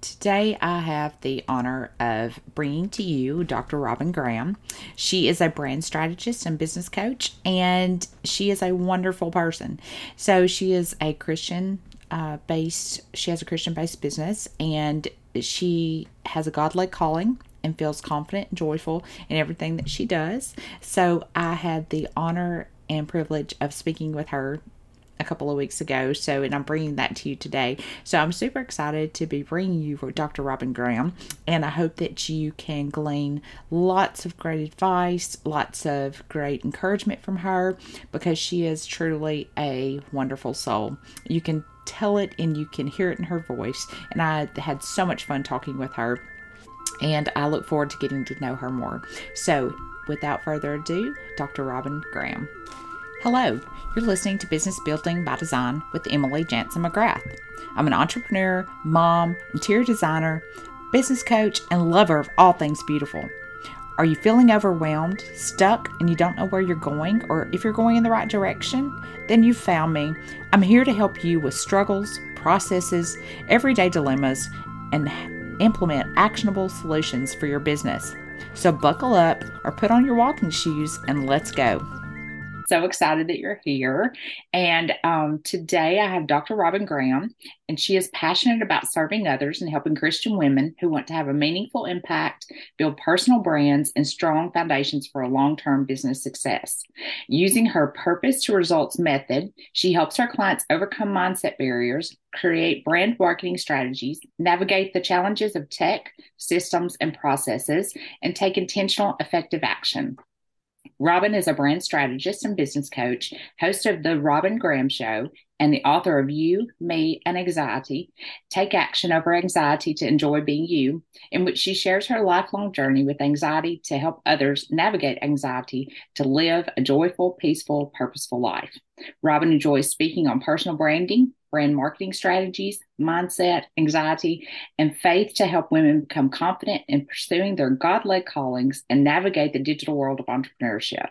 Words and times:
Today, 0.00 0.56
I 0.60 0.78
have 0.80 1.20
the 1.22 1.44
honor 1.48 1.90
of 1.98 2.38
bringing 2.54 2.88
to 2.90 3.02
you 3.02 3.42
Dr. 3.42 3.78
Robyn 3.78 4.12
Graham. 4.12 4.56
She 4.94 5.26
is 5.26 5.40
a 5.40 5.48
brand 5.48 5.84
strategist 5.84 6.46
and 6.46 6.56
business 6.56 6.88
coach, 6.88 7.32
and 7.44 8.06
she 8.22 8.50
is 8.50 8.62
a 8.62 8.76
wonderful 8.76 9.32
person. 9.32 9.80
So, 10.16 10.46
she 10.46 10.72
is 10.72 10.94
a 11.00 11.14
Christian 11.14 11.80
uh, 12.12 12.38
based, 12.46 13.00
she 13.12 13.32
has 13.32 13.42
a 13.42 13.44
Christian 13.44 13.74
based 13.74 14.00
business, 14.00 14.48
and 14.60 15.08
she 15.40 16.06
has 16.26 16.46
a 16.46 16.52
godly 16.52 16.86
calling 16.86 17.40
and 17.64 17.76
feels 17.76 18.00
confident 18.00 18.50
and 18.50 18.58
joyful 18.58 19.04
in 19.28 19.36
everything 19.36 19.76
that 19.78 19.90
she 19.90 20.06
does. 20.06 20.54
So, 20.80 21.26
I 21.34 21.54
had 21.54 21.90
the 21.90 22.06
honor 22.16 22.68
and 22.88 23.08
privilege 23.08 23.54
of 23.60 23.74
speaking 23.74 24.12
with 24.12 24.28
her 24.28 24.60
a 25.20 25.24
couple 25.24 25.50
of 25.50 25.56
weeks 25.56 25.80
ago. 25.80 26.12
So, 26.12 26.42
and 26.42 26.54
I'm 26.54 26.62
bringing 26.62 26.96
that 26.96 27.16
to 27.16 27.28
you 27.28 27.36
today. 27.36 27.78
So, 28.04 28.18
I'm 28.18 28.32
super 28.32 28.60
excited 28.60 29.14
to 29.14 29.26
be 29.26 29.42
bringing 29.42 29.82
you 29.82 29.96
Dr. 30.14 30.42
Robyn 30.42 30.72
Graham, 30.72 31.14
and 31.46 31.64
I 31.64 31.70
hope 31.70 31.96
that 31.96 32.28
you 32.28 32.52
can 32.52 32.88
glean 32.88 33.42
lots 33.70 34.24
of 34.24 34.36
great 34.36 34.66
advice, 34.66 35.36
lots 35.44 35.84
of 35.86 36.26
great 36.28 36.64
encouragement 36.64 37.20
from 37.20 37.38
her 37.38 37.76
because 38.12 38.38
she 38.38 38.64
is 38.64 38.86
truly 38.86 39.50
a 39.58 40.00
wonderful 40.12 40.54
soul. 40.54 40.96
You 41.28 41.40
can 41.40 41.64
tell 41.84 42.18
it 42.18 42.34
and 42.38 42.56
you 42.56 42.66
can 42.66 42.86
hear 42.86 43.10
it 43.10 43.18
in 43.18 43.24
her 43.24 43.40
voice, 43.40 43.86
and 44.12 44.22
I 44.22 44.48
had 44.58 44.82
so 44.82 45.04
much 45.04 45.24
fun 45.24 45.42
talking 45.42 45.78
with 45.78 45.92
her. 45.94 46.18
And 47.00 47.30
I 47.36 47.46
look 47.46 47.66
forward 47.66 47.90
to 47.90 47.98
getting 47.98 48.24
to 48.24 48.40
know 48.40 48.56
her 48.56 48.70
more. 48.70 49.02
So, 49.34 49.74
without 50.08 50.42
further 50.42 50.74
ado, 50.74 51.14
Dr. 51.36 51.64
Robyn 51.64 52.02
Graham. 52.12 52.48
Hello, 53.22 53.60
you're 53.96 54.04
listening 54.04 54.38
to 54.38 54.46
Business 54.46 54.78
Building 54.84 55.24
by 55.24 55.34
Design 55.34 55.82
with 55.92 56.06
Emily 56.08 56.44
Janzen 56.44 56.88
McGrath. 56.88 57.36
I'm 57.74 57.88
an 57.88 57.92
entrepreneur, 57.92 58.64
mom, 58.84 59.36
interior 59.52 59.82
designer, 59.82 60.44
business 60.92 61.24
coach, 61.24 61.62
and 61.72 61.90
lover 61.90 62.20
of 62.20 62.30
all 62.38 62.52
things 62.52 62.80
beautiful. 62.84 63.28
Are 63.98 64.04
you 64.04 64.14
feeling 64.14 64.52
overwhelmed, 64.52 65.24
stuck, 65.34 65.90
and 65.98 66.08
you 66.08 66.14
don't 66.14 66.36
know 66.36 66.46
where 66.46 66.60
you're 66.60 66.76
going 66.76 67.24
or 67.28 67.48
if 67.52 67.64
you're 67.64 67.72
going 67.72 67.96
in 67.96 68.04
the 68.04 68.10
right 68.10 68.28
direction? 68.28 68.96
Then 69.26 69.42
you've 69.42 69.56
found 69.56 69.92
me. 69.92 70.14
I'm 70.52 70.62
here 70.62 70.84
to 70.84 70.92
help 70.92 71.24
you 71.24 71.40
with 71.40 71.54
struggles, 71.54 72.20
processes, 72.36 73.18
everyday 73.48 73.88
dilemmas, 73.88 74.48
and 74.92 75.10
implement 75.60 76.16
actionable 76.16 76.68
solutions 76.68 77.34
for 77.34 77.46
your 77.48 77.58
business. 77.58 78.14
So 78.54 78.70
buckle 78.70 79.14
up 79.14 79.42
or 79.64 79.72
put 79.72 79.90
on 79.90 80.06
your 80.06 80.14
walking 80.14 80.50
shoes 80.50 81.00
and 81.08 81.26
let's 81.26 81.50
go 81.50 81.84
so 82.68 82.84
excited 82.84 83.28
that 83.28 83.38
you're 83.38 83.60
here. 83.64 84.14
And 84.52 84.92
um, 85.02 85.40
today 85.42 86.00
I 86.00 86.06
have 86.06 86.26
Dr. 86.26 86.54
Robyn 86.54 86.84
Graham, 86.84 87.34
and 87.68 87.80
she 87.80 87.96
is 87.96 88.08
passionate 88.08 88.62
about 88.62 88.90
serving 88.90 89.26
others 89.26 89.60
and 89.60 89.70
helping 89.70 89.94
Christian 89.94 90.36
women 90.36 90.74
who 90.80 90.88
want 90.88 91.06
to 91.08 91.14
have 91.14 91.28
a 91.28 91.34
meaningful 91.34 91.86
impact, 91.86 92.52
build 92.76 92.98
personal 92.98 93.40
brands, 93.40 93.92
and 93.96 94.06
strong 94.06 94.52
foundations 94.52 95.06
for 95.06 95.22
a 95.22 95.28
long 95.28 95.56
term 95.56 95.84
business 95.84 96.22
success. 96.22 96.82
Using 97.28 97.66
her 97.66 97.88
purpose 97.88 98.44
to 98.44 98.54
results 98.54 98.98
method, 98.98 99.52
she 99.72 99.92
helps 99.92 100.16
her 100.16 100.28
clients 100.28 100.64
overcome 100.70 101.08
mindset 101.08 101.56
barriers, 101.58 102.16
create 102.34 102.84
brand 102.84 103.16
marketing 103.18 103.56
strategies, 103.56 104.20
navigate 104.38 104.92
the 104.92 105.00
challenges 105.00 105.56
of 105.56 105.70
tech, 105.70 106.12
systems, 106.36 106.96
and 107.00 107.16
processes, 107.18 107.94
and 108.22 108.36
take 108.36 108.58
intentional, 108.58 109.16
effective 109.20 109.60
action. 109.62 110.18
Robyn 110.98 111.34
is 111.34 111.48
a 111.48 111.52
brand 111.52 111.82
strategist 111.82 112.44
and 112.44 112.56
business 112.56 112.88
coach, 112.88 113.32
host 113.60 113.86
of 113.86 114.02
The 114.02 114.20
Robyn 114.20 114.58
Graham 114.58 114.88
Show, 114.88 115.30
and 115.60 115.72
the 115.72 115.84
author 115.84 116.18
of 116.18 116.30
You, 116.30 116.68
Me, 116.80 117.20
and 117.26 117.36
Anxiety 117.36 118.12
Take 118.50 118.74
Action 118.74 119.12
Over 119.12 119.34
Anxiety 119.34 119.94
to 119.94 120.06
Enjoy 120.06 120.40
Being 120.40 120.66
You, 120.66 121.02
in 121.30 121.44
which 121.44 121.58
she 121.58 121.74
shares 121.74 122.06
her 122.06 122.22
lifelong 122.22 122.72
journey 122.72 123.04
with 123.04 123.20
anxiety 123.20 123.80
to 123.84 123.98
help 123.98 124.20
others 124.24 124.68
navigate 124.70 125.18
anxiety 125.22 125.92
to 126.14 126.24
live 126.24 126.68
a 126.76 126.80
joyful, 126.80 127.32
peaceful, 127.32 127.92
purposeful 127.96 128.40
life. 128.40 128.76
Robyn 129.22 129.52
enjoys 129.52 129.90
speaking 129.90 130.26
on 130.26 130.40
personal 130.40 130.76
branding, 130.76 131.32
brand 131.50 131.74
marketing 131.74 132.12
strategies, 132.12 132.78
mindset, 133.00 133.64
anxiety, 133.78 134.46
and 134.78 134.96
faith 134.96 135.34
to 135.34 135.46
help 135.46 135.70
women 135.70 136.00
become 136.00 136.28
confident 136.28 136.82
in 136.88 137.06
pursuing 137.06 137.56
their 137.56 137.70
God 137.70 138.04
led 138.04 138.26
callings 138.26 138.84
and 138.90 139.04
navigate 139.04 139.52
the 139.52 139.58
digital 139.58 139.96
world 139.96 140.20
of 140.20 140.26
entrepreneurship. 140.26 141.08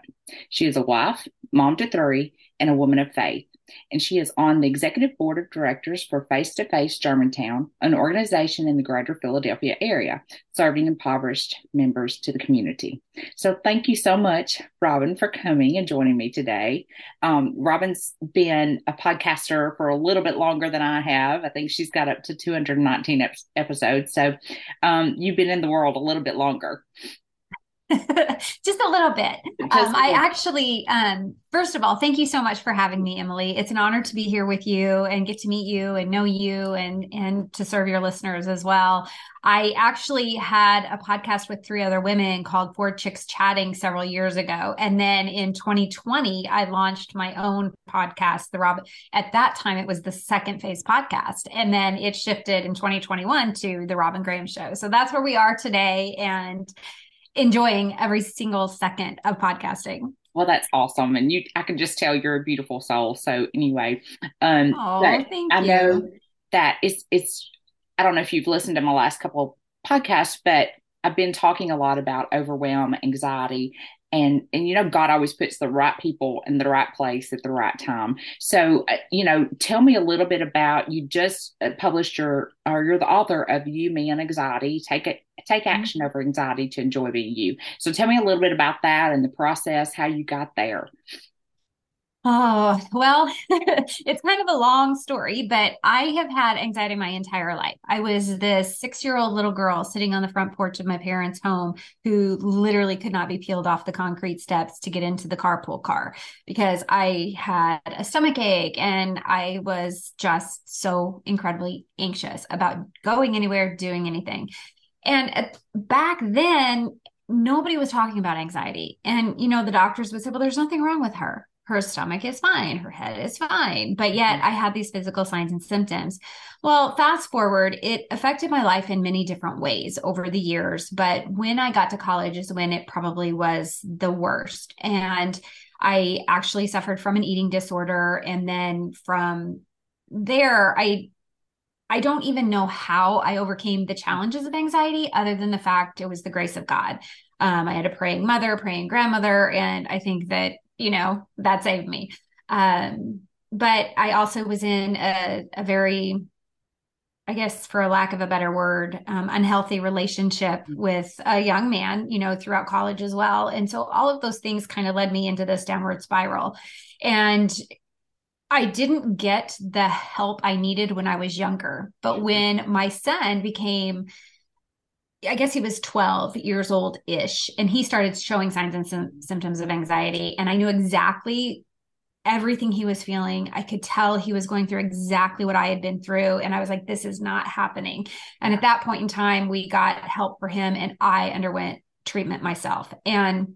She 0.50 0.66
is 0.66 0.77
a 0.77 0.81
wife, 0.81 1.27
mom 1.51 1.75
to 1.77 1.89
three, 1.89 2.33
and 2.59 2.69
a 2.69 2.75
woman 2.75 3.00
of 3.00 3.13
faith 3.13 3.47
and 3.91 4.01
she 4.01 4.17
is 4.17 4.31
on 4.38 4.61
the 4.61 4.67
executive 4.67 5.17
board 5.17 5.38
of 5.38 5.50
directors 5.51 6.03
for 6.03 6.25
Face 6.25 6.53
to 6.55 6.66
Face 6.66 6.97
Germantown, 6.97 7.69
an 7.81 7.94
organization 7.94 8.67
in 8.67 8.78
the 8.78 8.83
greater 8.83 9.16
Philadelphia 9.16 9.75
area, 9.81 10.23
serving 10.53 10.88
impoverished 10.88 11.55
members 11.73 12.19
to 12.19 12.31
the 12.31 12.39
community. 12.39 13.01
So, 13.35 13.57
thank 13.63 13.88
you 13.88 13.95
so 13.95 14.17
much, 14.17 14.61
Robyn, 14.81 15.17
for 15.17 15.29
coming 15.29 15.77
and 15.77 15.88
joining 15.88 16.17
me 16.17 16.31
today. 16.31 16.88
Um, 17.22 17.53
Robyn's 17.57 18.13
been 18.33 18.81
a 18.88 18.94
podcaster 18.94 19.75
for 19.77 19.88
a 19.88 19.95
little 19.95 20.23
bit 20.23 20.38
longer 20.38 20.69
than 20.69 20.81
I 20.81 21.01
have. 21.01 21.44
I 21.44 21.50
think 21.50 21.72
she's 21.72 21.91
got 21.91 22.07
up 22.07 22.23
to 22.23 22.35
219 22.35 23.22
ep- 23.22 23.35
episodes. 23.56 24.13
So, 24.13 24.35
um, 24.83 25.16
you've 25.17 25.38
been 25.38 25.50
in 25.50 25.61
the 25.61 25.69
world 25.69 25.95
a 25.95 26.00
little 26.00 26.23
bit 26.23 26.35
longer. 26.35 26.83
just 28.65 28.81
a 28.81 28.89
little 28.89 29.11
bit. 29.11 29.35
Um, 29.61 29.95
I 29.95 30.11
actually, 30.13 30.85
um, 30.89 31.35
first 31.53 31.73
of 31.73 31.83
all, 31.83 31.95
thank 31.95 32.17
you 32.17 32.25
so 32.25 32.41
much 32.41 32.59
for 32.59 32.73
having 32.73 33.01
me, 33.01 33.17
Emily. 33.17 33.55
It's 33.55 33.71
an 33.71 33.77
honor 33.77 34.01
to 34.01 34.15
be 34.15 34.23
here 34.23 34.45
with 34.45 34.67
you 34.67 35.05
and 35.05 35.25
get 35.25 35.37
to 35.39 35.47
meet 35.47 35.67
you 35.67 35.95
and 35.95 36.11
know 36.11 36.25
you 36.25 36.73
and 36.73 37.05
and 37.13 37.53
to 37.53 37.63
serve 37.63 37.87
your 37.87 38.01
listeners 38.01 38.49
as 38.49 38.65
well. 38.65 39.09
I 39.41 39.73
actually 39.77 40.35
had 40.35 40.83
a 40.83 40.97
podcast 40.97 41.47
with 41.47 41.65
three 41.65 41.81
other 41.81 42.01
women 42.01 42.43
called 42.43 42.75
Four 42.75 42.91
Chicks 42.91 43.25
Chatting 43.25 43.73
several 43.73 44.03
years 44.03 44.35
ago, 44.35 44.75
and 44.77 44.99
then 44.99 45.29
in 45.29 45.53
2020, 45.53 46.45
I 46.49 46.65
launched 46.65 47.15
my 47.15 47.35
own 47.35 47.73
podcast. 47.89 48.51
The 48.51 48.59
Rob. 48.59 48.85
At 49.13 49.31
that 49.31 49.55
time, 49.55 49.77
it 49.77 49.87
was 49.87 50.01
the 50.01 50.11
Second 50.11 50.59
Phase 50.59 50.83
podcast, 50.83 51.47
and 51.53 51.73
then 51.73 51.97
it 51.97 52.17
shifted 52.17 52.65
in 52.65 52.73
2021 52.73 53.53
to 53.53 53.85
the 53.87 53.95
Robyn 53.95 54.23
Graham 54.23 54.45
Show. 54.45 54.73
So 54.73 54.89
that's 54.89 55.13
where 55.13 55.23
we 55.23 55.37
are 55.37 55.55
today, 55.55 56.15
and 56.17 56.67
enjoying 57.37 57.95
every 57.99 58.21
single 58.21 58.67
second 58.67 59.19
of 59.25 59.37
podcasting. 59.37 60.13
Well, 60.33 60.45
that's 60.45 60.67
awesome. 60.73 61.15
And 61.15 61.31
you, 61.31 61.43
I 61.55 61.63
can 61.63 61.77
just 61.77 61.97
tell 61.97 62.15
you're 62.15 62.35
a 62.35 62.43
beautiful 62.43 62.79
soul. 62.81 63.15
So 63.15 63.47
anyway, 63.53 64.01
um, 64.41 64.75
oh, 64.77 65.01
thank 65.01 65.53
I 65.53 65.61
you. 65.61 65.67
know 65.67 66.09
that 66.51 66.77
it's, 66.83 67.03
it's, 67.09 67.49
I 67.97 68.03
don't 68.03 68.15
know 68.15 68.21
if 68.21 68.33
you've 68.33 68.47
listened 68.47 68.75
to 68.75 68.81
my 68.81 68.91
last 68.91 69.19
couple 69.19 69.57
podcasts, 69.87 70.37
but 70.43 70.69
I've 71.03 71.15
been 71.15 71.33
talking 71.33 71.71
a 71.71 71.77
lot 71.77 71.97
about 71.97 72.27
overwhelm, 72.33 72.95
anxiety, 73.01 73.73
and 74.12 74.47
and 74.53 74.68
you 74.68 74.73
know 74.73 74.90
god 74.90 75.09
always 75.09 75.34
puts 75.34 75.57
the 75.57 75.68
right 75.69 75.97
people 76.00 76.44
in 76.47 76.57
the 76.57 76.69
right 76.69 76.94
place 76.95 77.34
at 77.34 77.44
the 77.44 77.51
right 77.51 77.78
time. 77.79 78.16
So 78.40 78.85
uh, 78.88 78.97
you 79.12 79.25
know 79.25 79.47
tell 79.59 79.81
me 79.81 79.95
a 79.95 80.01
little 80.01 80.25
bit 80.25 80.41
about 80.41 80.91
you 80.91 81.07
just 81.07 81.56
uh, 81.62 81.72
published 81.78 82.18
your 82.18 82.51
or 82.66 82.84
you're 82.84 83.00
the 83.00 83.09
author 83.09 83.44
of 83.44 83.68
you 83.68 83.91
me 83.91 84.09
and 84.09 84.22
anxiety. 84.22 84.81
Take 84.88 85.07
it 85.07 85.22
take 85.45 85.63
mm-hmm. 85.63 85.81
action 85.81 86.01
over 86.01 86.22
anxiety 86.22 86.68
to 86.69 86.81
enjoy 86.81 87.12
being 87.12 87.35
you. 87.35 87.57
So 87.79 87.91
tell 87.91 88.07
me 88.07 88.18
a 88.18 88.23
little 88.23 88.41
bit 88.41 88.51
about 88.51 88.81
that 88.84 89.12
and 89.12 89.23
the 89.23 89.29
process 89.29 89.94
how 89.94 90.06
you 90.06 90.24
got 90.24 90.56
there 90.56 90.89
Oh, 92.29 92.77
well, 92.91 93.33
it's 93.49 94.21
kind 94.21 94.41
of 94.41 94.53
a 94.53 94.57
long 94.57 94.95
story, 94.95 95.47
but 95.47 95.73
I 95.81 96.03
have 96.17 96.29
had 96.29 96.57
anxiety 96.57 96.95
my 96.95 97.07
entire 97.07 97.55
life. 97.55 97.77
I 97.88 98.01
was 98.01 98.38
this 98.38 98.77
six 98.81 99.01
year 99.01 99.15
old 99.15 99.31
little 99.33 99.53
girl 99.53 99.85
sitting 99.85 100.13
on 100.13 100.21
the 100.21 100.27
front 100.27 100.51
porch 100.53 100.81
of 100.81 100.85
my 100.85 100.97
parents' 100.97 101.39
home 101.41 101.75
who 102.03 102.35
literally 102.41 102.97
could 102.97 103.13
not 103.13 103.29
be 103.29 103.38
peeled 103.38 103.65
off 103.65 103.85
the 103.85 103.93
concrete 103.93 104.41
steps 104.41 104.79
to 104.79 104.89
get 104.89 105.03
into 105.03 105.29
the 105.29 105.38
carpool 105.38 105.81
car 105.81 106.15
because 106.45 106.83
I 106.89 107.33
had 107.38 107.79
a 107.85 108.03
stomach 108.03 108.38
ache 108.38 108.77
and 108.77 109.21
I 109.23 109.59
was 109.63 110.11
just 110.17 110.81
so 110.81 111.21
incredibly 111.25 111.85
anxious 111.97 112.45
about 112.49 112.79
going 113.05 113.38
anywhere, 113.38 113.77
doing 113.77 114.05
anything. 114.05 114.49
And 115.06 115.50
back 115.74 116.19
then, 116.21 117.00
nobody 117.29 117.77
was 117.77 117.89
talking 117.89 118.19
about 118.19 118.35
anxiety. 118.35 119.00
And, 119.06 119.39
you 119.39 119.47
know, 119.47 119.63
the 119.63 119.71
doctors 119.71 120.12
would 120.12 120.24
say, 120.24 120.29
well, 120.29 120.39
there's 120.39 120.57
nothing 120.57 120.81
wrong 120.81 121.01
with 121.01 121.15
her 121.15 121.47
her 121.67 121.81
stomach 121.81 122.23
is 122.23 122.39
fine, 122.39 122.77
her 122.77 122.89
head 122.89 123.19
is 123.19 123.37
fine, 123.37 123.95
but 123.95 124.13
yet 124.13 124.39
I 124.41 124.51
had 124.51 124.73
these 124.73 124.89
physical 124.89 125.25
signs 125.25 125.51
and 125.51 125.61
symptoms. 125.61 126.17
Well, 126.63 126.95
fast 126.95 127.29
forward, 127.29 127.77
it 127.83 128.05
affected 128.09 128.49
my 128.49 128.63
life 128.63 128.89
in 128.89 129.01
many 129.01 129.25
different 129.25 129.59
ways 129.59 129.99
over 130.01 130.29
the 130.29 130.39
years, 130.39 130.89
but 130.89 131.29
when 131.29 131.59
I 131.59 131.73
got 131.73 131.89
to 131.89 131.97
college 131.97 132.37
is 132.37 132.53
when 132.53 132.71
it 132.71 132.87
probably 132.87 133.33
was 133.33 133.81
the 133.83 134.09
worst. 134.09 134.75
And 134.79 135.37
I 135.79 136.21
actually 136.29 136.67
suffered 136.67 137.01
from 137.01 137.17
an 137.17 137.25
eating 137.25 137.49
disorder 137.49 138.23
and 138.25 138.47
then 138.47 138.93
from 139.05 139.61
there 140.09 140.73
I 140.77 141.09
I 141.89 141.99
don't 141.99 142.23
even 142.23 142.49
know 142.49 142.65
how 142.65 143.19
I 143.19 143.37
overcame 143.37 143.85
the 143.85 143.93
challenges 143.93 144.45
of 144.45 144.53
anxiety 144.53 145.09
other 145.13 145.35
than 145.35 145.51
the 145.51 145.57
fact 145.57 146.01
it 146.01 146.09
was 146.09 146.21
the 146.21 146.29
grace 146.29 146.57
of 146.57 146.65
God. 146.65 146.99
Um, 147.39 147.67
I 147.67 147.73
had 147.73 147.85
a 147.85 147.95
praying 147.95 148.25
mother, 148.25 148.57
praying 148.57 148.87
grandmother, 148.87 149.49
and 149.49 149.87
I 149.87 149.99
think 149.99 150.27
that 150.29 150.53
you 150.77 150.91
know, 150.91 151.27
that 151.38 151.63
saved 151.63 151.88
me. 151.88 152.12
Um, 152.50 153.21
but 153.51 153.88
I 153.97 154.12
also 154.12 154.44
was 154.44 154.63
in 154.63 154.95
a, 154.95 155.45
a 155.56 155.63
very 155.63 156.27
I 157.29 157.33
guess, 157.33 157.68
for 157.68 157.81
a 157.81 157.89
lack 157.89 158.13
of 158.13 158.21
a 158.21 158.27
better 158.27 158.53
word, 158.53 159.03
um, 159.06 159.27
unhealthy 159.29 159.81
relationship 159.81 160.62
mm-hmm. 160.62 160.77
with 160.77 161.13
a 161.25 161.41
young 161.41 161.69
man, 161.69 162.09
you 162.09 162.19
know, 162.19 162.38
throughout 162.38 162.68
college 162.68 163.01
as 163.01 163.13
well. 163.13 163.50
And 163.50 163.69
so 163.69 163.83
all 163.83 164.09
of 164.09 164.21
those 164.21 164.39
things 164.39 164.65
kind 164.65 164.88
of 164.88 164.95
led 164.95 165.12
me 165.12 165.27
into 165.27 165.45
this 165.45 165.65
downward 165.65 166.01
spiral. 166.01 166.56
And 167.01 167.53
I 168.50 168.63
didn't 168.63 169.18
get 169.18 169.57
the 169.59 169.89
help 169.89 170.39
I 170.44 170.56
needed 170.56 170.94
when 170.94 171.06
I 171.06 171.18
was 171.18 171.38
younger. 171.38 171.91
But 172.01 172.21
when 172.21 172.69
my 172.69 172.88
son 172.88 173.41
became, 173.41 174.06
I 175.27 175.35
guess 175.35 175.53
he 175.53 175.61
was 175.61 175.79
12 175.79 176.37
years 176.37 176.69
old 176.69 176.99
ish, 177.07 177.49
and 177.57 177.69
he 177.69 177.83
started 177.83 178.17
showing 178.17 178.51
signs 178.51 178.75
and 178.75 178.87
sim- 178.87 179.21
symptoms 179.21 179.61
of 179.61 179.69
anxiety. 179.69 180.37
And 180.37 180.49
I 180.49 180.55
knew 180.55 180.67
exactly 180.67 181.63
everything 182.27 182.71
he 182.71 182.85
was 182.85 183.01
feeling. 183.01 183.49
I 183.53 183.61
could 183.61 183.81
tell 183.81 184.17
he 184.17 184.33
was 184.33 184.47
going 184.47 184.67
through 184.67 184.81
exactly 184.81 185.45
what 185.45 185.55
I 185.55 185.67
had 185.67 185.81
been 185.81 186.01
through. 186.01 186.39
And 186.39 186.53
I 186.53 186.59
was 186.59 186.69
like, 186.69 186.85
this 186.85 187.05
is 187.05 187.21
not 187.21 187.47
happening. 187.47 188.05
And 188.41 188.53
at 188.53 188.61
that 188.61 188.83
point 188.83 189.01
in 189.01 189.07
time, 189.07 189.47
we 189.47 189.69
got 189.69 190.03
help 190.03 190.39
for 190.39 190.49
him 190.49 190.75
and 190.75 190.97
I 190.99 191.31
underwent 191.31 191.81
treatment 192.05 192.43
myself. 192.43 192.93
And 193.05 193.55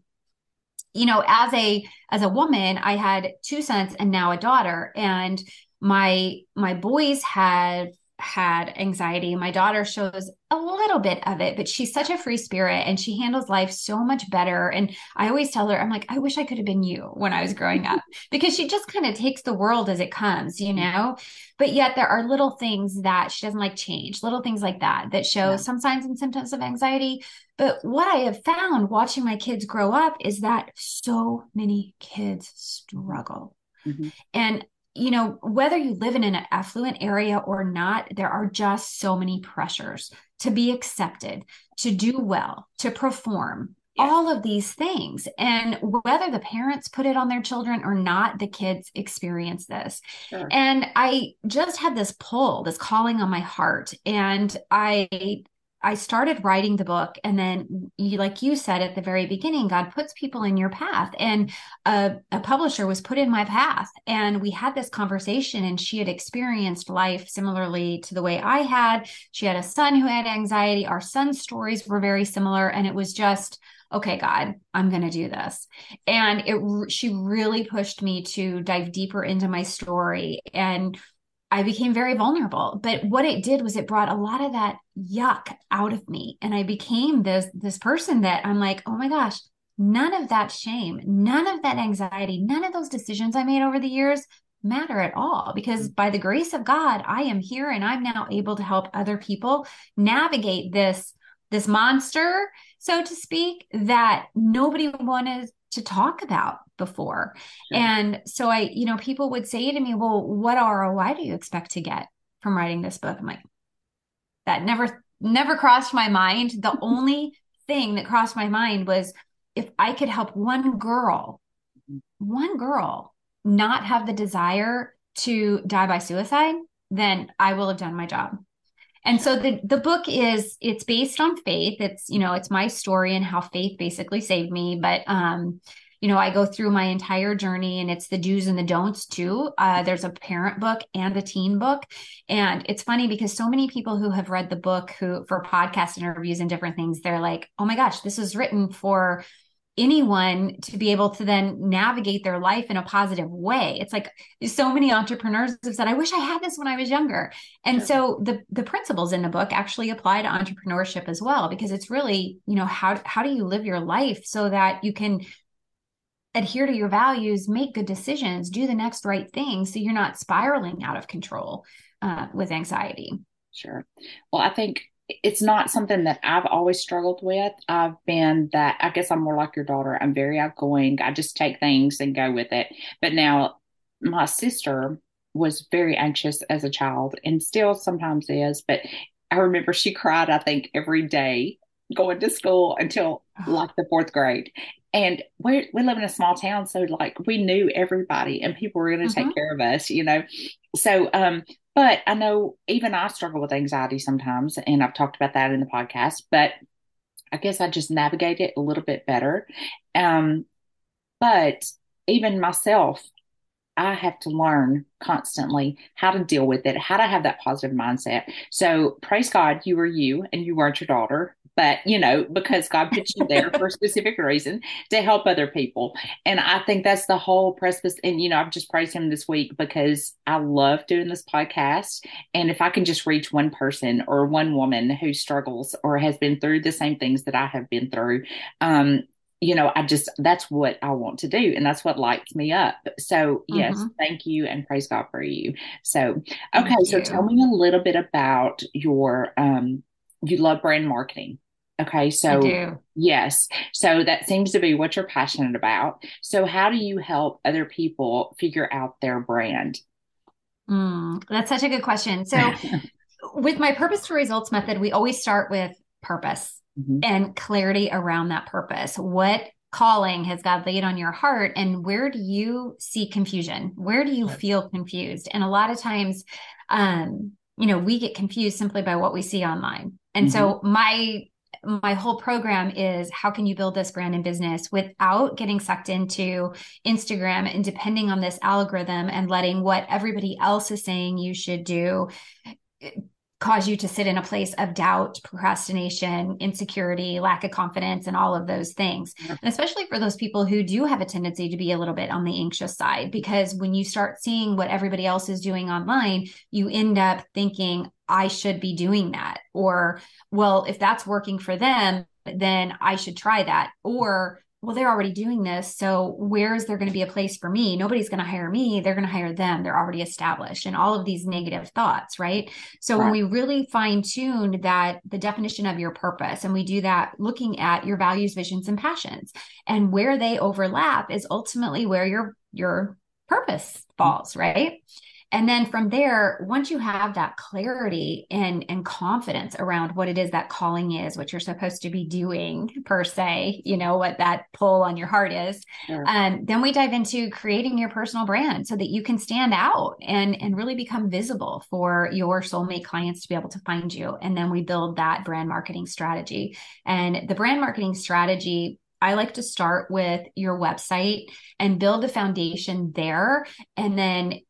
you 0.94 1.06
know, 1.06 1.24
as 1.26 1.54
a 1.54 1.86
as 2.10 2.22
a 2.22 2.30
woman, 2.30 2.78
I 2.78 2.98
had 2.98 3.32
two 3.44 3.62
sons 3.62 3.96
and 3.96 4.12
now 4.12 4.32
a 4.32 4.38
daughter. 4.38 4.92
And 4.96 5.42
my 5.80 6.38
my 6.56 6.74
boys 6.74 7.24
had 7.24 7.92
had 8.22 8.78
anxiety. 8.78 9.36
My 9.36 9.52
daughter 9.52 9.84
shows 9.84 10.32
a 10.52 10.56
little 10.56 11.00
bit 11.00 11.26
of 11.28 11.42
it, 11.42 11.58
but 11.58 11.68
she's 11.68 11.92
such 11.92 12.10
a 12.10 12.18
free 12.18 12.38
spirit 12.38 12.84
and 12.86 13.00
she 13.00 13.20
handles 13.20 13.50
life 13.50 13.72
so 13.72 14.04
much 14.04 14.30
better. 14.30 14.70
And 14.70 14.96
I 15.16 15.30
always 15.30 15.52
tell 15.52 15.68
her, 15.70 15.80
I'm 15.80 15.90
like, 15.90 16.06
I 16.08 16.20
wish 16.20 16.38
I 16.38 16.44
could 16.44 16.58
have 16.58 16.66
been 16.66 16.84
you 16.84 17.12
when 17.16 17.34
I 17.34 17.42
was 17.42 17.54
growing 17.54 17.86
up 17.86 18.00
because 18.32 18.56
she 18.56 18.68
just 18.68 18.88
kind 18.88 19.06
of 19.06 19.16
takes 19.16 19.42
the 19.42 19.54
world 19.54 19.90
as 19.90 20.00
it 20.00 20.12
comes, 20.12 20.62
you 20.62 20.74
know? 20.74 21.18
But 21.58 21.74
yet 21.74 21.96
there 21.96 22.08
are 22.08 22.28
little 22.28 22.52
things 22.52 23.02
that 23.02 23.32
she 23.32 23.46
doesn't 23.46 23.60
like 23.60 23.76
change, 23.76 24.24
little 24.24 24.42
things 24.42 24.62
like 24.62 24.82
that 24.82 25.10
that 25.12 25.26
show 25.26 25.52
yeah. 25.52 25.56
some 25.58 25.80
signs 25.80 26.06
and 26.06 26.18
symptoms 26.18 26.54
of 26.54 26.62
anxiety. 26.62 27.24
But 27.58 27.80
what 27.84 28.08
I 28.08 28.22
have 28.22 28.44
found 28.44 28.90
watching 28.90 29.26
my 29.26 29.38
kids 29.38 29.66
grow 29.66 29.92
up 29.92 30.18
is 30.20 30.42
that 30.42 30.72
so 30.76 31.46
many 31.56 31.96
kids 32.00 32.52
struggle. 32.56 33.56
Mm-hmm. 33.86 34.10
And 34.34 34.66
you 34.94 35.12
know, 35.12 35.38
whether 35.42 35.78
you 35.78 35.94
live 35.94 36.16
in 36.16 36.24
an 36.24 36.46
affluent 36.52 36.98
area 37.02 37.38
or 37.38 37.64
not, 37.64 38.08
there 38.16 38.30
are 38.30 38.46
just 38.46 39.00
so 39.00 39.16
many 39.16 39.42
pressures 39.42 40.12
to 40.40 40.52
be 40.52 40.72
accepted, 40.72 41.44
to 41.78 41.92
do 41.92 42.20
well, 42.20 42.68
to 42.80 42.92
perform, 42.92 43.76
all 44.00 44.30
of 44.30 44.42
these 44.42 44.72
things. 44.74 45.28
And 45.38 45.78
whether 45.82 46.32
the 46.32 46.40
parents 46.40 46.88
put 46.88 47.06
it 47.06 47.18
on 47.18 47.28
their 47.28 47.42
children 47.42 47.84
or 47.84 47.94
not, 47.94 48.40
the 48.40 48.48
kids 48.48 48.90
experience 48.96 49.66
this. 49.68 50.02
Sure. 50.30 50.48
And 50.50 50.88
I 50.96 51.34
just 51.46 51.78
had 51.78 51.96
this 51.96 52.14
pull, 52.20 52.64
this 52.64 52.78
calling 52.78 53.22
on 53.22 53.30
my 53.30 53.42
heart. 53.42 53.94
And 54.06 54.56
I 54.72 55.44
I 55.84 55.96
started 55.96 56.44
writing 56.44 56.76
the 56.76 56.86
book, 56.86 57.18
and 57.24 57.38
then, 57.38 57.92
you, 57.98 58.18
like 58.18 58.42
you 58.42 58.56
said 58.56 58.82
at 58.82 58.96
the 58.96 59.02
very 59.02 59.26
beginning, 59.26 59.68
God 59.68 59.92
puts 59.92 60.14
people 60.14 60.44
in 60.44 60.58
your 60.58 60.70
path, 60.70 61.14
and 61.18 61.52
a, 61.86 62.18
a, 62.32 62.40
publisher 62.40 62.86
was 62.86 63.02
put 63.02 63.18
in 63.18 63.32
my 63.32 63.46
path, 63.46 63.90
and 64.06 64.42
we 64.42 64.52
had 64.52 64.76
this 64.76 64.90
conversation, 64.90 65.64
and 65.64 65.80
she 65.80 65.98
had 65.98 66.08
experienced 66.08 66.90
life 66.90 67.28
similarly 67.30 68.00
to 68.06 68.14
the 68.14 68.22
way 68.22 68.40
I 68.40 68.60
had. 68.60 69.10
She 69.32 69.46
had 69.46 69.56
a 69.56 69.64
son 69.64 69.96
who 69.96 70.08
had 70.08 70.28
anxiety. 70.28 70.86
Our 70.86 71.02
son's 71.02 71.42
stories 71.42 71.88
were 71.88 72.00
very 72.00 72.26
similar, 72.26 72.70
and 72.70 72.86
it 72.86 72.94
was 72.94 73.14
just 73.14 73.60
okay 73.94 74.18
god 74.18 74.56
i'm 74.74 74.90
going 74.90 75.02
to 75.02 75.10
do 75.10 75.28
this 75.28 75.68
and 76.08 76.44
it 76.46 76.92
she 76.92 77.14
really 77.14 77.66
pushed 77.66 78.02
me 78.02 78.24
to 78.24 78.62
dive 78.62 78.92
deeper 78.92 79.24
into 79.24 79.48
my 79.48 79.64
story 79.64 80.40
and 80.54 80.98
I 81.52 81.64
became 81.64 81.94
very 81.94 82.16
vulnerable. 82.16 82.80
But 82.82 83.04
what 83.04 83.26
it 83.26 83.44
did 83.44 83.62
was 83.62 83.76
it 83.76 83.88
brought 83.88 84.10
a 84.10 84.16
lot 84.16 84.42
of 84.42 84.54
that 84.54 84.78
yuck 84.98 85.54
out 85.70 85.92
of 85.92 86.08
me. 86.10 86.38
And 86.42 86.56
I 86.56 86.64
became 86.64 87.24
this 87.24 87.48
this 87.54 87.78
person 87.78 88.22
that 88.22 88.46
I'm 88.46 88.60
like, 88.60 88.82
oh 88.86 88.96
my 88.98 89.10
gosh, 89.10 89.38
none 89.78 90.14
of 90.14 90.30
that 90.30 90.52
shame, 90.52 91.02
none 91.06 91.48
of 91.48 91.62
that 91.64 91.78
anxiety, 91.78 92.42
none 92.42 92.64
of 92.64 92.74
those 92.74 92.90
decisions 92.90 93.36
I 93.36 93.44
made 93.44 93.62
over 93.62 93.80
the 93.80 93.88
years 93.88 94.26
matter 94.64 95.00
at 95.00 95.14
all 95.16 95.54
because 95.56 95.90
by 95.90 96.10
the 96.10 96.20
grace 96.20 96.54
of 96.54 96.64
God, 96.64 97.04
I 97.06 97.24
am 97.24 97.40
here 97.40 97.70
and 97.70 97.84
I'm 97.84 98.04
now 98.04 98.28
able 98.32 98.56
to 98.56 98.64
help 98.64 98.88
other 98.94 99.18
people 99.18 99.68
navigate 99.98 100.72
this 100.72 101.14
this 101.50 101.68
monster, 101.68 102.50
so 102.80 103.04
to 103.04 103.14
speak, 103.14 103.68
that 103.74 104.28
nobody 104.34 104.88
wanted 104.88 105.50
to 105.72 105.84
talk 105.84 106.24
about 106.24 106.60
before. 106.82 107.36
Sure. 107.72 107.78
And 107.78 108.22
so 108.26 108.50
I, 108.50 108.62
you 108.74 108.86
know, 108.86 108.98
people 108.98 109.30
would 109.30 109.48
say 109.48 109.72
to 109.72 109.80
me, 109.80 109.94
well, 109.94 110.26
what 110.26 110.58
ROI 110.58 111.14
do 111.14 111.24
you 111.24 111.36
expect 111.36 111.72
to 111.72 111.82
get 111.82 112.08
from 112.42 112.58
writing 112.58 112.82
this 112.82 112.98
book? 112.98 113.18
I'm 113.20 113.28
like, 113.28 113.44
that 114.48 114.64
never, 114.64 115.04
never 115.22 115.56
crossed 115.56 115.94
my 115.94 116.10
mind. 116.10 116.52
The 116.52 116.76
only 116.82 117.38
thing 117.68 117.96
that 117.96 118.08
crossed 118.08 118.36
my 118.36 118.48
mind 118.48 118.88
was 118.88 119.14
if 119.56 119.70
I 119.78 119.94
could 119.94 120.10
help 120.10 120.36
one 120.36 120.80
girl, 120.80 121.40
one 122.18 122.58
girl 122.58 123.14
not 123.46 123.86
have 123.86 124.08
the 124.08 124.14
desire 124.14 124.96
to 125.18 125.62
die 125.68 125.86
by 125.88 126.00
suicide, 126.00 126.56
then 126.90 127.32
I 127.38 127.54
will 127.54 127.70
have 127.70 127.78
done 127.78 127.96
my 127.96 128.08
job. 128.08 128.38
And 129.04 129.20
so 129.20 129.36
the 129.36 129.60
the 129.64 129.78
book 129.78 130.08
is 130.08 130.58
it's 130.62 130.84
based 130.84 131.20
on 131.20 131.42
faith. 131.42 131.82
It's 131.82 132.10
you 132.10 132.20
know 132.20 132.34
it's 132.34 132.52
my 132.52 132.68
story 132.68 133.16
and 133.16 133.26
how 133.26 133.42
faith 133.42 133.78
basically 133.80 134.22
saved 134.22 134.52
me. 134.52 134.78
But 134.80 135.02
um, 135.08 135.60
you 136.02 136.08
know 136.08 136.18
I 136.18 136.32
go 136.32 136.46
through 136.46 136.72
my 136.72 136.86
entire 136.86 137.36
journey 137.36 137.80
and 137.80 137.90
it's 137.90 138.08
the 138.08 138.18
do's 138.18 138.48
and 138.48 138.58
the 138.58 138.64
don'ts 138.64 139.06
too. 139.06 139.52
Uh, 139.58 139.84
there's 139.84 140.04
a 140.04 140.10
parent 140.10 140.60
book 140.60 140.82
and 140.94 141.16
a 141.16 141.22
teen 141.22 141.60
book, 141.60 141.84
and 142.28 142.66
it's 142.68 142.84
funny 142.84 143.08
because 143.08 143.34
so 143.34 143.48
many 143.48 143.70
people 143.70 143.98
who 143.98 144.10
have 144.10 144.30
read 144.30 144.50
the 144.50 144.56
book 144.56 144.92
who 145.00 145.24
for 145.28 145.44
podcast 145.44 145.98
interviews 145.98 146.40
and 146.40 146.50
different 146.50 146.76
things, 146.76 147.02
they're 147.02 147.22
like, 147.22 147.50
oh 147.58 147.66
my 147.66 147.76
gosh, 147.76 148.02
this 148.02 148.18
was 148.18 148.36
written 148.36 148.70
for 148.72 149.24
anyone 149.78 150.58
to 150.62 150.78
be 150.78 150.92
able 150.92 151.12
to 151.12 151.24
then 151.24 151.70
navigate 151.70 152.24
their 152.24 152.40
life 152.40 152.66
in 152.70 152.76
a 152.76 152.84
positive 152.84 153.30
way. 153.32 153.78
It's 153.80 153.94
like 153.94 154.12
so 154.46 154.74
many 154.74 154.92
entrepreneurs 154.92 155.56
have 155.64 155.76
said, 155.76 155.88
I 155.88 155.94
wish 155.94 156.12
I 156.12 156.18
had 156.18 156.42
this 156.42 156.58
when 156.58 156.68
I 156.68 156.76
was 156.76 156.90
younger. 156.90 157.32
And 157.64 157.78
sure. 157.78 157.86
so 157.86 158.20
the 158.24 158.42
the 158.50 158.64
principles 158.64 159.14
in 159.14 159.22
the 159.22 159.30
book 159.30 159.54
actually 159.54 159.90
apply 159.90 160.24
to 160.24 160.28
entrepreneurship 160.28 161.08
as 161.08 161.22
well, 161.22 161.48
because 161.48 161.72
it's 161.72 161.90
really, 161.90 162.40
you 162.48 162.56
know, 162.56 162.66
how 162.66 163.00
how 163.06 163.24
do 163.24 163.30
you 163.30 163.46
live 163.46 163.66
your 163.66 163.80
life 163.80 164.26
so 164.26 164.50
that 164.50 164.84
you 164.84 164.94
can 164.94 165.22
adhere 166.34 166.66
to 166.66 166.74
your 166.74 166.88
values, 166.88 167.50
make 167.50 167.74
good 167.74 167.86
decisions, 167.86 168.50
do 168.50 168.68
the 168.68 168.76
next 168.76 169.06
right 169.06 169.32
thing 169.32 169.66
so 169.66 169.80
you're 169.80 169.94
not 169.94 170.18
spiraling 170.18 170.84
out 170.84 170.98
of 170.98 171.08
control 171.08 171.66
uh, 172.02 172.28
with 172.34 172.52
anxiety. 172.52 173.12
Sure. 173.52 173.86
Well, 174.32 174.42
I 174.42 174.50
think 174.54 174.82
it's 175.24 175.42
not 175.42 175.70
something 175.70 176.06
that 176.06 176.20
I've 176.24 176.46
always 176.46 176.80
struggled 176.80 177.20
with. 177.22 177.52
I've 177.68 177.96
been 178.06 178.50
that, 178.54 178.78
I 178.80 178.90
guess 178.92 179.12
I'm 179.12 179.22
more 179.22 179.36
like 179.36 179.56
your 179.56 179.66
daughter. 179.66 179.98
I'm 180.00 180.14
very 180.14 180.40
outgoing. 180.40 181.02
I 181.02 181.12
just 181.12 181.36
take 181.36 181.60
things 181.60 182.00
and 182.00 182.16
go 182.16 182.32
with 182.32 182.52
it. 182.52 182.68
But 183.02 183.14
now 183.14 183.58
my 184.02 184.26
sister 184.26 185.00
was 185.34 185.68
very 185.70 185.96
anxious 185.96 186.42
as 186.44 186.64
a 186.64 186.70
child 186.70 187.16
and 187.26 187.44
still 187.44 187.74
sometimes 187.74 188.30
is. 188.30 188.64
But 188.66 188.82
I 189.30 189.38
remember 189.38 189.74
she 189.74 189.94
cried, 189.94 190.30
I 190.30 190.38
think, 190.38 190.70
every 190.74 191.08
day 191.08 191.58
going 191.96 192.20
to 192.20 192.30
school 192.30 192.78
until 192.80 193.24
like 193.48 193.76
the 193.76 193.86
fourth 193.90 194.12
grade. 194.12 194.52
And 194.94 195.24
we 195.38 195.70
we 195.74 195.84
live 195.84 195.98
in 195.98 196.04
a 196.04 196.10
small 196.10 196.36
town, 196.36 196.68
so 196.68 196.82
like 196.82 197.18
we 197.26 197.44
knew 197.44 197.70
everybody, 197.74 198.42
and 198.42 198.56
people 198.56 198.82
were 198.82 198.90
going 198.90 199.08
to 199.08 199.14
mm-hmm. 199.14 199.28
take 199.28 199.36
care 199.36 199.54
of 199.54 199.62
us, 199.62 199.90
you 199.90 200.04
know. 200.04 200.24
So, 200.76 201.10
um, 201.14 201.44
but 201.76 202.00
I 202.06 202.14
know 202.14 202.58
even 202.68 202.94
I 202.94 203.08
struggle 203.08 203.40
with 203.40 203.54
anxiety 203.54 204.00
sometimes, 204.00 204.58
and 204.58 204.84
I've 204.84 204.94
talked 204.94 205.16
about 205.16 205.34
that 205.36 205.52
in 205.52 205.62
the 205.62 205.66
podcast. 205.66 206.24
But 206.30 206.52
I 207.32 207.38
guess 207.38 207.62
I 207.62 207.70
just 207.70 207.90
navigate 207.90 208.42
it 208.42 208.54
a 208.58 208.62
little 208.62 208.84
bit 208.84 209.06
better. 209.06 209.48
Um, 209.96 210.46
but 211.22 211.64
even 212.08 212.40
myself, 212.42 213.02
I 213.78 213.94
have 213.94 214.20
to 214.22 214.30
learn 214.30 214.86
constantly 215.02 215.78
how 215.96 216.12
to 216.12 216.24
deal 216.24 216.46
with 216.46 216.66
it, 216.66 216.78
how 216.78 216.98
to 216.98 217.08
have 217.08 217.24
that 217.24 217.40
positive 217.40 217.76
mindset. 217.76 218.24
So 218.50 218.98
praise 219.02 219.30
God, 219.30 219.62
you 219.66 219.78
were 219.78 219.86
you 219.86 220.26
and 220.34 220.46
you 220.46 220.56
weren't 220.56 220.82
your 220.82 220.88
daughter 220.88 221.36
but 221.62 221.86
you 221.86 222.00
know 222.00 222.26
because 222.34 222.68
god 222.68 222.90
put 222.92 223.08
you 223.16 223.28
there 223.28 223.52
for 223.52 223.68
a 223.68 223.72
specific 223.80 224.18
reason 224.18 224.60
to 224.90 225.00
help 225.00 225.28
other 225.28 225.46
people 225.46 225.94
and 226.26 226.40
i 226.40 226.60
think 226.64 226.84
that's 226.84 227.06
the 227.06 227.18
whole 227.18 227.54
precipice 227.54 227.96
and 228.04 228.20
you 228.20 228.28
know 228.28 228.38
i've 228.38 228.50
just 228.50 228.70
praised 228.70 228.94
him 228.94 229.12
this 229.12 229.28
week 229.28 229.56
because 229.58 230.16
i 230.26 230.38
love 230.38 230.86
doing 230.88 231.08
this 231.08 231.24
podcast 231.24 232.04
and 232.34 232.50
if 232.50 232.62
i 232.62 232.70
can 232.72 232.84
just 232.84 233.06
reach 233.06 233.32
one 233.32 233.52
person 233.52 234.04
or 234.08 234.26
one 234.26 234.56
woman 234.56 234.90
who 234.90 235.14
struggles 235.14 235.76
or 235.84 236.00
has 236.00 236.18
been 236.18 236.40
through 236.40 236.60
the 236.60 236.72
same 236.72 236.98
things 236.98 237.26
that 237.26 237.36
i 237.36 237.46
have 237.46 237.70
been 237.70 237.92
through 237.92 238.24
um 238.60 239.04
you 239.44 239.56
know, 239.56 239.72
I 239.76 239.82
just 239.82 240.08
that's 240.20 240.52
what 240.52 240.78
I 240.84 240.92
want 240.92 241.18
to 241.22 241.28
do, 241.28 241.54
and 241.56 241.66
that's 241.66 241.84
what 241.84 241.98
lights 241.98 242.36
me 242.36 242.52
up. 242.52 242.76
So, 243.00 243.44
yes, 243.48 243.76
mm-hmm. 243.76 243.88
thank 243.98 244.28
you 244.28 244.46
and 244.46 244.68
praise 244.68 244.86
God 244.86 245.08
for 245.10 245.20
you. 245.20 245.56
So, 245.82 246.22
okay, 246.56 246.84
so 246.84 247.02
tell 247.02 247.24
me 247.24 247.42
a 247.42 247.48
little 247.48 247.80
bit 247.80 247.96
about 247.96 248.62
your 248.76 249.34
um 249.38 249.82
you 250.24 250.38
love 250.38 250.62
brand 250.62 250.88
marketing. 250.88 251.40
Okay, 251.82 252.12
so 252.12 252.78
yes, 252.96 253.48
so 253.74 254.04
that 254.04 254.28
seems 254.28 254.52
to 254.52 254.60
be 254.60 254.74
what 254.74 254.96
you're 254.96 255.08
passionate 255.08 255.56
about. 255.56 256.04
So, 256.22 256.46
how 256.46 256.70
do 256.70 256.78
you 256.78 256.98
help 256.98 257.40
other 257.46 257.66
people 257.66 258.36
figure 258.40 258.72
out 258.72 258.96
their 259.02 259.20
brand? 259.20 259.80
Mm, 260.70 261.24
that's 261.30 261.50
such 261.50 261.64
a 261.64 261.70
good 261.70 261.82
question. 261.82 262.26
So, 262.26 262.54
with 263.34 263.58
my 263.58 263.74
purpose 263.74 264.08
to 264.08 264.14
results 264.14 264.52
method, 264.52 264.80
we 264.80 264.92
always 264.92 265.22
start 265.22 265.50
with 265.50 265.76
purpose 266.02 266.60
mm-hmm. 266.80 267.00
and 267.04 267.36
clarity 267.36 267.90
around 267.92 268.30
that 268.30 268.48
purpose. 268.48 268.98
What 268.98 269.44
calling 269.72 270.26
has 270.26 270.42
God 270.42 270.66
laid 270.66 270.84
on 270.84 270.98
your 270.98 271.12
heart? 271.12 271.54
And 271.56 271.84
where 271.86 272.12
do 272.12 272.20
you 272.20 272.76
see 272.80 273.08
confusion? 273.08 273.72
Where 273.76 274.04
do 274.04 274.12
you 274.12 274.28
feel 274.28 274.70
confused? 274.70 275.30
And 275.32 275.44
a 275.44 275.50
lot 275.50 275.70
of 275.70 275.80
times, 275.80 276.24
um, 276.70 277.32
you 277.58 277.68
know, 277.68 277.78
we 277.78 278.00
get 278.00 278.16
confused 278.16 278.58
simply 278.58 278.82
by 278.82 278.98
what 278.98 279.14
we 279.14 279.22
see 279.22 279.44
online. 279.44 279.98
And 280.14 280.28
mm-hmm. 280.28 280.38
so 280.38 280.60
my 280.64 281.26
my 281.64 281.94
whole 281.94 282.18
program 282.18 282.72
is 282.72 283.12
how 283.12 283.30
can 283.30 283.46
you 283.46 283.56
build 283.56 283.76
this 283.76 283.92
brand 283.92 284.16
and 284.16 284.24
business 284.24 284.72
without 284.72 285.38
getting 285.38 285.60
sucked 285.60 285.90
into 285.90 286.54
Instagram 286.86 287.54
and 287.54 287.64
depending 287.64 288.10
on 288.10 288.20
this 288.20 288.40
algorithm 288.42 289.10
and 289.10 289.30
letting 289.30 289.62
what 289.62 289.86
everybody 289.90 290.38
else 290.40 290.72
is 290.72 290.84
saying 290.84 291.18
you 291.18 291.34
should 291.34 291.64
do 291.64 292.08
cause 293.42 293.68
you 293.68 293.76
to 293.76 293.88
sit 293.88 294.06
in 294.06 294.20
a 294.20 294.22
place 294.22 294.54
of 294.60 294.76
doubt, 294.76 295.20
procrastination, 295.24 296.38
insecurity, 296.40 297.20
lack 297.20 297.44
of 297.44 297.50
confidence, 297.50 298.06
and 298.06 298.16
all 298.16 298.36
of 298.36 298.46
those 298.46 298.74
things. 298.74 299.14
And 299.28 299.40
especially 299.44 299.88
for 299.88 299.98
those 299.98 300.16
people 300.16 300.46
who 300.46 300.62
do 300.62 300.86
have 300.86 301.02
a 301.02 301.06
tendency 301.06 301.50
to 301.50 301.58
be 301.58 301.72
a 301.72 301.78
little 301.78 301.96
bit 301.96 302.12
on 302.12 302.24
the 302.24 302.40
anxious 302.40 302.78
side, 302.78 303.12
because 303.12 303.56
when 303.56 303.74
you 303.74 303.84
start 303.84 304.22
seeing 304.22 304.56
what 304.56 304.70
everybody 304.70 305.08
else 305.08 305.28
is 305.28 305.42
doing 305.42 305.72
online, 305.72 306.28
you 306.52 306.70
end 306.70 307.00
up 307.00 307.26
thinking, 307.34 307.90
I 308.08 308.28
should 308.28 308.60
be 308.60 308.76
doing 308.76 309.14
that. 309.14 309.40
Or, 309.54 310.00
well, 310.30 310.66
if 310.66 310.78
that's 310.78 311.08
working 311.08 311.40
for 311.40 311.58
them, 311.58 312.06
then 312.26 312.78
I 312.80 312.96
should 312.96 313.18
try 313.18 313.42
that. 313.42 313.72
Or, 313.84 314.40
well, 314.62 314.76
they're 314.76 314.90
already 314.90 315.12
doing 315.12 315.42
this. 315.42 315.76
So 315.76 316.16
where 316.20 316.54
is 316.54 316.66
there 316.66 316.78
going 316.78 316.88
to 316.90 316.94
be 316.94 317.02
a 317.02 317.08
place 317.08 317.38
for 317.38 317.50
me? 317.50 317.76
Nobody's 317.76 318.10
going 318.10 318.20
to 318.20 318.30
hire 318.30 318.50
me. 318.50 318.80
They're 318.80 318.94
going 318.94 319.08
to 319.08 319.12
hire 319.12 319.34
them. 319.34 319.64
They're 319.64 319.78
already 319.78 320.04
established 320.04 320.68
and 320.68 320.76
all 320.76 320.94
of 320.94 321.04
these 321.04 321.26
negative 321.26 321.70
thoughts, 321.70 322.20
right? 322.20 322.50
So 322.80 322.98
right. 322.98 323.06
when 323.06 323.12
we 323.12 323.24
really 323.24 323.68
fine 323.72 324.04
tune 324.04 324.62
that 324.62 325.02
the 325.04 325.18
definition 325.18 325.66
of 325.66 325.80
your 325.80 325.92
purpose 325.92 326.44
and 326.44 326.54
we 326.54 326.64
do 326.64 326.82
that 326.82 327.14
looking 327.18 327.60
at 327.60 327.86
your 327.86 327.98
values, 327.98 328.36
visions 328.36 328.68
and 328.68 328.78
passions 328.78 329.34
and 329.66 329.92
where 329.92 330.20
they 330.20 330.38
overlap 330.38 331.10
is 331.10 331.26
ultimately 331.32 331.88
where 331.88 332.06
your, 332.06 332.36
your 332.54 332.98
purpose 333.28 333.78
mm. 333.78 333.98
falls, 333.98 334.36
right? 334.36 334.84
And 335.32 335.48
then 335.48 335.66
from 335.66 335.90
there 335.90 336.44
once 336.48 336.70
you 336.70 336.78
have 336.78 337.16
that 337.16 337.38
clarity 337.38 338.28
and 338.30 338.66
and 338.70 338.86
confidence 338.86 339.56
around 339.58 339.96
what 339.96 340.08
it 340.08 340.18
is 340.18 340.32
that 340.32 340.50
calling 340.50 340.92
is 340.92 341.18
what 341.18 341.32
you're 341.32 341.40
supposed 341.40 341.82
to 341.82 341.90
be 341.90 342.06
doing 342.06 342.70
per 342.86 343.04
se 343.04 343.62
you 343.66 343.78
know 343.78 343.98
what 343.98 344.18
that 344.18 344.46
pull 344.54 344.84
on 344.84 344.98
your 344.98 345.08
heart 345.08 345.32
is 345.32 345.64
sure. 345.88 346.04
um, 346.08 346.44
then 346.46 346.62
we 346.62 346.72
dive 346.72 346.94
into 346.94 347.30
creating 347.30 347.78
your 347.78 347.90
personal 347.90 348.26
brand 348.26 348.68
so 348.68 348.76
that 348.76 348.90
you 348.90 349.04
can 349.04 349.18
stand 349.18 349.54
out 349.54 349.96
and 350.02 350.40
and 350.42 350.58
really 350.58 350.76
become 350.76 351.10
visible 351.10 351.64
for 351.70 352.10
your 352.12 352.42
soulmate 352.42 352.84
clients 352.84 353.22
to 353.22 353.30
be 353.30 353.36
able 353.36 353.50
to 353.50 353.60
find 353.60 353.94
you 353.94 354.16
and 354.22 354.36
then 354.36 354.50
we 354.50 354.64
build 354.64 354.98
that 354.98 355.26
brand 355.26 355.48
marketing 355.48 355.86
strategy 355.86 356.58
and 356.86 357.30
the 357.30 357.36
brand 357.36 357.60
marketing 357.60 357.94
strategy 357.94 358.78
I 359.04 359.16
like 359.16 359.34
to 359.34 359.44
start 359.44 359.90
with 359.90 360.28
your 360.36 360.60
website 360.60 361.26
and 361.60 361.80
build 361.80 362.06
a 362.06 362.08
foundation 362.08 362.92
there. 362.96 363.48
And 363.76 363.98
then 363.98 364.42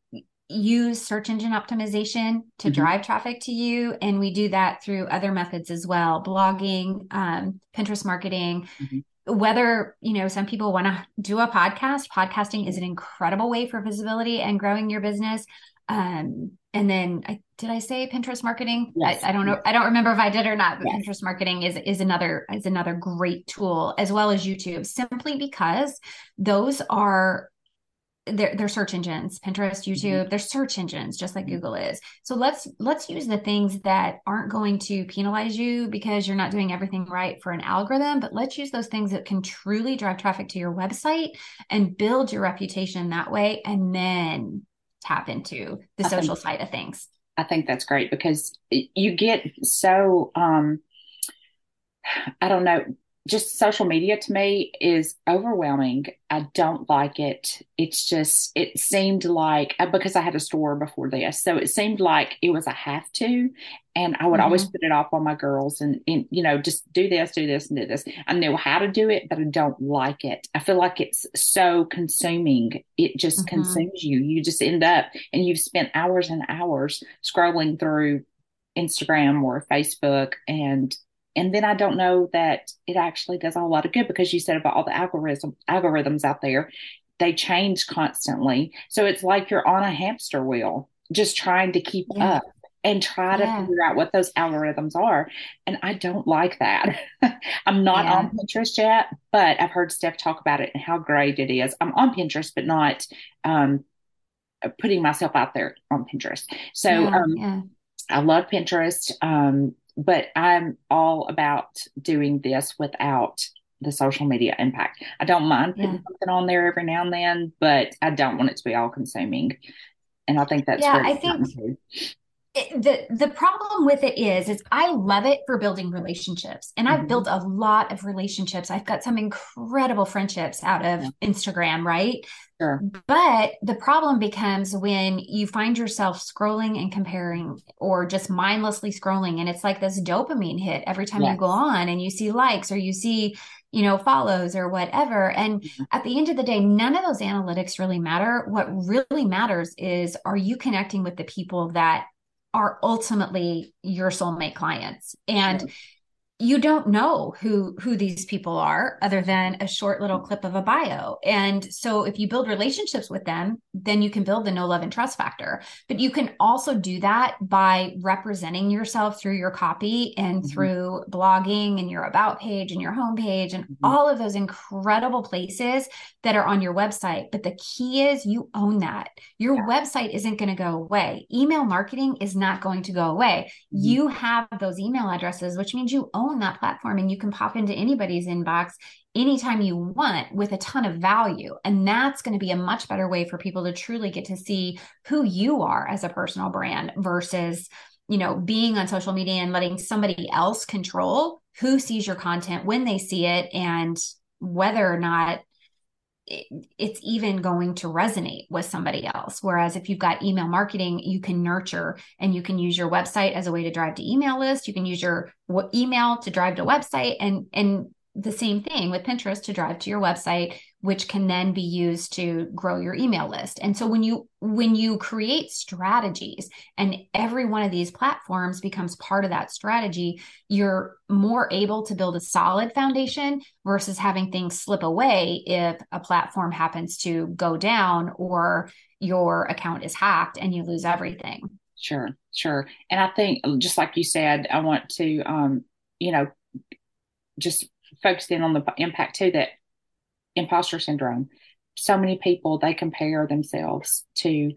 use 0.48 1.00
search 1.00 1.30
engine 1.30 1.52
optimization 1.52 2.42
to 2.58 2.68
mm-hmm. 2.68 2.80
drive 2.80 3.02
traffic 3.02 3.40
to 3.42 3.52
you. 3.52 3.94
And 4.00 4.18
we 4.18 4.32
do 4.32 4.48
that 4.50 4.82
through 4.82 5.06
other 5.06 5.32
methods 5.32 5.70
as 5.70 5.86
well 5.86 6.22
blogging, 6.22 7.06
um, 7.12 7.60
Pinterest 7.76 8.04
marketing. 8.04 8.68
Mm-hmm. 8.80 8.98
Whether, 9.24 9.96
you 10.00 10.14
know, 10.14 10.26
some 10.26 10.46
people 10.46 10.72
want 10.72 10.86
to 10.86 11.06
do 11.20 11.38
a 11.38 11.46
podcast, 11.46 12.08
podcasting 12.08 12.68
is 12.68 12.76
an 12.76 12.82
incredible 12.82 13.48
way 13.48 13.68
for 13.68 13.80
visibility 13.80 14.40
and 14.40 14.58
growing 14.58 14.90
your 14.90 15.00
business. 15.00 15.46
Um, 15.88 16.52
and 16.74 16.88
then 16.88 17.22
I 17.26 17.40
did 17.58 17.70
I 17.70 17.78
say 17.78 18.08
Pinterest 18.12 18.42
marketing? 18.42 18.92
Yes. 18.96 19.22
I, 19.22 19.28
I, 19.28 19.32
don't 19.32 19.46
know. 19.46 19.60
I 19.64 19.72
don't 19.72 19.84
remember 19.84 20.10
if 20.10 20.18
I 20.18 20.30
did 20.30 20.46
or 20.46 20.56
not, 20.56 20.78
but 20.78 20.88
yes. 20.88 21.06
Pinterest 21.06 21.22
marketing 21.22 21.62
is 21.62 21.76
is 21.76 22.00
another 22.00 22.46
is 22.52 22.66
another 22.66 22.94
great 22.94 23.46
tool 23.46 23.94
as 23.98 24.10
well 24.10 24.30
as 24.30 24.46
YouTube, 24.46 24.86
simply 24.86 25.36
because 25.36 26.00
those 26.38 26.80
are 26.88 27.50
they're, 28.26 28.54
they're 28.54 28.68
search 28.68 28.94
engines 28.94 29.38
pinterest 29.40 29.82
mm-hmm. 29.82 29.92
youtube 29.92 30.20
mm-hmm. 30.20 30.28
they're 30.28 30.38
search 30.38 30.78
engines 30.78 31.16
just 31.16 31.34
like 31.34 31.46
mm-hmm. 31.46 31.56
google 31.56 31.74
is 31.74 32.00
so 32.22 32.34
let's 32.34 32.68
let's 32.78 33.08
use 33.08 33.26
the 33.26 33.38
things 33.38 33.80
that 33.80 34.18
aren't 34.26 34.50
going 34.50 34.78
to 34.78 35.04
penalize 35.06 35.56
you 35.56 35.88
because 35.88 36.26
you're 36.26 36.36
not 36.36 36.50
doing 36.50 36.72
everything 36.72 37.04
right 37.06 37.42
for 37.42 37.52
an 37.52 37.60
algorithm 37.60 38.20
but 38.20 38.32
let's 38.32 38.56
use 38.56 38.70
those 38.70 38.86
things 38.86 39.10
that 39.10 39.24
can 39.24 39.42
truly 39.42 39.96
drive 39.96 40.18
traffic 40.18 40.48
to 40.48 40.58
your 40.58 40.72
website 40.72 41.30
and 41.68 41.96
build 41.96 42.32
your 42.32 42.42
reputation 42.42 43.10
that 43.10 43.30
way 43.30 43.60
and 43.64 43.94
then 43.94 44.64
tap 45.02 45.28
into 45.28 45.78
the 45.96 46.04
social 46.04 46.36
think, 46.36 46.38
side 46.38 46.60
of 46.60 46.70
things 46.70 47.08
i 47.36 47.42
think 47.42 47.66
that's 47.66 47.84
great 47.84 48.10
because 48.10 48.56
you 48.70 49.16
get 49.16 49.44
so 49.62 50.30
um 50.36 50.78
i 52.40 52.48
don't 52.48 52.64
know 52.64 52.84
just 53.28 53.56
social 53.56 53.86
media 53.86 54.18
to 54.18 54.32
me 54.32 54.72
is 54.80 55.14
overwhelming. 55.28 56.06
I 56.28 56.48
don't 56.54 56.88
like 56.90 57.20
it. 57.20 57.62
It's 57.78 58.04
just, 58.04 58.50
it 58.56 58.78
seemed 58.78 59.24
like, 59.24 59.76
uh, 59.78 59.86
because 59.86 60.16
I 60.16 60.22
had 60.22 60.34
a 60.34 60.40
store 60.40 60.74
before 60.74 61.08
this, 61.08 61.40
so 61.40 61.56
it 61.56 61.70
seemed 61.70 62.00
like 62.00 62.36
it 62.42 62.50
was 62.50 62.66
a 62.66 62.72
have 62.72 63.10
to. 63.12 63.50
And 63.94 64.16
I 64.18 64.26
would 64.26 64.38
mm-hmm. 64.38 64.44
always 64.44 64.64
put 64.64 64.82
it 64.82 64.90
off 64.90 65.12
on 65.12 65.22
my 65.22 65.36
girls 65.36 65.80
and, 65.80 66.00
and, 66.08 66.24
you 66.30 66.42
know, 66.42 66.58
just 66.58 66.90
do 66.92 67.08
this, 67.08 67.30
do 67.30 67.46
this, 67.46 67.68
and 67.68 67.78
do 67.78 67.86
this. 67.86 68.04
I 68.26 68.32
know 68.32 68.56
how 68.56 68.80
to 68.80 68.88
do 68.88 69.08
it, 69.08 69.28
but 69.28 69.38
I 69.38 69.44
don't 69.44 69.80
like 69.80 70.24
it. 70.24 70.48
I 70.54 70.58
feel 70.58 70.76
like 70.76 71.00
it's 71.00 71.26
so 71.36 71.84
consuming. 71.84 72.82
It 72.96 73.18
just 73.18 73.40
mm-hmm. 73.40 73.54
consumes 73.54 74.02
you. 74.02 74.18
You 74.18 74.42
just 74.42 74.62
end 74.62 74.82
up 74.82 75.06
and 75.32 75.46
you've 75.46 75.60
spent 75.60 75.90
hours 75.94 76.28
and 76.28 76.42
hours 76.48 77.04
scrolling 77.22 77.78
through 77.78 78.24
Instagram 78.76 79.42
or 79.42 79.66
Facebook 79.70 80.32
and 80.48 80.96
and 81.34 81.54
then 81.54 81.64
I 81.64 81.74
don't 81.74 81.96
know 81.96 82.28
that 82.32 82.70
it 82.86 82.96
actually 82.96 83.38
does 83.38 83.56
a 83.56 83.60
whole 83.60 83.70
lot 83.70 83.86
of 83.86 83.92
good 83.92 84.08
because 84.08 84.32
you 84.32 84.40
said 84.40 84.56
about 84.56 84.74
all 84.74 84.84
the 84.84 84.96
algorithm 84.96 85.56
algorithms 85.68 86.24
out 86.24 86.40
there, 86.42 86.70
they 87.18 87.32
change 87.32 87.86
constantly. 87.86 88.72
So 88.88 89.06
it's 89.06 89.22
like 89.22 89.50
you're 89.50 89.66
on 89.66 89.82
a 89.82 89.90
hamster 89.90 90.44
wheel, 90.44 90.88
just 91.10 91.36
trying 91.36 91.72
to 91.72 91.80
keep 91.80 92.06
yeah. 92.14 92.34
up 92.34 92.42
and 92.84 93.02
try 93.02 93.36
to 93.36 93.44
yeah. 93.44 93.60
figure 93.60 93.82
out 93.84 93.96
what 93.96 94.12
those 94.12 94.32
algorithms 94.32 94.96
are. 94.96 95.28
And 95.66 95.78
I 95.82 95.94
don't 95.94 96.26
like 96.26 96.58
that. 96.58 96.98
I'm 97.66 97.84
not 97.84 98.04
yeah. 98.04 98.14
on 98.14 98.30
Pinterest 98.30 98.76
yet, 98.76 99.06
but 99.30 99.60
I've 99.60 99.70
heard 99.70 99.92
Steph 99.92 100.16
talk 100.16 100.40
about 100.40 100.60
it 100.60 100.70
and 100.74 100.82
how 100.82 100.98
great 100.98 101.38
it 101.38 101.52
is. 101.52 101.74
I'm 101.80 101.94
on 101.94 102.14
Pinterest, 102.14 102.52
but 102.54 102.66
not 102.66 103.06
um, 103.44 103.84
putting 104.80 105.02
myself 105.02 105.32
out 105.34 105.54
there 105.54 105.76
on 105.90 106.06
Pinterest. 106.12 106.44
So 106.74 107.06
um, 107.06 107.70
I 108.10 108.20
love 108.20 108.46
Pinterest. 108.52 109.12
Um, 109.22 109.74
but 109.96 110.26
I'm 110.36 110.78
all 110.90 111.26
about 111.28 111.78
doing 112.00 112.40
this 112.40 112.74
without 112.78 113.44
the 113.80 113.92
social 113.92 114.26
media 114.26 114.54
impact. 114.58 115.02
I 115.20 115.24
don't 115.24 115.44
mind 115.44 115.74
putting 115.74 115.94
yeah. 115.94 116.00
something 116.08 116.28
on 116.28 116.46
there 116.46 116.66
every 116.66 116.84
now 116.84 117.02
and 117.02 117.12
then, 117.12 117.52
but 117.60 117.94
I 118.00 118.10
don't 118.10 118.38
want 118.38 118.50
it 118.50 118.56
to 118.58 118.64
be 118.64 118.74
all 118.74 118.88
consuming. 118.88 119.56
And 120.28 120.38
I 120.38 120.44
think 120.44 120.66
that's 120.66 120.82
yeah. 120.82 121.02
I 121.04 121.16
think 121.16 121.78
it, 122.54 122.82
the 122.82 123.06
the 123.16 123.28
problem 123.28 123.86
with 123.86 124.04
it 124.04 124.18
is 124.18 124.48
is 124.50 124.62
I 124.70 124.92
love 124.92 125.24
it 125.24 125.40
for 125.46 125.58
building 125.58 125.90
relationships, 125.90 126.72
and 126.76 126.86
mm-hmm. 126.86 127.02
I've 127.02 127.08
built 127.08 127.26
a 127.26 127.38
lot 127.38 127.92
of 127.92 128.04
relationships. 128.04 128.70
I've 128.70 128.84
got 128.84 129.02
some 129.02 129.16
incredible 129.16 130.04
friendships 130.04 130.62
out 130.62 130.84
of 130.84 131.02
yeah. 131.02 131.10
Instagram, 131.22 131.84
right? 131.84 132.16
Sure. 132.60 132.82
But 133.08 133.54
the 133.62 133.74
problem 133.76 134.18
becomes 134.18 134.76
when 134.76 135.18
you 135.18 135.46
find 135.46 135.76
yourself 135.76 136.22
scrolling 136.22 136.78
and 136.78 136.92
comparing 136.92 137.58
or 137.78 138.06
just 138.06 138.30
mindlessly 138.30 138.92
scrolling. 138.92 139.40
And 139.40 139.48
it's 139.48 139.64
like 139.64 139.80
this 139.80 140.00
dopamine 140.00 140.60
hit 140.60 140.84
every 140.86 141.06
time 141.06 141.22
yes. 141.22 141.32
you 141.32 141.38
go 141.38 141.46
on 141.46 141.88
and 141.88 142.00
you 142.00 142.08
see 142.08 142.30
likes 142.30 142.70
or 142.70 142.76
you 142.76 142.92
see, 142.92 143.34
you 143.72 143.82
know, 143.82 143.98
follows 143.98 144.54
or 144.54 144.68
whatever. 144.68 145.32
And 145.32 145.60
mm-hmm. 145.62 145.82
at 145.90 146.04
the 146.04 146.16
end 146.16 146.28
of 146.28 146.36
the 146.36 146.44
day, 146.44 146.60
none 146.60 146.94
of 146.94 147.04
those 147.04 147.20
analytics 147.20 147.80
really 147.80 147.98
matter. 147.98 148.44
What 148.46 148.68
really 148.70 149.24
matters 149.24 149.74
is 149.76 150.16
are 150.24 150.36
you 150.36 150.56
connecting 150.56 151.02
with 151.02 151.16
the 151.16 151.24
people 151.24 151.72
that 151.72 152.06
are 152.54 152.78
ultimately 152.82 153.74
your 153.82 154.10
soulmate 154.10 154.54
clients? 154.54 155.16
And 155.26 155.70
you 156.42 156.58
don't 156.58 156.88
know 156.88 157.32
who 157.40 157.76
who 157.80 157.96
these 157.96 158.24
people 158.24 158.56
are 158.56 158.98
other 159.00 159.22
than 159.22 159.56
a 159.60 159.68
short 159.68 160.00
little 160.00 160.18
clip 160.18 160.44
of 160.44 160.56
a 160.56 160.62
bio 160.62 161.16
and 161.24 161.72
so 161.72 162.02
if 162.04 162.18
you 162.18 162.26
build 162.26 162.48
relationships 162.48 163.08
with 163.08 163.24
them 163.24 163.62
then 163.74 164.02
you 164.02 164.10
can 164.10 164.24
build 164.24 164.44
the 164.44 164.50
no 164.50 164.66
love 164.66 164.82
and 164.82 164.90
trust 164.90 165.16
factor 165.16 165.62
but 165.86 166.00
you 166.00 166.10
can 166.10 166.34
also 166.40 166.74
do 166.74 166.98
that 166.98 167.36
by 167.40 167.94
representing 168.00 168.70
yourself 168.70 169.20
through 169.20 169.36
your 169.36 169.52
copy 169.52 170.14
and 170.16 170.38
mm-hmm. 170.38 170.48
through 170.48 171.04
blogging 171.10 171.78
and 171.78 171.88
your 171.88 172.04
about 172.04 172.40
page 172.40 172.72
and 172.72 172.80
your 172.80 172.92
homepage 172.92 173.54
and 173.54 173.64
mm-hmm. 173.64 173.84
all 173.84 174.08
of 174.08 174.18
those 174.18 174.34
incredible 174.34 175.22
places 175.22 175.86
that 176.24 176.34
are 176.34 176.46
on 176.46 176.60
your 176.60 176.74
website 176.74 177.26
but 177.30 177.44
the 177.44 177.56
key 177.56 178.02
is 178.02 178.26
you 178.26 178.50
own 178.52 178.78
that 178.78 179.10
your 179.38 179.54
yeah. 179.54 179.66
website 179.66 180.12
isn't 180.12 180.40
going 180.40 180.48
to 180.48 180.60
go 180.60 180.72
away 180.72 181.24
email 181.32 181.64
marketing 181.64 182.16
is 182.16 182.34
not 182.34 182.60
going 182.60 182.82
to 182.82 182.92
go 182.92 183.10
away 183.10 183.48
mm-hmm. 183.72 183.84
you 183.84 184.08
have 184.08 184.48
those 184.58 184.80
email 184.80 185.08
addresses 185.08 185.56
which 185.56 185.72
means 185.72 185.92
you 185.92 186.10
own 186.12 186.31
that 186.40 186.58
platform 186.58 186.98
and 186.98 187.10
you 187.10 187.18
can 187.18 187.30
pop 187.30 187.56
into 187.56 187.72
anybody's 187.72 188.26
inbox 188.26 188.72
anytime 189.14 189.60
you 189.60 189.76
want 189.76 190.34
with 190.34 190.52
a 190.52 190.58
ton 190.58 190.84
of 190.84 190.96
value. 190.96 191.54
And 191.64 191.86
that's 191.86 192.22
going 192.22 192.38
to 192.38 192.44
be 192.44 192.50
a 192.50 192.56
much 192.56 192.88
better 192.88 193.08
way 193.08 193.28
for 193.28 193.38
people 193.38 193.64
to 193.64 193.72
truly 193.72 194.10
get 194.10 194.26
to 194.26 194.36
see 194.36 194.78
who 195.06 195.24
you 195.24 195.62
are 195.62 195.86
as 195.88 196.04
a 196.04 196.08
personal 196.08 196.50
brand 196.50 196.92
versus 196.96 197.68
you 198.08 198.18
know, 198.18 198.34
being 198.36 198.76
on 198.76 198.88
social 198.88 199.12
media 199.12 199.34
and 199.34 199.52
letting 199.52 199.78
somebody 199.78 200.28
else 200.30 200.64
control 200.66 201.40
who 201.60 201.78
sees 201.78 202.06
your 202.06 202.16
content, 202.16 202.64
when 202.64 202.84
they 202.84 202.98
see 202.98 203.26
it, 203.26 203.48
and 203.54 203.96
whether 204.38 204.86
or 204.86 204.98
not 204.98 205.40
it's 206.26 207.00
even 207.02 207.42
going 207.42 207.74
to 207.74 207.88
resonate 207.88 208.46
with 208.48 208.64
somebody 208.64 209.06
else. 209.06 209.42
Whereas 209.42 209.76
if 209.76 209.88
you've 209.88 209.98
got 209.98 210.22
email 210.22 210.46
marketing, 210.46 211.00
you 211.00 211.20
can 211.20 211.42
nurture 211.42 211.98
and 212.18 212.34
you 212.34 212.42
can 212.42 212.58
use 212.58 212.78
your 212.78 212.90
website 212.90 213.32
as 213.32 213.46
a 213.46 213.52
way 213.52 213.64
to 213.64 213.70
drive 213.70 213.96
to 213.96 214.08
email 214.08 214.38
list. 214.38 214.68
You 214.68 214.74
can 214.74 214.86
use 214.86 215.02
your 215.02 215.32
email 215.74 216.18
to 216.18 216.30
drive 216.30 216.56
to 216.56 216.64
website 216.64 217.16
and, 217.18 217.46
and 217.52 217.86
the 218.14 218.32
same 218.32 218.62
thing 218.62 218.90
with 218.90 219.02
Pinterest 219.02 219.44
to 219.44 219.52
drive 219.52 219.80
to 219.80 219.90
your 219.90 220.00
website 220.00 220.58
which 220.82 221.08
can 221.08 221.26
then 221.26 221.52
be 221.52 221.62
used 221.62 222.12
to 222.14 222.48
grow 222.54 222.78
your 222.78 222.94
email 222.94 223.28
list. 223.28 223.58
And 223.62 223.76
so 223.76 223.86
when 223.86 224.02
you 224.02 224.28
when 224.40 224.74
you 224.74 224.98
create 224.98 225.50
strategies 225.50 226.50
and 226.76 226.96
every 227.14 227.46
one 227.46 227.62
of 227.62 227.70
these 227.70 227.90
platforms 227.90 228.60
becomes 228.60 228.96
part 228.96 229.24
of 229.24 229.30
that 229.30 229.50
strategy, 229.50 230.20
you're 230.48 230.96
more 231.08 231.48
able 231.50 231.86
to 231.86 231.94
build 231.94 232.16
a 232.16 232.20
solid 232.20 232.74
foundation 232.74 233.40
versus 233.64 233.96
having 233.96 234.30
things 234.30 234.60
slip 234.60 234.82
away 234.82 235.42
if 235.46 235.80
a 235.92 236.00
platform 236.00 236.52
happens 236.52 236.98
to 236.98 237.28
go 237.28 237.56
down 237.56 238.12
or 238.16 238.70
your 239.00 239.44
account 239.44 239.84
is 239.84 239.94
hacked 239.94 240.36
and 240.38 240.54
you 240.54 240.64
lose 240.64 240.84
everything. 240.84 241.40
Sure, 241.80 242.10
sure. 242.32 242.68
And 242.90 243.00
I 243.00 243.08
think 243.08 243.44
just 243.58 243.78
like 243.78 243.96
you 243.96 244.04
said, 244.04 244.46
I 244.50 244.60
want 244.60 244.88
to 244.90 245.22
um, 245.22 245.64
you 246.02 246.10
know, 246.10 246.26
just 247.38 247.64
focus 248.02 248.26
in 248.30 248.42
on 248.42 248.52
the 248.52 248.64
impact 248.76 249.16
too 249.16 249.30
that 249.30 249.50
imposter 250.36 250.78
syndrome. 250.78 251.28
So 251.76 251.96
many 251.96 252.18
people 252.22 252.58
they 252.58 252.74
compare 252.74 253.26
themselves 253.26 254.04
to 254.16 254.52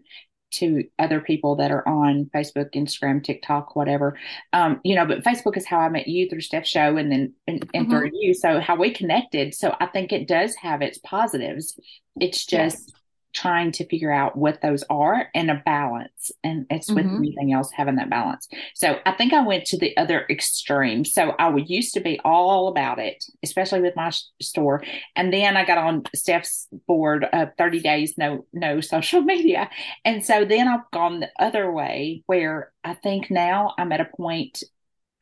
to 0.52 0.84
other 0.98 1.20
people 1.20 1.56
that 1.56 1.70
are 1.70 1.86
on 1.86 2.30
Facebook, 2.34 2.72
Instagram, 2.74 3.22
TikTok, 3.22 3.74
whatever. 3.74 4.16
Um, 4.52 4.80
you 4.84 4.94
know, 4.94 5.04
but 5.04 5.24
Facebook 5.24 5.56
is 5.56 5.66
how 5.66 5.78
I 5.78 5.88
met 5.88 6.06
you 6.08 6.28
through 6.28 6.40
Steph 6.40 6.66
Show 6.66 6.96
and 6.96 7.10
then 7.10 7.34
and, 7.46 7.68
and 7.74 7.86
mm-hmm. 7.86 7.90
through 7.90 8.10
you. 8.14 8.32
So 8.32 8.60
how 8.60 8.76
we 8.76 8.90
connected. 8.92 9.54
So 9.54 9.74
I 9.80 9.86
think 9.86 10.12
it 10.12 10.28
does 10.28 10.54
have 10.56 10.82
its 10.82 10.98
positives. 10.98 11.78
It's 12.20 12.46
just 12.46 12.95
trying 13.36 13.70
to 13.70 13.86
figure 13.86 14.10
out 14.10 14.36
what 14.36 14.62
those 14.62 14.82
are 14.88 15.28
and 15.34 15.50
a 15.50 15.62
balance. 15.66 16.32
And 16.42 16.64
it's 16.70 16.90
with 16.90 17.04
mm-hmm. 17.04 17.16
anything 17.16 17.52
else 17.52 17.70
having 17.70 17.96
that 17.96 18.08
balance. 18.08 18.48
So 18.74 18.98
I 19.04 19.12
think 19.12 19.34
I 19.34 19.46
went 19.46 19.66
to 19.66 19.78
the 19.78 19.94
other 19.98 20.24
extreme. 20.30 21.04
So 21.04 21.34
I 21.38 21.50
would 21.50 21.68
used 21.68 21.92
to 21.94 22.00
be 22.00 22.18
all 22.24 22.68
about 22.68 22.98
it, 22.98 23.22
especially 23.44 23.82
with 23.82 23.94
my 23.94 24.10
store. 24.40 24.82
And 25.14 25.32
then 25.32 25.54
I 25.56 25.66
got 25.66 25.76
on 25.76 26.04
Steph's 26.14 26.66
board 26.88 27.26
of 27.30 27.50
30 27.58 27.80
days, 27.80 28.14
no, 28.16 28.46
no 28.54 28.80
social 28.96 29.20
media. 29.20 29.68
And 30.04 30.24
so 30.24 30.46
then 30.46 30.66
I've 30.66 30.90
gone 30.90 31.20
the 31.20 31.30
other 31.38 31.70
way 31.70 32.22
where 32.26 32.72
I 32.82 32.94
think 32.94 33.30
now 33.30 33.74
I'm 33.76 33.92
at 33.92 34.00
a 34.00 34.16
point 34.16 34.62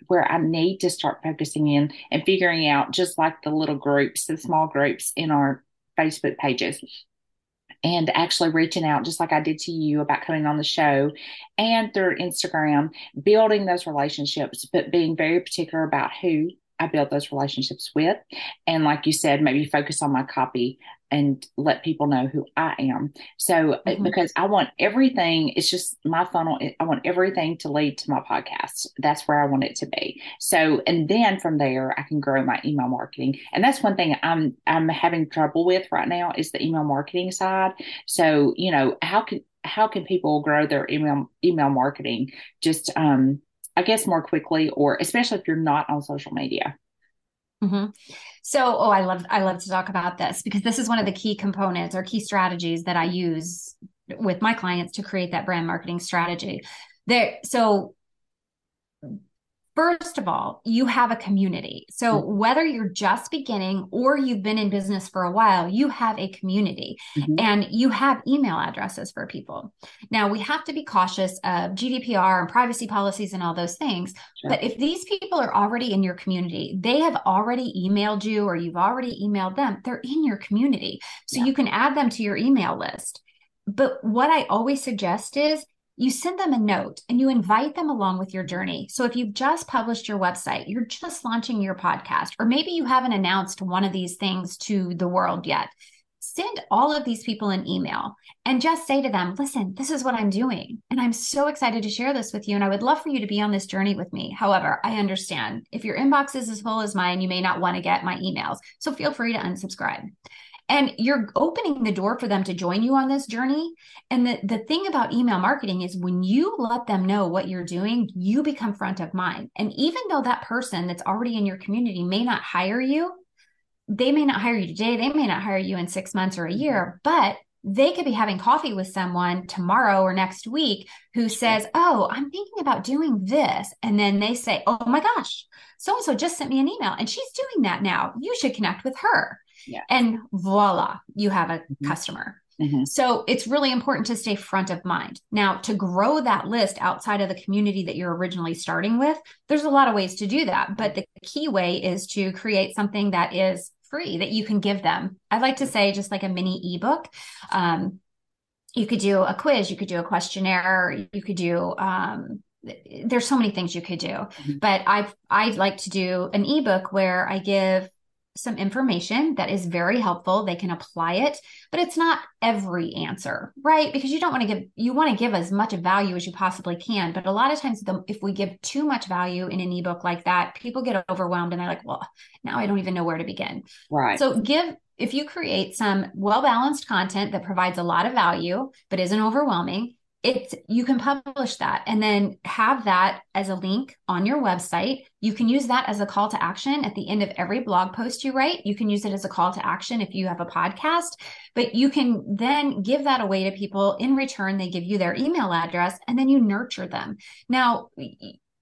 where 0.07 0.31
I 0.31 0.39
need 0.39 0.79
to 0.79 0.91
start 0.91 1.23
focusing 1.25 1.67
in 1.67 1.91
and 2.13 2.23
figuring 2.25 2.69
out 2.69 2.93
just 2.93 3.19
like 3.19 3.43
the 3.43 3.51
little 3.51 3.75
groups, 3.75 4.27
the 4.27 4.37
small 4.37 4.69
groups 4.69 5.13
in 5.17 5.33
our 5.33 5.65
Facebook 5.99 6.37
pages 6.37 6.85
and 7.85 8.11
actually 8.17 8.49
reaching 8.49 8.85
out 8.85 9.05
just 9.05 9.21
like 9.21 9.33
I 9.33 9.41
did 9.41 9.59
to 9.61 9.73
you 9.73 10.01
about 10.01 10.23
coming 10.23 10.47
on 10.47 10.57
the 10.57 10.65
show 10.65 11.13
and 11.59 11.93
through 11.93 12.17
Instagram, 12.17 12.91
building 13.23 13.67
those 13.67 13.87
relationships, 13.87 14.65
but 14.73 14.91
being 14.91 15.17
very 15.17 15.41
particular 15.41 15.85
about 15.85 16.11
who 16.21 16.49
I 16.79 16.87
build 16.89 17.11
those 17.11 17.33
relationships 17.33 17.91
with. 17.95 18.17
And 18.67 18.85
like 18.85 19.07
you 19.07 19.13
said, 19.13 19.43
maybe 19.43 19.65
focus 19.65 20.03
on 20.03 20.13
my 20.13 20.25
copy 20.25 20.79
and 21.11 21.47
let 21.57 21.85
people 21.85 22.09
know 22.09 22.27
who 22.27 22.45
I 22.57 22.75
am. 22.79 23.13
So, 23.37 23.75
uh, 23.75 23.79
mm-hmm. 23.87 24.03
because 24.03 24.33
I 24.37 24.47
want 24.47 24.71
everything, 24.81 25.51
it's 25.51 25.71
just 25.71 25.97
my 26.05 26.25
funnel, 26.25 26.59
I 26.81 26.85
want 26.85 27.03
everything 27.05 27.57
to 27.59 27.71
lead 27.71 27.99
to 27.99 28.11
my 28.11 28.21
podcast. 28.21 28.89
That's 28.99 29.29
where 29.29 29.41
I 29.41 29.47
want 29.47 29.63
it 29.63 29.77
to 29.77 29.87
be. 29.87 30.21
So, 30.41 30.83
and 30.89 31.09
then 31.09 31.39
from 31.39 31.59
there, 31.59 31.95
I 31.99 32.03
can 32.03 32.19
grow 32.19 32.43
my 32.45 32.61
email 32.65 32.89
marketing. 32.89 33.39
And 33.53 33.63
that's 33.63 33.83
one 33.83 33.95
thing 33.95 34.17
I'm, 34.25 34.57
I'm 34.67 34.89
having 34.89 35.31
trouble 35.31 35.65
with 35.65 35.87
right 35.93 36.09
now 36.09 36.33
is 36.37 36.51
the 36.51 36.63
email 36.63 36.85
marketing 36.85 37.31
side. 37.31 37.73
So, 38.07 38.53
you 38.57 38.73
know, 38.73 38.97
how 39.01 39.23
can, 39.23 39.41
how 39.63 39.89
can 39.89 40.05
people 40.05 40.43
grow 40.43 40.67
their 40.67 40.87
email 40.91 41.31
email 41.43 41.71
marketing 41.71 42.31
just 42.61 42.91
um 42.97 43.41
I 43.77 43.83
guess 43.83 44.07
more 44.07 44.23
quickly 44.23 44.71
or 44.71 44.97
especially 45.01 45.39
if 45.39 45.49
you're 45.49 45.57
not 45.57 45.89
on 45.91 46.03
social 46.03 46.33
media? 46.33 46.77
Mm-hmm. 47.63 47.87
So, 48.43 48.77
oh, 48.77 48.91
I 48.91 49.05
love 49.05 49.25
I 49.31 49.43
love 49.43 49.63
to 49.63 49.71
talk 49.71 49.89
about 49.89 50.19
this 50.19 50.43
because 50.43 50.63
this 50.63 50.79
is 50.79 50.89
one 50.89 50.99
of 50.99 51.07
the 51.07 51.13
key 51.13 51.35
components 51.35 51.95
or 51.95 52.03
key 52.03 52.21
strategies 52.21 52.85
that 52.85 52.97
I 52.97 53.05
use 53.05 53.75
with 54.19 54.43
my 54.43 54.53
clients 54.53 54.93
to 54.95 55.03
create 55.03 55.33
that 55.33 55.47
brand 55.47 55.67
marketing 55.67 55.99
strategy. 55.99 56.63
There, 57.07 57.39
so 57.45 57.95
First 59.75 60.19
of 60.19 60.29
all, 60.29 60.63
you 60.65 60.87
have 60.87 61.11
a 61.11 61.17
community. 61.17 61.87
So 61.91 62.15
mm-hmm. 62.15 62.37
whether 62.37 62.65
you're 62.65 62.89
just 62.89 63.31
beginning 63.31 63.89
or 63.91 64.17
you've 64.17 64.43
been 64.43 64.59
in 64.59 64.71
business 64.71 65.09
for 65.09 65.25
a 65.25 65.33
while, 65.33 65.69
you 65.69 65.89
have 65.89 66.19
a 66.19 66.29
community 66.29 66.97
mm-hmm. 67.19 67.35
and 67.39 67.67
you 67.71 67.89
have 67.89 68.23
email 68.27 68.57
addresses 68.57 69.11
for 69.11 69.27
people. 69.27 69.73
Now 70.11 70.29
we 70.29 70.39
have 70.41 70.65
to 70.65 70.73
be 70.73 70.85
cautious 70.85 71.33
of 71.43 71.73
GDPR 71.73 72.41
and 72.41 72.49
privacy 72.49 72.87
policies 72.87 73.33
and 73.33 73.43
all 73.43 73.55
those 73.55 73.77
things. 73.77 74.15
Sure. 74.41 74.51
But 74.51 74.63
if 74.63 74.79
these 74.79 75.05
people 75.05 75.41
are 75.41 75.55
already 75.55 75.93
in 75.93 76.05
your 76.05 76.15
community, 76.15 76.79
they 76.81 77.01
have 77.01 77.17
already 77.27 77.73
emailed 77.77 78.23
you 78.23 78.45
or 78.45 78.55
you've 78.55 78.77
already 78.77 79.21
emailed 79.25 79.57
them, 79.57 79.79
they're 79.85 80.01
in 80.05 80.25
your 80.25 80.37
community. 80.37 81.01
So 81.27 81.39
yeah. 81.39 81.47
you 81.47 81.53
can 81.53 81.67
add 81.69 81.97
them 81.97 82.11
to 82.11 82.23
your 82.23 82.37
email 82.37 82.79
list. 82.79 83.23
But 83.67 84.05
what 84.05 84.31
I 84.31 84.45
always 84.45 84.83
suggest 84.83 85.37
is 85.37 85.65
you 85.97 86.11
send 86.11 86.39
them 86.39 86.53
a 86.53 86.59
note 86.59 87.01
and 87.09 87.21
you 87.21 87.29
invite 87.29 87.77
them 87.77 87.89
along 87.89 88.19
with 88.19 88.35
your 88.35 88.43
journey. 88.43 88.89
So 88.91 89.05
if 89.05 89.15
you've 89.15 89.35
just 89.35 89.69
published 89.69 90.09
your 90.09 90.19
website, 90.19 90.65
you're 90.67 90.87
just 90.87 91.25
launching 91.25 91.63
your 91.63 91.77
podcast, 91.77 92.33
or 92.39 92.47
maybe 92.47 92.73
you 92.73 92.85
haven't 92.85 93.13
announced 93.13 93.63
one 93.63 93.85
of 93.85 93.93
these 93.93 94.17
things 94.17 94.57
to 94.59 94.95
the 94.95 95.09
world 95.09 95.47
yet, 95.47 95.69
send 96.35 96.61
all 96.71 96.93
of 96.93 97.05
these 97.05 97.23
people 97.23 97.51
an 97.51 97.67
email 97.67 98.17
and 98.45 98.61
just 98.61 98.87
say 98.87 99.01
to 99.01 99.09
them, 99.09 99.35
listen, 99.39 99.75
this 99.77 99.91
is 99.91 100.03
what 100.03 100.15
I'm 100.15 100.31
doing. 100.31 100.83
And 100.91 101.01
I'm 101.01 101.13
so 101.13 101.47
excited 101.47 101.83
to 101.83 101.89
share 101.89 102.13
this 102.13 102.33
with 102.33 102.49
you. 102.49 102.55
And 102.57 102.65
I 102.65 102.69
would 102.69 102.83
love 102.83 103.03
for 103.03 103.09
you 103.09 103.21
to 103.21 103.27
be 103.27 103.41
on 103.41 103.53
this 103.53 103.67
journey 103.67 103.95
with 103.95 104.13
me. 104.13 104.35
However, 104.37 104.81
I 104.85 104.97
understand 104.97 105.67
if 105.71 105.85
your 105.85 105.97
inbox 105.97 106.35
is 106.35 106.49
as 106.49 106.61
full 106.61 106.81
as 106.81 106.95
mine, 106.95 107.21
you 107.21 107.29
may 107.29 107.41
not 107.41 107.61
want 107.61 107.77
to 107.77 107.83
get 107.83 108.05
my 108.05 108.17
emails. 108.17 108.59
So 108.79 108.93
feel 108.93 109.13
free 109.13 109.33
to 109.33 109.39
unsubscribe 109.39 110.09
and 110.69 110.93
you're 110.97 111.29
opening 111.37 111.83
the 111.83 111.93
door 111.93 112.19
for 112.19 112.27
them 112.27 112.43
to 112.45 112.55
join 112.55 112.83
you 112.83 112.95
on 112.95 113.09
this 113.09 113.27
journey 113.27 113.75
and 114.11 114.27
the, 114.27 114.39
the 114.45 114.59
thing 114.59 114.87
about 114.87 115.13
email 115.13 115.39
marketing 115.39 115.83
is 115.83 115.97
when 115.97 116.23
you 116.23 116.55
let 116.59 116.87
them 116.87 117.05
know 117.05 117.27
what 117.27 117.49
you're 117.49 117.65
doing 117.65 118.09
you 118.15 118.43
become 118.43 118.75
front 118.75 119.01
of 119.01 119.13
mind 119.13 119.51
and 119.57 119.73
even 119.75 120.01
though 120.09 120.23
that 120.23 120.43
person 120.43 120.87
that's 120.87 121.03
already 121.03 121.37
in 121.37 121.47
your 121.47 121.59
community 121.59 122.03
may 122.03 122.25
not 122.25 122.43
hire 122.43 122.81
you 122.81 123.13
they 123.89 124.13
may 124.13 124.25
not 124.25 124.41
hire 124.41 124.57
you 124.57 124.69
today 124.69 124.97
they 124.97 125.13
may 125.13 125.27
not 125.27 125.43
hire 125.43 125.59
you 125.59 125.77
in 125.77 125.89
six 125.89 126.15
months 126.15 126.39
or 126.39 126.47
a 126.47 126.53
year 126.53 127.01
but 127.05 127.37
they 127.65 127.93
could 127.93 128.05
be 128.05 128.13
having 128.13 128.39
coffee 128.39 128.75
with 128.75 128.89
someone 128.89 129.47
tomorrow 129.47 130.03
or 130.03 130.13
next 130.13 130.47
week 130.47 130.87
who 131.15 131.31
says, 131.31 131.67
Oh, 131.75 132.07
I'm 132.11 132.31
thinking 132.31 132.61
about 132.61 132.85
doing 132.85 133.25
this. 133.25 133.73
And 133.83 133.99
then 133.99 134.21
they 134.21 134.35
say, 134.35 134.63
Oh 134.67 134.85
my 134.87 135.01
gosh, 135.01 135.47
so 135.79 135.97
and 135.97 136.05
so 136.05 136.15
just 136.15 136.37
sent 136.37 136.51
me 136.51 136.61
an 136.61 136.69
email 136.69 136.93
and 136.93 137.09
she's 137.09 137.31
doing 137.33 137.63
that 137.63 137.83
now. 137.83 138.15
You 138.21 138.37
should 138.37 138.55
connect 138.55 138.85
with 138.85 138.97
her. 138.99 139.41
Yeah. 139.67 139.81
And 139.89 140.19
voila, 140.31 140.99
you 141.15 141.31
have 141.31 141.51
a 141.51 141.59
mm-hmm. 141.59 141.89
customer. 141.89 142.43
Mm-hmm. 142.61 142.85
So 142.85 143.25
it's 143.27 143.47
really 143.47 143.73
important 143.73 144.07
to 144.07 144.17
stay 144.17 144.37
front 144.37 144.71
of 144.71 144.85
mind. 144.85 145.21
Now, 145.33 145.57
to 145.57 145.75
grow 145.75 146.21
that 146.21 146.47
list 146.47 146.77
outside 146.81 147.21
of 147.21 147.29
the 147.29 147.41
community 147.43 147.85
that 147.87 147.97
you're 147.97 148.15
originally 148.15 148.55
starting 148.55 148.99
with, 148.99 149.19
there's 149.49 149.65
a 149.65 149.71
lot 149.71 149.89
of 149.89 149.95
ways 149.95 150.17
to 150.17 150.27
do 150.27 150.45
that. 150.45 150.77
But 150.77 150.95
the 150.95 151.05
key 151.23 151.49
way 151.49 151.83
is 151.83 152.07
to 152.09 152.31
create 152.33 152.77
something 152.77 153.11
that 153.11 153.35
is 153.35 153.73
free 153.95 154.19
that 154.19 154.33
you 154.33 154.45
can 154.45 154.59
give 154.59 154.83
them. 154.83 155.17
I'd 155.31 155.43
like 155.43 155.59
to 155.59 155.69
say 155.69 155.93
just 155.93 156.11
like 156.11 156.25
a 156.25 156.29
mini 156.29 156.75
ebook. 156.75 157.07
Um, 157.53 158.01
you 158.75 158.89
could 158.89 158.99
do 158.99 159.23
a 159.23 159.35
quiz, 159.35 159.71
you 159.71 159.77
could 159.77 159.87
do 159.87 160.01
a 160.01 160.03
questionnaire, 160.03 161.07
you 161.13 161.23
could 161.23 161.37
do 161.37 161.77
um, 161.79 162.43
there's 163.05 163.27
so 163.27 163.37
many 163.37 163.51
things 163.51 163.75
you 163.75 163.83
could 163.83 163.99
do 163.99 164.09
mm-hmm. 164.09 164.57
but 164.59 164.81
i 164.87 165.07
i 165.29 165.51
like 165.51 165.77
to 165.77 165.91
do 165.91 166.31
an 166.33 166.47
ebook 166.47 166.93
where 166.93 167.29
i 167.29 167.39
give 167.39 167.91
some 168.37 168.59
information 168.59 169.37
that 169.37 169.51
is 169.51 169.67
very 169.67 170.01
helpful. 170.01 170.45
They 170.45 170.57
can 170.57 170.71
apply 170.71 171.15
it, 171.15 171.39
but 171.71 171.81
it's 171.81 171.97
not 171.97 172.19
every 172.43 172.93
answer, 172.95 173.53
right? 173.63 173.93
Because 173.93 174.11
you 174.11 174.19
don't 174.19 174.33
want 174.33 174.43
to 174.43 174.49
give, 174.49 174.65
you 174.75 174.93
want 174.93 175.11
to 175.11 175.17
give 175.17 175.35
as 175.35 175.53
much 175.53 175.73
value 175.73 176.17
as 176.17 176.27
you 176.27 176.33
possibly 176.33 176.77
can. 176.77 177.13
But 177.13 177.27
a 177.27 177.33
lot 177.33 177.53
of 177.53 177.61
times, 177.61 177.81
the, 177.83 178.03
if 178.09 178.23
we 178.23 178.33
give 178.33 178.61
too 178.61 178.85
much 178.85 179.07
value 179.07 179.47
in 179.47 179.61
an 179.61 179.73
ebook 179.73 180.03
like 180.03 180.25
that, 180.25 180.57
people 180.57 180.83
get 180.83 181.05
overwhelmed 181.09 181.53
and 181.53 181.61
they're 181.61 181.69
like, 181.69 181.87
well, 181.87 182.07
now 182.43 182.59
I 182.59 182.67
don't 182.67 182.79
even 182.79 182.95
know 182.95 183.05
where 183.05 183.19
to 183.19 183.25
begin. 183.25 183.63
Right. 183.91 184.19
So 184.19 184.41
give, 184.41 184.75
if 184.99 185.15
you 185.15 185.27
create 185.27 185.77
some 185.77 186.07
well 186.15 186.43
balanced 186.43 186.89
content 186.89 187.33
that 187.33 187.45
provides 187.45 187.79
a 187.79 187.83
lot 187.83 188.07
of 188.07 188.13
value, 188.13 188.71
but 188.91 189.01
isn't 189.01 189.21
overwhelming, 189.21 189.95
it's 190.25 190.55
you 190.69 190.85
can 190.85 190.99
publish 190.99 191.57
that 191.57 191.83
and 191.87 192.03
then 192.03 192.39
have 192.45 192.87
that 192.87 193.21
as 193.35 193.51
a 193.51 193.55
link 193.55 193.95
on 194.09 194.25
your 194.25 194.43
website. 194.43 195.05
You 195.21 195.35
can 195.35 195.49
use 195.49 195.67
that 195.67 195.89
as 195.89 196.01
a 196.01 196.07
call 196.07 196.29
to 196.31 196.43
action 196.43 196.85
at 196.85 196.95
the 196.95 197.09
end 197.09 197.23
of 197.23 197.31
every 197.37 197.61
blog 197.61 197.93
post 197.93 198.25
you 198.25 198.33
write. 198.33 198.65
You 198.65 198.75
can 198.75 198.89
use 198.89 199.05
it 199.05 199.13
as 199.13 199.25
a 199.25 199.29
call 199.29 199.53
to 199.53 199.65
action 199.65 200.01
if 200.01 200.15
you 200.15 200.27
have 200.27 200.41
a 200.41 200.47
podcast 200.47 201.11
but 201.55 201.75
you 201.75 201.89
can 201.89 202.37
then 202.37 202.83
give 202.83 203.05
that 203.05 203.21
away 203.21 203.45
to 203.45 203.57
people. 203.57 203.97
In 204.01 204.17
return 204.17 204.59
they 204.59 204.71
give 204.71 204.85
you 204.85 204.99
their 204.99 205.15
email 205.15 205.53
address 205.53 205.99
and 206.09 206.19
then 206.19 206.29
you 206.29 206.41
nurture 206.41 206.87
them. 206.87 207.17
Now 207.49 207.91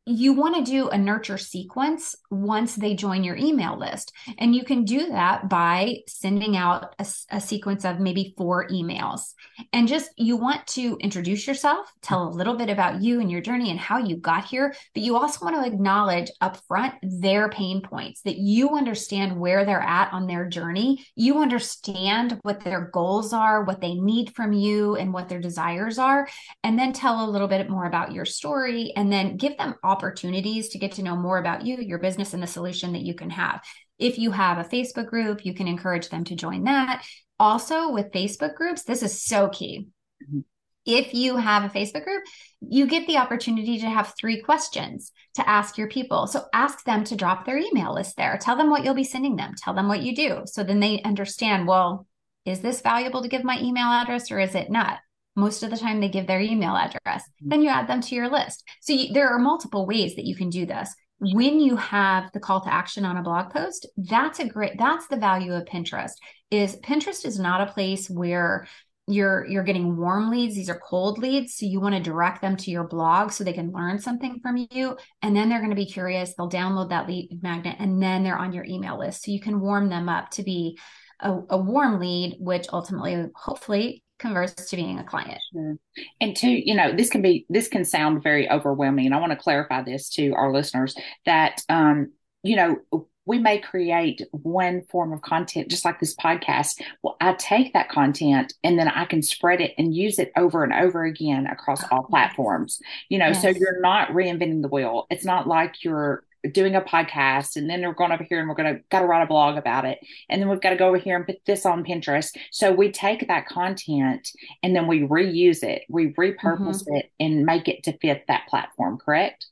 you 0.05 0.33
want 0.33 0.57
to 0.57 0.69
do 0.69 0.89
a 0.89 0.99
nurture 0.99 1.39
sequence 1.39 2.17
once 2.29 2.75
they 2.75 2.95
join 2.95 3.23
your 3.23 3.37
email 3.37 3.79
list. 3.79 4.13
And 4.39 4.55
you 4.55 4.65
can 4.65 4.85
do 4.85 5.07
that 5.11 5.49
by 5.49 5.99
sending 6.09 6.57
out 6.57 6.95
a, 6.99 7.07
a, 7.31 7.41
sequence 7.41 7.85
of 7.85 8.01
maybe 8.01 8.35
four 8.37 8.67
emails. 8.69 9.35
And 9.73 9.87
just 9.87 10.11
you 10.17 10.37
want 10.37 10.67
to 10.69 10.97
introduce 11.01 11.47
yourself, 11.47 11.87
tell 12.03 12.27
a 12.27 12.35
little 12.35 12.57
bit 12.57 12.69
about 12.69 13.01
you 13.01 13.21
and 13.21 13.31
your 13.31 13.41
journey 13.41 13.71
and 13.71 13.79
how 13.79 13.99
you 13.99 14.17
got 14.17 14.45
here. 14.45 14.75
But 14.93 15.05
you 15.05 15.17
also 15.17 15.45
want 15.45 15.57
to 15.57 15.71
acknowledge 15.73 16.31
upfront 16.43 16.95
their 17.03 17.49
pain 17.49 17.81
points, 17.81 18.23
that 18.23 18.39
you 18.39 18.71
understand 18.71 19.39
where 19.39 19.65
they're 19.65 19.81
at 19.81 20.13
on 20.13 20.27
their 20.27 20.49
journey. 20.49 21.07
You 21.15 21.43
understand 21.43 22.41
what 22.43 22.65
their 22.65 22.91
goals 22.93 23.33
are, 23.33 23.65
what 23.65 23.81
they 23.81 23.95
need 23.95 24.35
from 24.35 24.53
you, 24.53 24.97
and 24.97 25.13
what 25.13 25.29
their 25.29 25.41
desires 25.41 25.99
are. 25.99 26.29
And 26.65 26.77
then 26.77 26.93
tell 26.93 27.25
a 27.25 27.31
little 27.31 27.49
bit 27.49 27.71
more 27.71 27.85
about 27.85 28.13
your 28.13 28.25
story 28.25 28.93
and 28.97 29.13
then 29.13 29.37
give 29.37 29.57
them 29.57 29.75
opportunities 29.93 30.71
to 30.71 30.79
get 30.79 30.93
to 30.93 31.03
know 31.03 31.17
more 31.17 31.39
about 31.39 31.65
you, 31.67 31.77
your 31.77 31.99
business, 31.99 32.33
and 32.33 32.43
the 32.43 32.47
solution 32.47 32.93
that 32.95 33.03
you 33.03 33.15
can 33.15 33.31
have. 33.31 33.63
If 33.99 34.19
you 34.19 34.31
have 34.31 34.59
a 34.59 34.69
Facebook 34.69 35.09
group, 35.09 35.45
you 35.45 35.55
can 35.55 35.69
encourage 35.69 36.09
them 36.09 36.25
to 36.25 36.35
join 36.35 36.65
that. 36.65 37.05
Also, 37.39 37.91
with 37.91 38.13
Facebook 38.13 38.55
groups, 38.55 38.83
this 38.85 39.03
is 39.03 39.23
so 39.23 39.49
key. 39.49 39.89
Mm-hmm. 40.23 40.41
If 40.85 41.15
you 41.15 41.37
have 41.37 41.63
a 41.63 41.69
Facebook 41.69 42.05
group, 42.05 42.25
you 42.61 42.87
get 42.87 43.07
the 43.07 43.19
opportunity 43.19 43.79
to 43.79 43.87
have 43.89 44.15
three 44.19 44.41
questions 44.41 45.13
to 45.35 45.49
ask 45.49 45.79
your 45.79 45.89
people. 45.89 46.27
So 46.27 46.43
ask 46.53 46.85
them 46.85 47.05
to 47.05 47.17
drop 47.17 47.45
their 47.45 47.59
email 47.59 47.95
list 47.95 48.17
there. 48.17 48.37
Tell 48.41 48.57
them 48.57 48.71
what 48.71 48.83
you'll 48.83 48.95
be 48.95 49.05
sending 49.05 49.37
them. 49.37 49.55
Tell 49.57 49.75
them 49.75 49.87
what 49.87 50.03
you 50.03 50.17
do. 50.17 50.43
So 50.47 50.65
then 50.65 50.81
they 50.81 51.03
understand, 51.03 51.69
well, 51.69 52.07
is 52.45 52.61
this 52.61 52.81
valuable 52.81 53.23
to 53.23 53.29
give 53.29 53.45
my 53.45 53.61
email 53.61 53.87
address 53.87 54.33
or 54.33 54.41
is 54.41 54.57
it 54.57 54.71
not? 54.71 54.99
Most 55.37 55.63
of 55.63 55.71
the 55.71 55.77
time 55.77 56.01
they 56.01 56.09
give 56.09 56.27
their 56.27 56.41
email 56.41 56.77
address 56.77 57.23
mm-hmm. 57.23 57.49
then 57.49 57.63
you 57.63 57.69
add 57.69 57.89
them 57.89 58.01
to 58.01 58.15
your 58.15 58.29
list. 58.29 58.65
So 58.81 58.93
you, 58.93 59.13
there 59.13 59.29
are 59.29 59.39
multiple 59.39 59.87
ways 59.87 60.17
that 60.17 60.27
you 60.27 60.37
can 60.37 60.51
do 60.51 60.67
this. 60.67 60.95
When 61.19 61.61
you 61.61 61.77
have 61.77 62.33
the 62.33 62.41
call 62.41 62.61
to 62.63 62.73
action 62.73 63.05
on 63.05 63.17
a 63.17 63.23
blog 63.23 63.53
post 63.53 63.87
that's 63.97 64.41
a 64.41 64.49
great 64.49 64.79
that's 64.79 65.07
the 65.07 65.17
value 65.17 65.53
of 65.53 65.65
pinterest 65.65 66.15
is 66.51 66.77
pinterest 66.77 67.25
is 67.25 67.39
not 67.39 67.67
a 67.67 67.73
place 67.73 68.11
where 68.11 68.67
you're 69.09 69.45
you're 69.47 69.65
getting 69.65 69.97
warm 69.97 70.31
leads. 70.31 70.55
These 70.55 70.71
are 70.71 70.79
cold 70.79 71.19
leads. 71.19 71.57
So 71.57 71.67
you 71.67 71.81
want 71.81 71.95
to 71.95 72.01
direct 72.01 72.41
them 72.41 72.57
to 72.59 72.71
your 72.71 72.87
blog 72.87 73.33
so 73.33 73.43
they 73.43 73.53
can 73.53 73.73
learn 73.73 73.99
something 73.99 74.39
from 74.41 74.67
you. 74.71 74.97
And 75.23 75.35
then 75.35 75.49
they're 75.49 75.59
going 75.59 75.71
to 75.71 75.77
be 75.77 75.87
curious. 75.87 76.35
They'll 76.35 76.51
download 76.51 76.91
that 76.91 77.09
lead 77.09 77.41
magnet 77.43 77.77
and 77.79 78.01
then 78.03 78.23
they're 78.23 78.39
on 78.39 78.53
your 78.53 78.65
email 78.65 78.99
list. 78.99 79.25
So 79.25 79.33
you 79.33 79.41
can 79.41 79.61
warm 79.61 79.89
them 79.89 80.09
up 80.09 80.31
to 80.33 80.43
be 80.43 80.79
a, 81.21 81.33
a 81.51 81.59
warm 81.59 81.99
lead 81.99 82.37
which 82.39 82.67
ultimately 82.73 83.27
hopefully 83.35 84.03
converts 84.23 84.71
to 84.71 84.77
being 84.77 84.99
a 84.99 85.05
client. 85.05 85.41
Sure. 85.53 85.77
And 86.21 86.35
to, 86.37 86.49
you 86.49 86.75
know, 86.75 86.93
this 86.93 87.11
can 87.11 87.21
be, 87.21 87.45
this 87.51 87.69
can 87.69 87.85
sound 87.85 88.23
very 88.23 88.51
overwhelming. 88.51 89.07
And 89.07 89.15
I 89.15 89.19
want 89.19 89.33
to 89.33 89.37
clarify 89.37 89.83
this 89.83 90.09
to 90.11 90.33
our 90.33 90.53
listeners 90.53 90.95
that, 91.27 91.61
um, 91.69 92.13
you 92.43 92.57
know, 92.57 93.07
we 93.25 93.39
may 93.39 93.59
create 93.59 94.23
one 94.33 94.83
form 94.91 95.13
of 95.13 95.23
content, 95.23 95.69
just 95.69 95.85
like 95.85 96.01
this 96.01 96.17
podcast. 96.17 96.81
Well, 97.03 97.17
I 97.21 97.35
take 97.35 97.73
that 97.73 97.89
content 97.89 98.53
and 98.65 98.79
then 98.79 98.89
I 98.89 99.05
can 99.05 99.23
spread 99.23 99.61
it 99.61 99.75
and 99.79 99.95
use 99.95 100.19
it 100.19 100.33
over 100.37 100.65
and 100.65 100.73
over 100.73 101.05
again 101.05 101.47
across 101.47 101.85
all 101.91 102.05
platforms. 102.05 102.81
You 103.09 103.19
know, 103.19 103.29
yes. 103.29 103.43
so 103.43 103.49
you're 103.49 103.81
not 103.81 104.09
reinventing 104.09 104.63
the 104.63 104.69
wheel. 104.69 105.07
It's 105.11 105.25
not 105.25 105.47
like 105.47 105.85
you're 105.85 106.25
doing 106.51 106.75
a 106.75 106.81
podcast 106.81 107.57
and 107.57 107.71
then 107.71 107.83
we're 107.83 107.95
going 107.95 108.13
over 108.13 108.25
here 108.25 108.41
and 108.41 108.49
we're 108.49 108.55
going 108.55 108.75
to 108.75 108.81
got 108.91 109.01
to 109.01 109.07
write 109.07 109.23
a 109.23 109.27
blog 109.27 109.57
about 109.57 109.85
it 109.85 109.99
and 110.29 110.41
then 110.41 110.49
we've 110.49 110.61
got 110.61 110.71
to 110.71 110.77
go 110.77 110.89
over 110.89 110.99
here 110.99 111.17
and 111.17 111.27
put 111.27 111.37
this 111.47 111.65
on 111.65 111.85
pinterest 111.85 112.37
so 112.51 112.73
we 112.73 112.91
take 112.91 113.29
that 113.29 113.47
content 113.47 114.29
and 114.63 114.75
then 114.75 114.87
we 114.87 115.01
reuse 115.01 115.63
it 115.63 115.83
we 115.89 116.13
repurpose 116.15 116.85
mm-hmm. 116.85 116.97
it 116.97 117.13
and 117.21 117.47
make 117.47 117.69
it 117.69 117.85
to 117.85 117.97
fit 117.99 118.25
that 118.27 118.47
platform 118.49 118.99
correct 118.99 119.47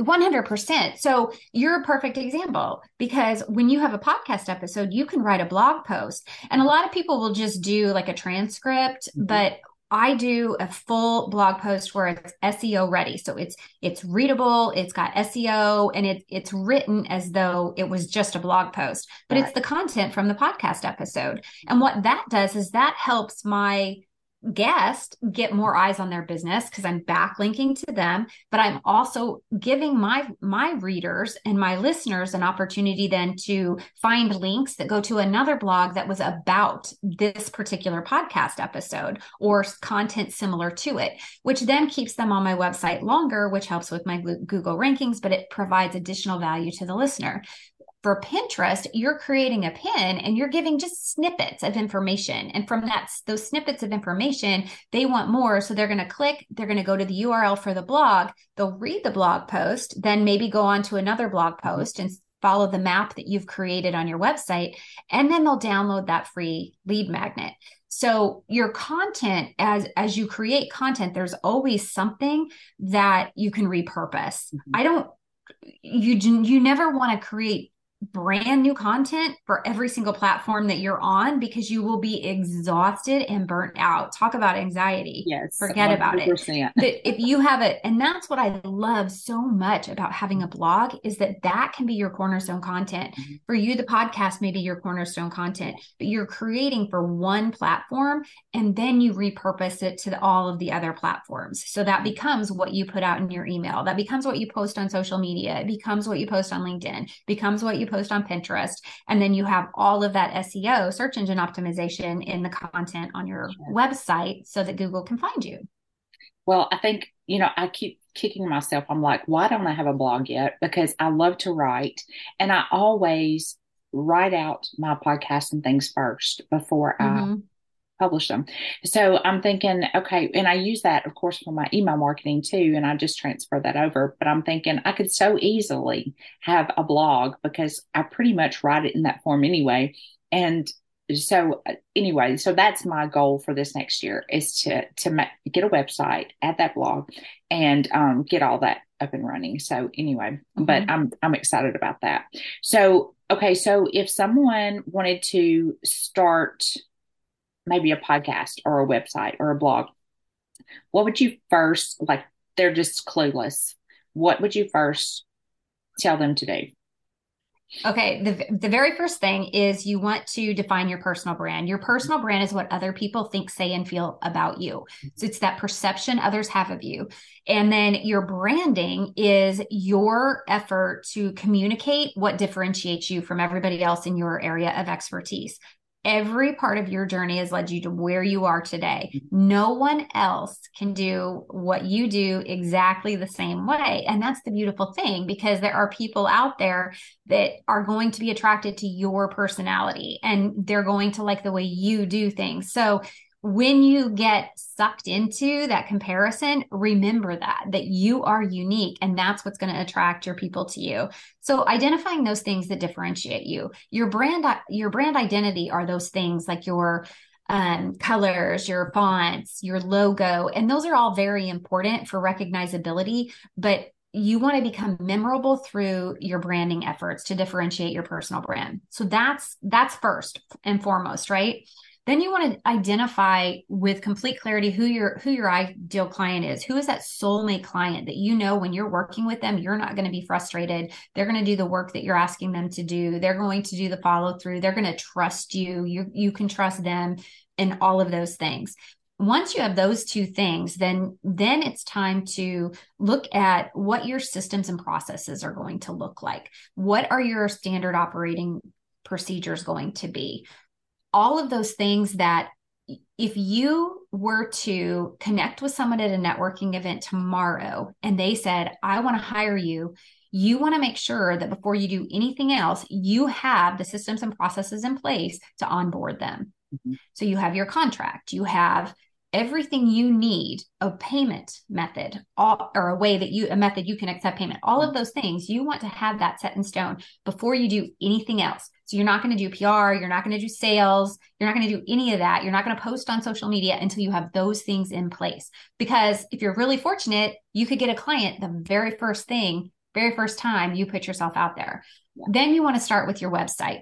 100%. 0.00 0.98
So 0.98 1.32
you're 1.52 1.80
a 1.80 1.84
perfect 1.84 2.18
example 2.18 2.82
because 2.98 3.42
when 3.48 3.70
you 3.70 3.80
have 3.80 3.94
a 3.94 3.98
podcast 3.98 4.48
episode, 4.48 4.92
you 4.92 5.06
can 5.06 5.22
write 5.22 5.40
a 5.40 5.46
blog 5.46 5.84
post. 5.84 6.28
And 6.50 6.60
a 6.60 6.64
lot 6.66 6.84
of 6.84 6.92
people 6.92 7.18
will 7.18 7.32
just 7.32 7.62
do 7.62 7.88
like 7.88 8.08
a 8.08 8.14
transcript, 8.14 9.08
mm-hmm. 9.08 9.24
but 9.24 9.58
I 9.90 10.14
do 10.14 10.56
a 10.58 10.66
full 10.66 11.28
blog 11.28 11.60
post 11.60 11.94
where 11.94 12.08
it's 12.08 12.32
SEO 12.42 12.90
ready. 12.90 13.16
So 13.18 13.36
it's 13.36 13.54
it's 13.82 14.04
readable, 14.04 14.72
it's 14.72 14.92
got 14.92 15.14
SEO 15.14 15.92
and 15.94 16.04
it, 16.04 16.24
it's 16.28 16.52
written 16.52 17.06
as 17.06 17.30
though 17.30 17.72
it 17.76 17.88
was 17.88 18.08
just 18.08 18.34
a 18.34 18.40
blog 18.40 18.72
post, 18.72 19.08
but 19.28 19.36
right. 19.36 19.44
it's 19.44 19.54
the 19.54 19.60
content 19.60 20.12
from 20.12 20.26
the 20.28 20.34
podcast 20.34 20.84
episode. 20.84 21.44
And 21.68 21.80
what 21.80 22.02
that 22.02 22.24
does 22.30 22.56
is 22.56 22.70
that 22.70 22.94
helps 22.98 23.44
my 23.44 23.96
guest 24.52 25.16
get 25.32 25.52
more 25.52 25.76
eyes 25.76 26.00
on 26.00 26.10
their 26.10 26.22
business 26.22 26.68
because 26.68 26.84
I'm 26.84 27.00
backlinking 27.00 27.84
to 27.84 27.92
them, 27.92 28.26
but 28.50 28.60
I'm 28.60 28.80
also 28.84 29.42
giving 29.58 29.98
my 29.98 30.28
my 30.40 30.72
readers 30.74 31.36
and 31.44 31.58
my 31.58 31.76
listeners 31.76 32.34
an 32.34 32.42
opportunity 32.42 33.08
then 33.08 33.36
to 33.44 33.78
find 34.00 34.34
links 34.34 34.76
that 34.76 34.88
go 34.88 35.00
to 35.02 35.18
another 35.18 35.56
blog 35.56 35.94
that 35.94 36.08
was 36.08 36.20
about 36.20 36.92
this 37.02 37.48
particular 37.48 38.02
podcast 38.02 38.60
episode 38.60 39.20
or 39.40 39.64
content 39.80 40.32
similar 40.32 40.70
to 40.70 40.98
it, 40.98 41.12
which 41.42 41.60
then 41.62 41.88
keeps 41.88 42.14
them 42.14 42.32
on 42.32 42.44
my 42.44 42.54
website 42.54 43.02
longer, 43.02 43.48
which 43.48 43.66
helps 43.66 43.90
with 43.90 44.06
my 44.06 44.18
Google 44.18 44.76
rankings, 44.76 45.20
but 45.20 45.32
it 45.32 45.50
provides 45.50 45.94
additional 45.94 46.38
value 46.38 46.70
to 46.72 46.86
the 46.86 46.94
listener 46.94 47.42
for 48.02 48.20
Pinterest, 48.20 48.86
you're 48.92 49.18
creating 49.18 49.64
a 49.64 49.72
pin 49.72 50.18
and 50.18 50.36
you're 50.36 50.48
giving 50.48 50.78
just 50.78 51.12
snippets 51.12 51.62
of 51.62 51.76
information. 51.76 52.50
And 52.50 52.68
from 52.68 52.82
that, 52.82 53.10
those 53.26 53.48
snippets 53.48 53.82
of 53.82 53.90
information, 53.90 54.68
they 54.92 55.06
want 55.06 55.30
more. 55.30 55.60
So 55.60 55.74
they're 55.74 55.88
going 55.88 55.98
to 55.98 56.06
click, 56.06 56.46
they're 56.50 56.66
going 56.66 56.78
to 56.78 56.84
go 56.84 56.96
to 56.96 57.04
the 57.04 57.22
URL 57.22 57.58
for 57.58 57.74
the 57.74 57.82
blog. 57.82 58.30
They'll 58.56 58.78
read 58.78 59.02
the 59.02 59.10
blog 59.10 59.48
post, 59.48 60.00
then 60.00 60.24
maybe 60.24 60.48
go 60.48 60.62
on 60.62 60.82
to 60.84 60.96
another 60.96 61.28
blog 61.28 61.58
post 61.58 61.98
and 61.98 62.10
follow 62.42 62.70
the 62.70 62.78
map 62.78 63.16
that 63.16 63.26
you've 63.26 63.46
created 63.46 63.94
on 63.94 64.06
your 64.06 64.18
website. 64.18 64.76
And 65.10 65.30
then 65.30 65.42
they'll 65.42 65.58
download 65.58 66.06
that 66.06 66.28
free 66.28 66.74
lead 66.86 67.08
magnet. 67.08 67.54
So 67.88 68.44
your 68.46 68.70
content 68.70 69.50
as 69.58 69.88
as 69.96 70.18
you 70.18 70.26
create 70.26 70.70
content 70.70 71.14
there's 71.14 71.34
always 71.34 71.90
something 71.90 72.50
that 72.80 73.32
you 73.36 73.50
can 73.50 73.66
repurpose. 73.66 74.52
Mm-hmm. 74.52 74.70
I 74.74 74.82
don't 74.82 75.10
you 75.82 76.14
you 76.14 76.60
never 76.60 76.90
want 76.90 77.18
to 77.18 77.26
create 77.26 77.72
brand 78.02 78.62
new 78.62 78.74
content 78.74 79.36
for 79.46 79.66
every 79.66 79.88
single 79.88 80.12
platform 80.12 80.66
that 80.66 80.78
you're 80.78 81.00
on 81.00 81.40
because 81.40 81.70
you 81.70 81.82
will 81.82 81.98
be 81.98 82.22
exhausted 82.24 83.22
and 83.30 83.48
burnt 83.48 83.72
out. 83.76 84.14
Talk 84.14 84.34
about 84.34 84.56
anxiety. 84.56 85.24
Yes. 85.26 85.56
Forget 85.58 85.90
100%. 85.90 85.94
about 85.94 86.18
it. 86.18 86.72
But 86.76 87.00
if 87.08 87.18
you 87.18 87.40
have 87.40 87.62
it, 87.62 87.80
and 87.84 88.00
that's 88.00 88.28
what 88.28 88.38
I 88.38 88.60
love 88.64 89.10
so 89.10 89.40
much 89.40 89.88
about 89.88 90.12
having 90.12 90.42
a 90.42 90.48
blog 90.48 90.96
is 91.04 91.16
that 91.18 91.42
that 91.42 91.72
can 91.74 91.86
be 91.86 91.94
your 91.94 92.10
cornerstone 92.10 92.60
content. 92.60 93.14
Mm-hmm. 93.14 93.34
For 93.46 93.54
you, 93.54 93.76
the 93.76 93.84
podcast 93.84 94.40
may 94.40 94.52
be 94.52 94.60
your 94.60 94.80
cornerstone 94.80 95.30
content, 95.30 95.76
but 95.98 96.08
you're 96.08 96.26
creating 96.26 96.88
for 96.90 97.06
one 97.06 97.50
platform 97.50 98.24
and 98.52 98.76
then 98.76 99.00
you 99.00 99.14
repurpose 99.14 99.82
it 99.82 99.98
to 99.98 100.20
all 100.20 100.48
of 100.48 100.58
the 100.58 100.72
other 100.72 100.92
platforms. 100.92 101.64
So 101.66 101.82
that 101.84 102.04
becomes 102.04 102.52
what 102.52 102.72
you 102.72 102.84
put 102.84 103.02
out 103.02 103.20
in 103.20 103.30
your 103.30 103.46
email. 103.46 103.84
That 103.84 103.96
becomes 103.96 104.26
what 104.26 104.38
you 104.38 104.48
post 104.52 104.78
on 104.78 104.90
social 104.90 105.18
media. 105.18 105.60
It 105.60 105.66
becomes 105.66 106.06
what 106.06 106.18
you 106.18 106.26
post 106.26 106.52
on 106.52 106.60
LinkedIn, 106.60 107.10
becomes 107.26 107.64
what 107.64 107.78
you 107.78 107.85
post 107.86 108.12
on 108.12 108.26
Pinterest. 108.26 108.76
And 109.08 109.20
then 109.20 109.34
you 109.34 109.44
have 109.44 109.68
all 109.74 110.04
of 110.04 110.12
that 110.14 110.32
SEO, 110.46 110.92
search 110.92 111.16
engine 111.16 111.38
optimization, 111.38 112.24
in 112.24 112.42
the 112.42 112.48
content 112.48 113.10
on 113.14 113.26
your 113.26 113.50
website 113.70 114.46
so 114.46 114.62
that 114.62 114.76
Google 114.76 115.02
can 115.02 115.18
find 115.18 115.44
you. 115.44 115.60
Well, 116.46 116.68
I 116.70 116.78
think, 116.78 117.08
you 117.26 117.38
know, 117.38 117.48
I 117.56 117.68
keep 117.68 118.00
kicking 118.14 118.48
myself. 118.48 118.84
I'm 118.88 119.02
like, 119.02 119.22
why 119.26 119.48
don't 119.48 119.66
I 119.66 119.74
have 119.74 119.86
a 119.86 119.92
blog 119.92 120.28
yet? 120.28 120.56
Because 120.60 120.94
I 120.98 121.08
love 121.08 121.38
to 121.38 121.52
write 121.52 122.02
and 122.38 122.52
I 122.52 122.64
always 122.70 123.58
write 123.92 124.34
out 124.34 124.66
my 124.78 124.94
podcast 124.94 125.52
and 125.52 125.62
things 125.62 125.90
first 125.94 126.42
before 126.50 126.96
mm-hmm. 127.00 127.32
I 127.32 127.36
publish 127.98 128.28
them. 128.28 128.46
So 128.84 129.18
I'm 129.24 129.42
thinking, 129.42 129.84
okay, 129.94 130.30
and 130.34 130.46
I 130.46 130.54
use 130.54 130.82
that, 130.82 131.06
of 131.06 131.14
course, 131.14 131.38
for 131.38 131.52
my 131.52 131.68
email 131.72 131.96
marketing 131.96 132.42
too, 132.42 132.74
and 132.76 132.86
I 132.86 132.96
just 132.96 133.18
transfer 133.18 133.60
that 133.60 133.76
over. 133.76 134.16
But 134.18 134.28
I'm 134.28 134.42
thinking 134.42 134.80
I 134.84 134.92
could 134.92 135.12
so 135.12 135.38
easily 135.40 136.14
have 136.40 136.70
a 136.76 136.84
blog 136.84 137.34
because 137.42 137.82
I 137.94 138.02
pretty 138.02 138.32
much 138.32 138.62
write 138.62 138.86
it 138.86 138.94
in 138.94 139.02
that 139.02 139.22
form 139.22 139.44
anyway. 139.44 139.94
And 140.32 140.70
so 141.14 141.62
anyway, 141.94 142.36
so 142.36 142.52
that's 142.52 142.84
my 142.84 143.06
goal 143.06 143.38
for 143.38 143.54
this 143.54 143.74
next 143.76 144.02
year 144.02 144.24
is 144.28 144.60
to 144.62 144.84
to 144.96 145.10
ma- 145.10 145.26
get 145.50 145.64
a 145.64 145.68
website, 145.68 146.30
add 146.42 146.58
that 146.58 146.74
blog, 146.74 147.10
and 147.50 147.88
um, 147.92 148.24
get 148.24 148.42
all 148.42 148.58
that 148.60 148.78
up 149.00 149.14
and 149.14 149.26
running. 149.26 149.58
So 149.58 149.90
anyway, 149.96 150.30
mm-hmm. 150.30 150.64
but 150.64 150.90
I'm 150.90 151.12
I'm 151.22 151.34
excited 151.34 151.76
about 151.76 152.00
that. 152.02 152.24
So 152.62 153.14
okay, 153.30 153.54
so 153.54 153.88
if 153.92 154.10
someone 154.10 154.82
wanted 154.86 155.22
to 155.24 155.76
start 155.84 156.64
maybe 157.66 157.90
a 157.90 157.96
podcast 157.96 158.60
or 158.64 158.80
a 158.80 158.86
website 158.86 159.36
or 159.38 159.50
a 159.50 159.56
blog 159.56 159.86
what 160.90 161.04
would 161.04 161.20
you 161.20 161.36
first 161.50 161.96
like? 162.00 162.24
They're 162.56 162.74
just 162.74 163.06
clueless. 163.06 163.74
What 164.12 164.40
would 164.40 164.54
you 164.54 164.68
first 164.70 165.24
tell 165.98 166.16
them 166.16 166.34
to 166.36 166.46
do? 166.46 166.62
Okay, 167.84 168.22
the 168.22 168.56
the 168.56 168.68
very 168.68 168.96
first 168.96 169.18
thing 169.18 169.46
is 169.46 169.84
you 169.84 169.98
want 169.98 170.24
to 170.28 170.54
define 170.54 170.88
your 170.88 171.00
personal 171.00 171.36
brand. 171.36 171.68
Your 171.68 171.78
personal 171.78 172.20
brand 172.20 172.44
is 172.44 172.52
what 172.52 172.70
other 172.70 172.92
people 172.92 173.24
think, 173.24 173.50
say, 173.50 173.72
and 173.74 173.86
feel 173.86 174.20
about 174.22 174.60
you. 174.60 174.86
So 175.16 175.26
it's 175.26 175.40
that 175.40 175.58
perception 175.58 176.20
others 176.20 176.46
have 176.48 176.70
of 176.70 176.84
you. 176.84 177.08
And 177.48 177.70
then 177.70 177.94
your 177.94 178.22
branding 178.22 179.12
is 179.16 179.60
your 179.68 180.44
effort 180.48 181.02
to 181.12 181.32
communicate 181.32 182.12
what 182.14 182.38
differentiates 182.38 183.10
you 183.10 183.20
from 183.20 183.40
everybody 183.40 183.82
else 183.82 184.06
in 184.06 184.16
your 184.16 184.40
area 184.40 184.70
of 184.70 184.88
expertise 184.88 185.58
every 186.06 186.54
part 186.54 186.78
of 186.78 186.88
your 186.88 187.04
journey 187.04 187.38
has 187.38 187.50
led 187.50 187.68
you 187.68 187.82
to 187.82 187.90
where 187.90 188.22
you 188.22 188.44
are 188.44 188.62
today. 188.62 189.10
Mm-hmm. 189.12 189.48
No 189.48 189.74
one 189.74 190.06
else 190.14 190.60
can 190.78 190.94
do 190.94 191.44
what 191.48 191.84
you 191.84 192.08
do 192.08 192.42
exactly 192.46 193.16
the 193.16 193.26
same 193.26 193.66
way. 193.66 194.04
And 194.08 194.22
that's 194.22 194.40
the 194.42 194.52
beautiful 194.52 194.92
thing 194.92 195.26
because 195.26 195.60
there 195.60 195.74
are 195.74 195.90
people 195.90 196.28
out 196.28 196.58
there 196.58 196.94
that 197.26 197.50
are 197.66 197.82
going 197.82 198.12
to 198.12 198.20
be 198.20 198.30
attracted 198.30 198.78
to 198.78 198.86
your 198.86 199.28
personality 199.28 200.20
and 200.22 200.52
they're 200.56 200.84
going 200.84 201.10
to 201.12 201.24
like 201.24 201.42
the 201.42 201.52
way 201.52 201.64
you 201.64 202.06
do 202.06 202.30
things. 202.30 202.72
So 202.72 203.02
when 203.46 203.84
you 203.84 204.10
get 204.10 204.50
sucked 204.56 205.06
into 205.06 205.68
that 205.68 205.86
comparison, 205.86 206.64
remember 206.70 207.36
that, 207.36 207.66
that 207.70 207.84
you 207.84 208.24
are 208.24 208.42
unique 208.42 208.98
and 209.00 209.16
that's 209.16 209.44
what's 209.44 209.58
going 209.58 209.72
to 209.72 209.80
attract 209.80 210.26
your 210.26 210.34
people 210.34 210.64
to 210.64 210.80
you. 210.80 211.08
So 211.40 211.66
identifying 211.66 212.24
those 212.24 212.42
things 212.42 212.66
that 212.68 212.80
differentiate 212.80 213.46
you, 213.46 213.70
your 213.90 214.08
brand, 214.08 214.44
your 214.68 214.90
brand 214.90 215.16
identity 215.16 215.70
are 215.70 215.86
those 215.86 216.08
things 216.08 216.48
like 216.48 216.66
your 216.66 217.06
um, 217.48 217.94
colors, 217.94 218.68
your 218.68 218.90
fonts, 218.92 219.60
your 219.62 219.78
logo, 219.78 220.48
and 220.48 220.68
those 220.68 220.84
are 220.84 220.96
all 220.96 221.14
very 221.14 221.48
important 221.48 222.08
for 222.08 222.20
recognizability. 222.20 223.32
But 223.56 223.86
you 224.12 224.40
want 224.40 224.56
to 224.56 224.62
become 224.62 224.96
memorable 224.98 225.58
through 225.58 226.16
your 226.20 226.40
branding 226.40 226.84
efforts 226.84 227.24
to 227.24 227.36
differentiate 227.36 227.92
your 227.92 228.02
personal 228.02 228.42
brand. 228.42 228.80
So 228.90 229.04
that's 229.04 229.56
that's 229.62 229.94
first 229.94 230.40
and 230.64 230.82
foremost, 230.82 231.30
right? 231.30 231.68
Then 232.06 232.20
you 232.20 232.30
want 232.30 232.52
to 232.52 232.68
identify 232.68 233.56
with 233.68 234.00
complete 234.00 234.40
clarity 234.40 234.70
who 234.70 234.84
your 234.84 235.18
who 235.18 235.30
your 235.30 235.50
ideal 235.50 236.06
client 236.06 236.44
is. 236.44 236.62
Who 236.62 236.76
is 236.76 236.86
that 236.86 237.00
soulmate 237.00 237.64
client 237.64 238.06
that 238.06 238.16
you 238.16 238.36
know 238.36 238.56
when 238.56 238.72
you're 238.72 238.88
working 238.88 239.26
with 239.26 239.40
them 239.40 239.58
you're 239.58 239.76
not 239.76 239.96
going 239.96 240.04
to 240.04 240.12
be 240.12 240.24
frustrated. 240.24 240.92
They're 241.14 241.26
going 241.26 241.38
to 241.38 241.44
do 241.44 241.56
the 241.56 241.66
work 241.66 241.92
that 241.92 242.04
you're 242.04 242.16
asking 242.16 242.52
them 242.52 242.70
to 242.70 242.84
do. 242.84 243.18
They're 243.18 243.38
going 243.38 243.64
to 243.64 243.76
do 243.76 243.88
the 243.88 243.96
follow 243.98 244.38
through 244.38 244.60
they're 244.60 244.72
going 244.72 244.84
to 244.84 244.96
trust 244.96 245.54
you. 245.54 245.84
You 245.84 246.06
you 246.12 246.32
can 246.32 246.48
trust 246.48 246.82
them 246.82 247.16
in 247.58 247.78
all 247.80 248.00
of 248.00 248.10
those 248.10 248.36
things. 248.36 248.76
Once 249.18 249.54
you 249.54 249.62
have 249.62 249.74
those 249.74 250.04
two 250.04 250.26
things 250.26 250.76
then 250.76 251.18
then 251.24 251.62
it's 251.62 251.82
time 251.82 252.24
to 252.24 252.70
look 252.98 253.26
at 253.34 253.70
what 253.74 254.06
your 254.06 254.20
systems 254.20 254.68
and 254.68 254.78
processes 254.78 255.42
are 255.42 255.54
going 255.54 255.80
to 255.80 255.92
look 255.92 256.22
like. 256.22 256.50
What 256.76 257.10
are 257.10 257.20
your 257.20 257.48
standard 257.48 257.96
operating 257.96 258.60
procedures 259.04 259.62
going 259.62 259.92
to 259.92 260.08
be 260.08 260.46
all 261.16 261.38
of 261.38 261.48
those 261.48 261.72
things 261.72 262.12
that 262.12 262.50
if 263.16 263.38
you 263.38 264.06
were 264.12 264.50
to 264.50 265.16
connect 265.18 265.62
with 265.62 265.72
someone 265.72 265.98
at 265.98 266.10
a 266.10 266.18
networking 266.18 266.76
event 266.76 267.02
tomorrow 267.02 267.90
and 268.02 268.20
they 268.20 268.34
said, 268.34 268.72
I 268.82 269.00
want 269.00 269.16
to 269.16 269.22
hire 269.22 269.56
you, 269.56 269.94
you 270.30 270.58
want 270.58 270.74
to 270.74 270.80
make 270.80 270.98
sure 270.98 271.34
that 271.38 271.48
before 271.48 271.74
you 271.74 271.88
do 271.88 272.06
anything 272.12 272.52
else, 272.52 272.84
you 272.90 273.28
have 273.28 273.78
the 273.78 273.84
systems 273.84 274.22
and 274.22 274.36
processes 274.36 274.84
in 274.84 274.98
place 274.98 275.40
to 275.60 275.66
onboard 275.66 276.20
them. 276.20 276.52
Mm-hmm. 276.74 276.94
So 277.14 277.24
you 277.24 277.38
have 277.38 277.56
your 277.56 277.64
contract, 277.64 278.34
you 278.34 278.44
have 278.44 278.94
everything 279.32 279.86
you 279.86 280.12
need 280.12 280.60
a 280.82 280.90
payment 280.90 281.60
method 281.70 282.20
all, 282.36 282.70
or 282.74 282.90
a 282.90 282.96
way 282.96 283.16
that 283.16 283.30
you 283.30 283.48
a 283.48 283.56
method 283.56 283.86
you 283.86 283.96
can 283.96 284.08
accept 284.08 284.38
payment 284.38 284.60
all 284.62 284.82
of 284.82 284.94
those 284.94 285.10
things 285.10 285.48
you 285.48 285.64
want 285.64 285.80
to 285.80 285.88
have 285.88 286.20
that 286.20 286.40
set 286.40 286.56
in 286.56 286.62
stone 286.62 286.96
before 287.24 287.54
you 287.54 287.68
do 287.68 287.90
anything 288.00 288.40
else 288.40 288.70
so 288.86 288.96
you're 288.96 289.04
not 289.04 289.22
going 289.22 289.36
to 289.36 289.48
do 289.48 289.50
pr 289.50 289.92
you're 289.92 290.08
not 290.08 290.24
going 290.24 290.34
to 290.34 290.40
do 290.40 290.48
sales 290.48 291.18
you're 291.38 291.48
not 291.48 291.54
going 291.54 291.68
to 291.68 291.76
do 291.76 291.84
any 291.86 292.12
of 292.12 292.20
that. 292.20 292.42
You're 292.42 292.52
not 292.52 292.64
going 292.64 292.76
to 292.76 292.82
post 292.82 293.10
on 293.10 293.20
social 293.20 293.48
media 293.48 293.76
until 293.78 294.02
you 294.02 294.10
have 294.10 294.32
those 294.32 294.62
things 294.62 294.90
in 294.90 295.10
place. 295.10 295.50
Because 295.78 296.24
if 296.32 296.40
you're 296.40 296.54
really 296.54 296.78
fortunate 296.78 297.36
you 297.52 297.66
could 297.66 297.78
get 297.78 297.90
a 297.90 297.94
client 297.94 298.40
the 298.40 298.62
very 298.62 298.96
first 298.96 299.26
thing 299.26 299.70
very 299.94 300.14
first 300.14 300.38
time 300.38 300.74
you 300.74 300.86
put 300.86 301.06
yourself 301.06 301.36
out 301.36 301.56
there. 301.56 301.84
Yeah. 302.14 302.26
then 302.30 302.54
you 302.54 302.62
want 302.62 302.76
to 302.76 302.82
start 302.82 303.06
with 303.06 303.20
your 303.20 303.30
website 303.30 303.80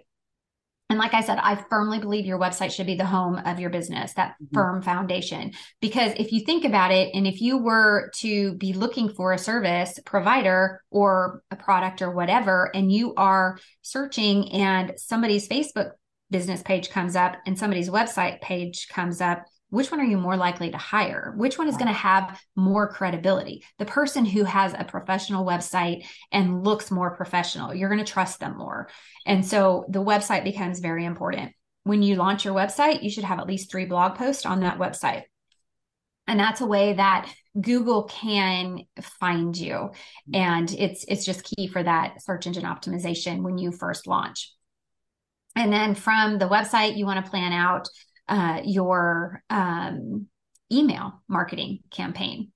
and 0.95 1.01
like 1.01 1.13
I 1.13 1.23
said, 1.23 1.41
I 1.43 1.57
firmly 1.57 1.99
believe 1.99 2.25
your 2.25 2.39
website 2.39 2.71
should 2.71 2.87
be 2.87 2.95
the 2.95 3.05
home 3.05 3.35
of 3.35 3.59
your 3.59 3.69
business, 3.69 4.13
that 4.13 4.37
mm-hmm. 4.41 4.55
firm 4.55 4.81
foundation. 4.81 5.51
Because 5.81 6.13
if 6.17 6.31
you 6.31 6.45
think 6.45 6.65
about 6.65 6.93
it, 6.93 7.13
and 7.15 7.27
if 7.27 7.41
you 7.41 7.59
were 7.59 8.13
to 8.19 8.55
be 8.55 8.75
looking 8.75 9.09
for 9.09 9.33
a 9.33 9.39
service 9.39 9.99
provider 10.05 10.85
or 10.93 11.43
a 11.51 11.57
product 11.57 12.01
or 12.01 12.13
whatever, 12.13 12.71
and 12.77 12.93
you 12.93 13.13
are 13.17 13.59
searching 13.83 14.53
and 14.53 14.93
somebody's 14.97 15.49
Facebook 15.49 15.91
business 16.31 16.63
page 16.63 16.91
comes 16.91 17.17
up 17.17 17.39
and 17.45 17.59
somebody's 17.59 17.91
website 17.91 18.41
page 18.41 18.87
comes 18.87 19.21
up, 19.21 19.45
which 19.75 19.91
one 19.91 20.01
are 20.01 20.05
you 20.05 20.17
more 20.17 20.37
likely 20.37 20.71
to 20.71 20.79
hire? 20.79 21.35
Which 21.37 21.59
one 21.59 21.67
is 21.67 21.77
going 21.77 21.89
to 21.89 21.93
have 21.93 22.41
more 22.55 22.89
credibility? 22.89 23.65
The 23.79 23.85
person 23.85 24.25
who 24.25 24.45
has 24.45 24.73
a 24.73 24.85
professional 24.85 25.45
website 25.45 26.07
and 26.31 26.63
looks 26.63 26.93
more 26.93 27.17
professional, 27.17 27.75
you're 27.75 27.89
going 27.89 28.05
to 28.05 28.11
trust 28.11 28.39
them 28.39 28.57
more. 28.57 28.89
And 29.27 29.45
so 29.45 29.85
the 29.89 30.03
website 30.03 30.45
becomes 30.45 30.79
very 30.79 31.05
important. 31.05 31.55
When 31.83 32.05
you 32.05 32.15
launch 32.15 32.45
your 32.45 32.55
website, 32.55 33.03
you 33.03 33.11
should 33.11 33.25
have 33.25 33.41
at 33.41 33.49
least 33.49 33.69
three 33.69 33.85
blog 33.85 34.15
posts 34.15 34.47
on 34.47 34.61
that 34.61 34.79
website. 34.79 35.25
And 36.29 36.39
that's 36.39 36.61
a 36.61 36.67
way 36.67 36.93
that 36.93 37.29
Google 37.61 38.05
can 38.05 38.85
find 39.01 39.57
you. 39.57 39.75
Mm-hmm. 39.75 40.35
And 40.37 40.73
it's 40.73 41.05
it's 41.09 41.25
just 41.25 41.43
key 41.43 41.67
for 41.67 41.83
that 41.83 42.23
search 42.23 42.47
engine 42.47 42.63
optimization 42.63 43.43
when 43.43 43.59
you 43.59 43.73
first 43.73 44.07
launch. 44.07 44.53
And 45.57 45.73
then 45.73 45.97
from 45.97 46.39
the 46.39 46.49
website, 46.49 46.97
you 46.97 47.07
want 47.07 47.25
to 47.25 47.31
plan 47.31 47.53
out 47.53 47.89
uh, 48.29 48.61
your 48.65 49.43
um, 49.51 50.27
email 50.73 51.23
marketing 51.29 51.81
campaign. 51.91 52.51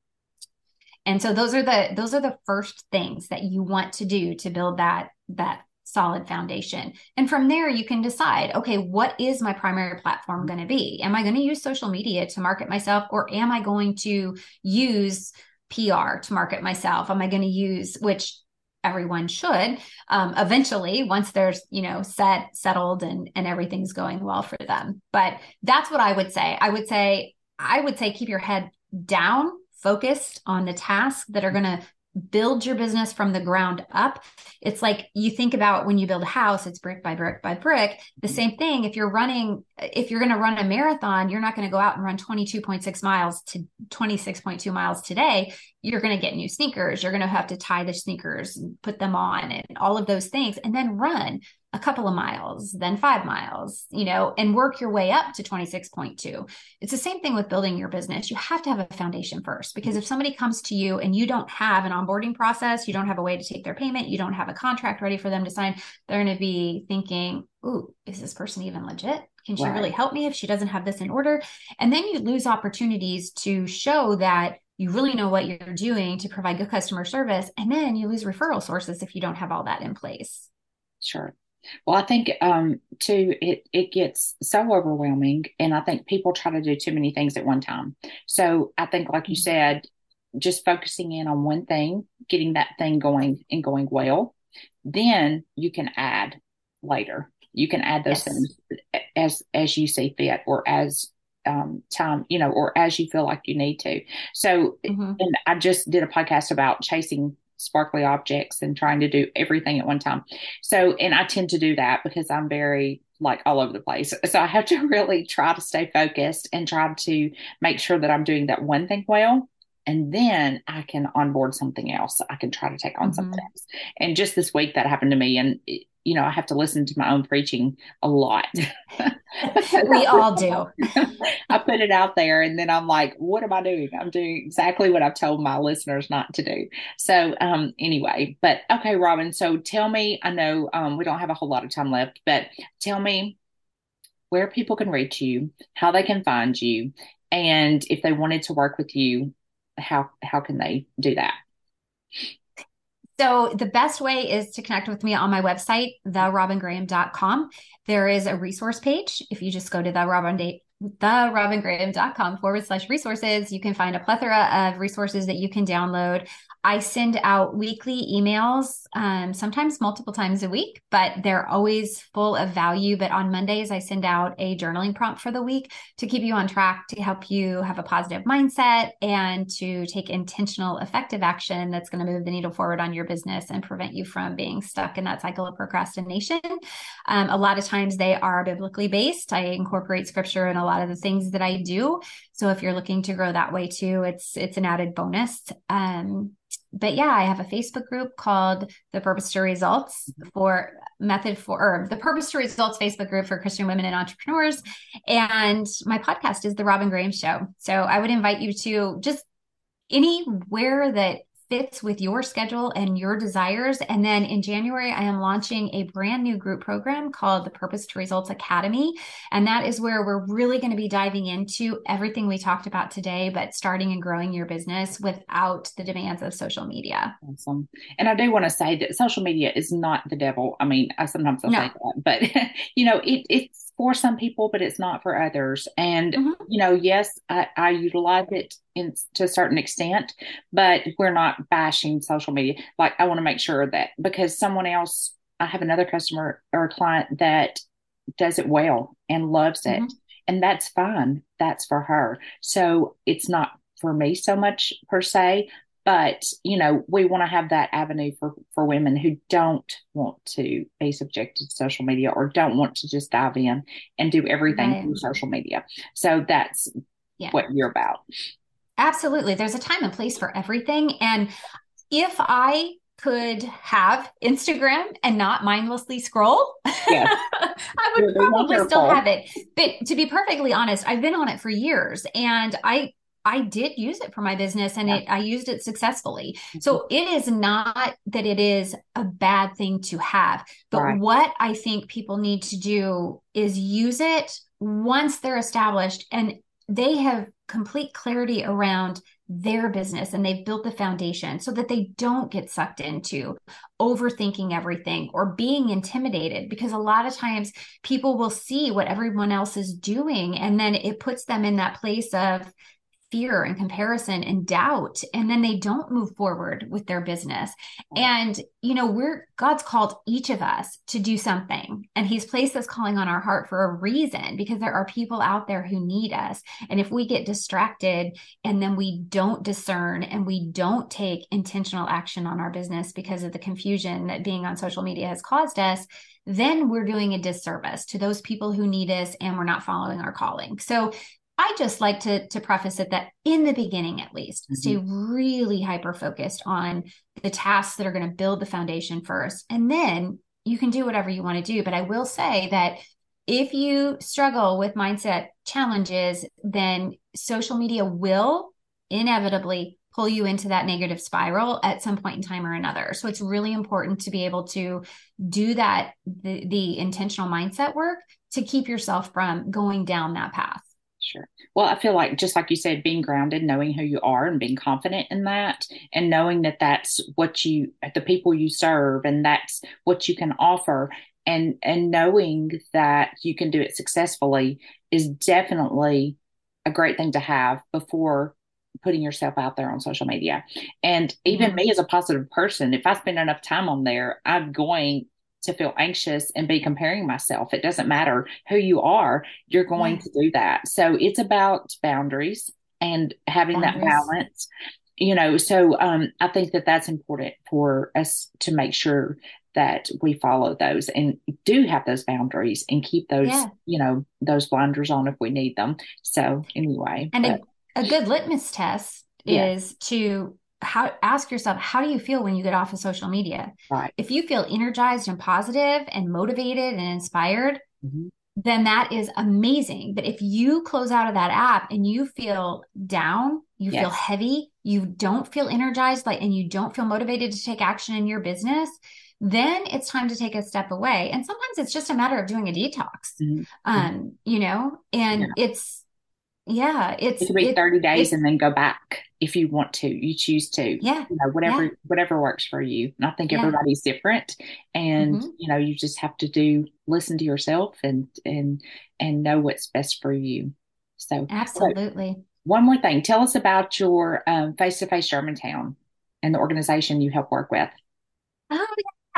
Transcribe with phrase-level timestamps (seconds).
[1.07, 4.35] And so those are the those are the first things that you want to do
[4.37, 6.93] to build that that solid foundation.
[7.17, 11.01] And from there you can decide, okay, what is my primary platform going to be?
[11.03, 14.37] Am I going to use social media to market myself or am I going to
[14.63, 15.33] use
[15.71, 17.09] PR to market myself?
[17.09, 18.37] Am I going to use which
[18.85, 24.43] everyone should um, eventually once there's you know set settled and and everything's going well
[24.43, 25.01] for them.
[25.13, 26.57] But that's what i would say.
[26.61, 28.71] I would say i would say keep your head
[29.05, 29.51] down
[29.83, 31.81] focused on the tasks that are going to
[32.19, 34.23] build your business from the ground up.
[34.61, 37.55] It's like you think about when you build a house, it's brick by brick by
[37.55, 38.01] brick.
[38.21, 41.55] The same thing, if you're running, if you're going to run a marathon, you're not
[41.55, 45.53] going to go out and run 22.6 miles to 26.2 miles today.
[45.83, 47.03] You're going to get new sneakers.
[47.03, 50.07] You're going to have to tie the sneakers and put them on and all of
[50.07, 51.41] those things and then run
[51.75, 55.43] a couple of miles, then five miles, you know, and work your way up to
[55.43, 56.49] 26.2.
[56.81, 58.31] It's the same thing with building your business.
[58.31, 61.27] You have to have a foundation first because if somebody comes to you and you
[61.27, 64.17] don't have an onboarding process, you don't have a way to take their payment, you
[64.17, 67.95] don't have a contract ready for them to sign, they're going to be thinking, Ooh,
[68.07, 69.21] is this person even legit?
[69.45, 69.75] Can she right.
[69.75, 71.43] really help me if she doesn't have this in order?
[71.79, 76.29] And then you lose opportunities to show that you really know what you're doing to
[76.29, 77.51] provide good customer service.
[77.59, 80.49] And then you lose referral sources if you don't have all that in place.
[81.03, 81.35] Sure.
[81.87, 86.53] Well, I think um, too it it gets so overwhelming, and I think people try
[86.53, 87.97] to do too many things at one time.
[88.27, 89.43] So I think, like you mm-hmm.
[89.43, 89.83] said,
[90.39, 94.35] just focusing in on one thing, getting that thing going and going well,
[94.85, 96.41] then you can add
[96.83, 97.31] later.
[97.53, 98.25] You can add those yes.
[98.25, 98.59] things
[99.17, 101.11] as as you see fit, or as
[101.47, 104.03] um, time, you know, or as you feel like you need to.
[104.35, 105.13] So, mm-hmm.
[105.19, 109.79] and I just did a podcast about chasing sparkly objects and trying to do everything
[109.79, 110.25] at one time.
[110.63, 114.15] So, and I tend to do that because I'm very like all over the place.
[114.25, 118.11] So I have to really try to stay focused and try to make sure that
[118.11, 119.49] I'm doing that one thing well.
[119.87, 122.21] And then I can onboard something else.
[122.29, 123.15] I can try to take on mm-hmm.
[123.15, 123.67] something else.
[123.99, 125.39] And just this week that happened to me.
[125.39, 125.61] And
[126.05, 128.47] you know, I have to listen to my own preaching a lot.
[129.89, 130.67] we all do.
[131.51, 133.89] I put it out there and then I'm like, what am I doing?
[133.99, 136.69] I'm doing exactly what I've told my listeners not to do.
[136.99, 139.33] So, um, anyway, but okay, Robyn.
[139.33, 142.21] So tell me, I know, um, we don't have a whole lot of time left,
[142.27, 142.47] but
[142.81, 143.39] tell me
[144.29, 146.93] where people can reach you, how they can find you,
[147.33, 149.35] and if they wanted to work with you,
[149.79, 151.35] how, how can they do that?
[153.19, 157.51] So the best way is to connect with me on my website, therobyngraham.com.
[157.87, 159.23] There is a resource page.
[159.31, 160.37] If you just go to the Robyn
[160.83, 166.29] therobyngraham.com forward slash resources, you can find a plethora of resources that you can download.
[166.69, 172.37] I send out weekly emails, um, sometimes multiple times a week, but they're always full
[172.37, 172.99] of value.
[172.99, 176.35] But on Mondays, I send out a journaling prompt for the week to keep you
[176.35, 181.71] on track, to help you have a positive mindset, and to take intentional, effective action
[181.71, 184.61] that's going to move the needle forward on your business and prevent you from being
[184.61, 186.41] stuck in that cycle of procrastination.
[187.07, 189.33] Um, a lot of times they are biblically based.
[189.33, 192.03] I incorporate scripture in a lot of the things that I do.
[192.33, 195.43] So if you're looking to grow that way too, it's it's an added bonus.
[195.71, 196.33] Um,
[196.73, 200.29] but yeah, I have a Facebook group called the Purpose to Results mm-hmm.
[200.35, 204.63] for method for or the Purpose to Results Facebook group for Christian women and entrepreneurs.
[205.07, 207.47] And my podcast is the Robyn Graham Show.
[207.59, 209.25] So I would invite you to just
[209.91, 211.21] anywhere that
[211.51, 213.79] fits with your schedule and your desires.
[213.89, 217.87] And then in January, I am launching a brand new group program called the Purpose
[217.87, 218.95] to Results Academy.
[219.33, 222.91] And that is where we're really going to be diving into everything we talked about
[222.91, 227.17] today, but starting and growing your business without the demands of social media.
[227.29, 227.69] Awesome.
[227.99, 230.57] And I do want to say that social media is not the devil.
[230.61, 231.59] I mean, I sometimes I no.
[231.59, 235.69] say that, but you know, it, it's for some people, but it's not for others.
[235.79, 236.33] And, mm-hmm.
[236.49, 240.13] you know, yes, I, I utilize it in, to a certain extent,
[240.53, 242.61] but we're not bashing social media.
[242.79, 246.69] Like, I want to make sure that because someone else, I have another customer or
[246.69, 247.61] client that
[248.19, 249.81] does it well and loves it.
[249.81, 249.87] Mm-hmm.
[250.27, 251.23] And that's fine.
[251.39, 252.19] That's for her.
[252.43, 255.49] So it's not for me so much per se,
[255.89, 260.23] but you know we want to have that avenue for for women who don't want
[260.27, 263.63] to be subjected to social media or don't want to just dive in
[263.99, 264.83] and do everything right.
[264.83, 266.69] through social media so that's
[267.17, 267.31] yeah.
[267.31, 268.01] what you're about
[268.77, 271.31] absolutely there's a time and place for everything and
[271.91, 277.17] if i could have Instagram and not mindlessly scroll, yes.
[277.33, 278.67] I would probably wonderful.
[278.67, 279.31] still have it.
[279.55, 282.93] But to be perfectly honest, I've been on it for years and I
[283.29, 284.97] I did use it for my business and yeah.
[284.97, 286.37] it I used it successfully.
[286.37, 286.61] Mm-hmm.
[286.61, 290.99] So it is not that it is a bad thing to have, but right.
[290.99, 296.35] what I think people need to do is use it once they're established and
[296.69, 301.91] they have complete clarity around their business and they've built the foundation so that they
[301.97, 303.37] don't get sucked into
[303.81, 309.31] overthinking everything or being intimidated because a lot of times people will see what everyone
[309.31, 312.51] else is doing and then it puts them in that place of
[313.11, 317.51] fear and comparison and doubt and then they don't move forward with their business
[317.97, 322.55] and you know we're god's called each of us to do something and he's placed
[322.55, 325.87] this calling on our heart for a reason because there are people out there who
[325.87, 330.91] need us and if we get distracted and then we don't discern and we don't
[330.91, 335.09] take intentional action on our business because of the confusion that being on social media
[335.09, 335.87] has caused us
[336.29, 340.03] then we're doing a disservice to those people who need us and we're not following
[340.03, 340.59] our calling.
[340.59, 340.93] So
[341.39, 344.55] I just like to to preface it that in the beginning at least, mm-hmm.
[344.55, 346.85] stay really hyper focused on
[347.23, 349.45] the tasks that are going to build the foundation first.
[349.49, 351.63] And then you can do whatever you want to do.
[351.63, 352.79] But I will say that
[353.27, 358.51] if you struggle with mindset challenges, then social media will
[358.91, 362.95] inevitably pull you into that negative spiral at some point in time or another.
[362.95, 364.83] So it's really important to be able to
[365.29, 367.99] do that, the, the intentional mindset work
[368.33, 370.63] to keep yourself from going down that path.
[371.01, 371.29] Sure.
[371.55, 374.41] Well, I feel like just like you said, being grounded, knowing who you are and
[374.41, 379.25] being confident in that, and knowing that that's what you, the people you serve, and
[379.25, 380.91] that's what you can offer,
[381.25, 384.59] and and knowing that you can do it successfully
[384.91, 386.17] is definitely
[386.67, 388.35] a great thing to have before
[388.83, 390.45] putting yourself out there on social media.
[390.83, 391.57] And even mm-hmm.
[391.57, 395.07] me as a positive person, if I spend enough time on there, I'm going
[395.49, 397.53] to feel anxious and be comparing myself.
[397.53, 400.01] It doesn't matter who you are, you're going yeah.
[400.01, 400.69] to do that.
[400.69, 403.85] So it's about boundaries and having boundaries.
[403.85, 404.49] that balance.
[404.97, 409.17] You know, so um, I think that that's important for us to make sure
[409.55, 413.47] that we follow those and do have those boundaries and keep those, yeah.
[413.67, 415.77] you know, those blinders on if we need them.
[416.03, 417.41] So anyway, and a,
[417.75, 419.53] a good litmus test yeah.
[419.53, 423.09] is to how ask yourself how do you feel when you get off of social
[423.09, 423.93] media right.
[423.97, 428.09] if you feel energized and positive and motivated and inspired mm-hmm.
[428.37, 432.63] then that is amazing but if you close out of that app and you feel
[432.87, 433.83] down you yes.
[433.83, 437.95] feel heavy you don't feel energized like and you don't feel motivated to take action
[437.95, 438.69] in your business
[439.21, 442.27] then it's time to take a step away and sometimes it's just a matter of
[442.27, 443.43] doing a detox mm-hmm.
[443.65, 445.45] um you know and yeah.
[445.45, 445.85] it's
[446.47, 449.73] yeah it's it could be it, 30 days and then go back if you want
[449.73, 451.71] to you choose to yeah you know whatever yeah.
[451.85, 453.39] whatever works for you and i think yeah.
[453.39, 454.37] everybody's different
[454.75, 455.29] and mm-hmm.
[455.39, 458.63] you know you just have to do listen to yourself and and
[459.01, 460.53] and know what's best for you
[460.97, 465.77] so absolutely so one more thing tell us about your um, face-to-face germantown
[466.23, 467.71] and the organization you help work with
[468.51, 468.67] oh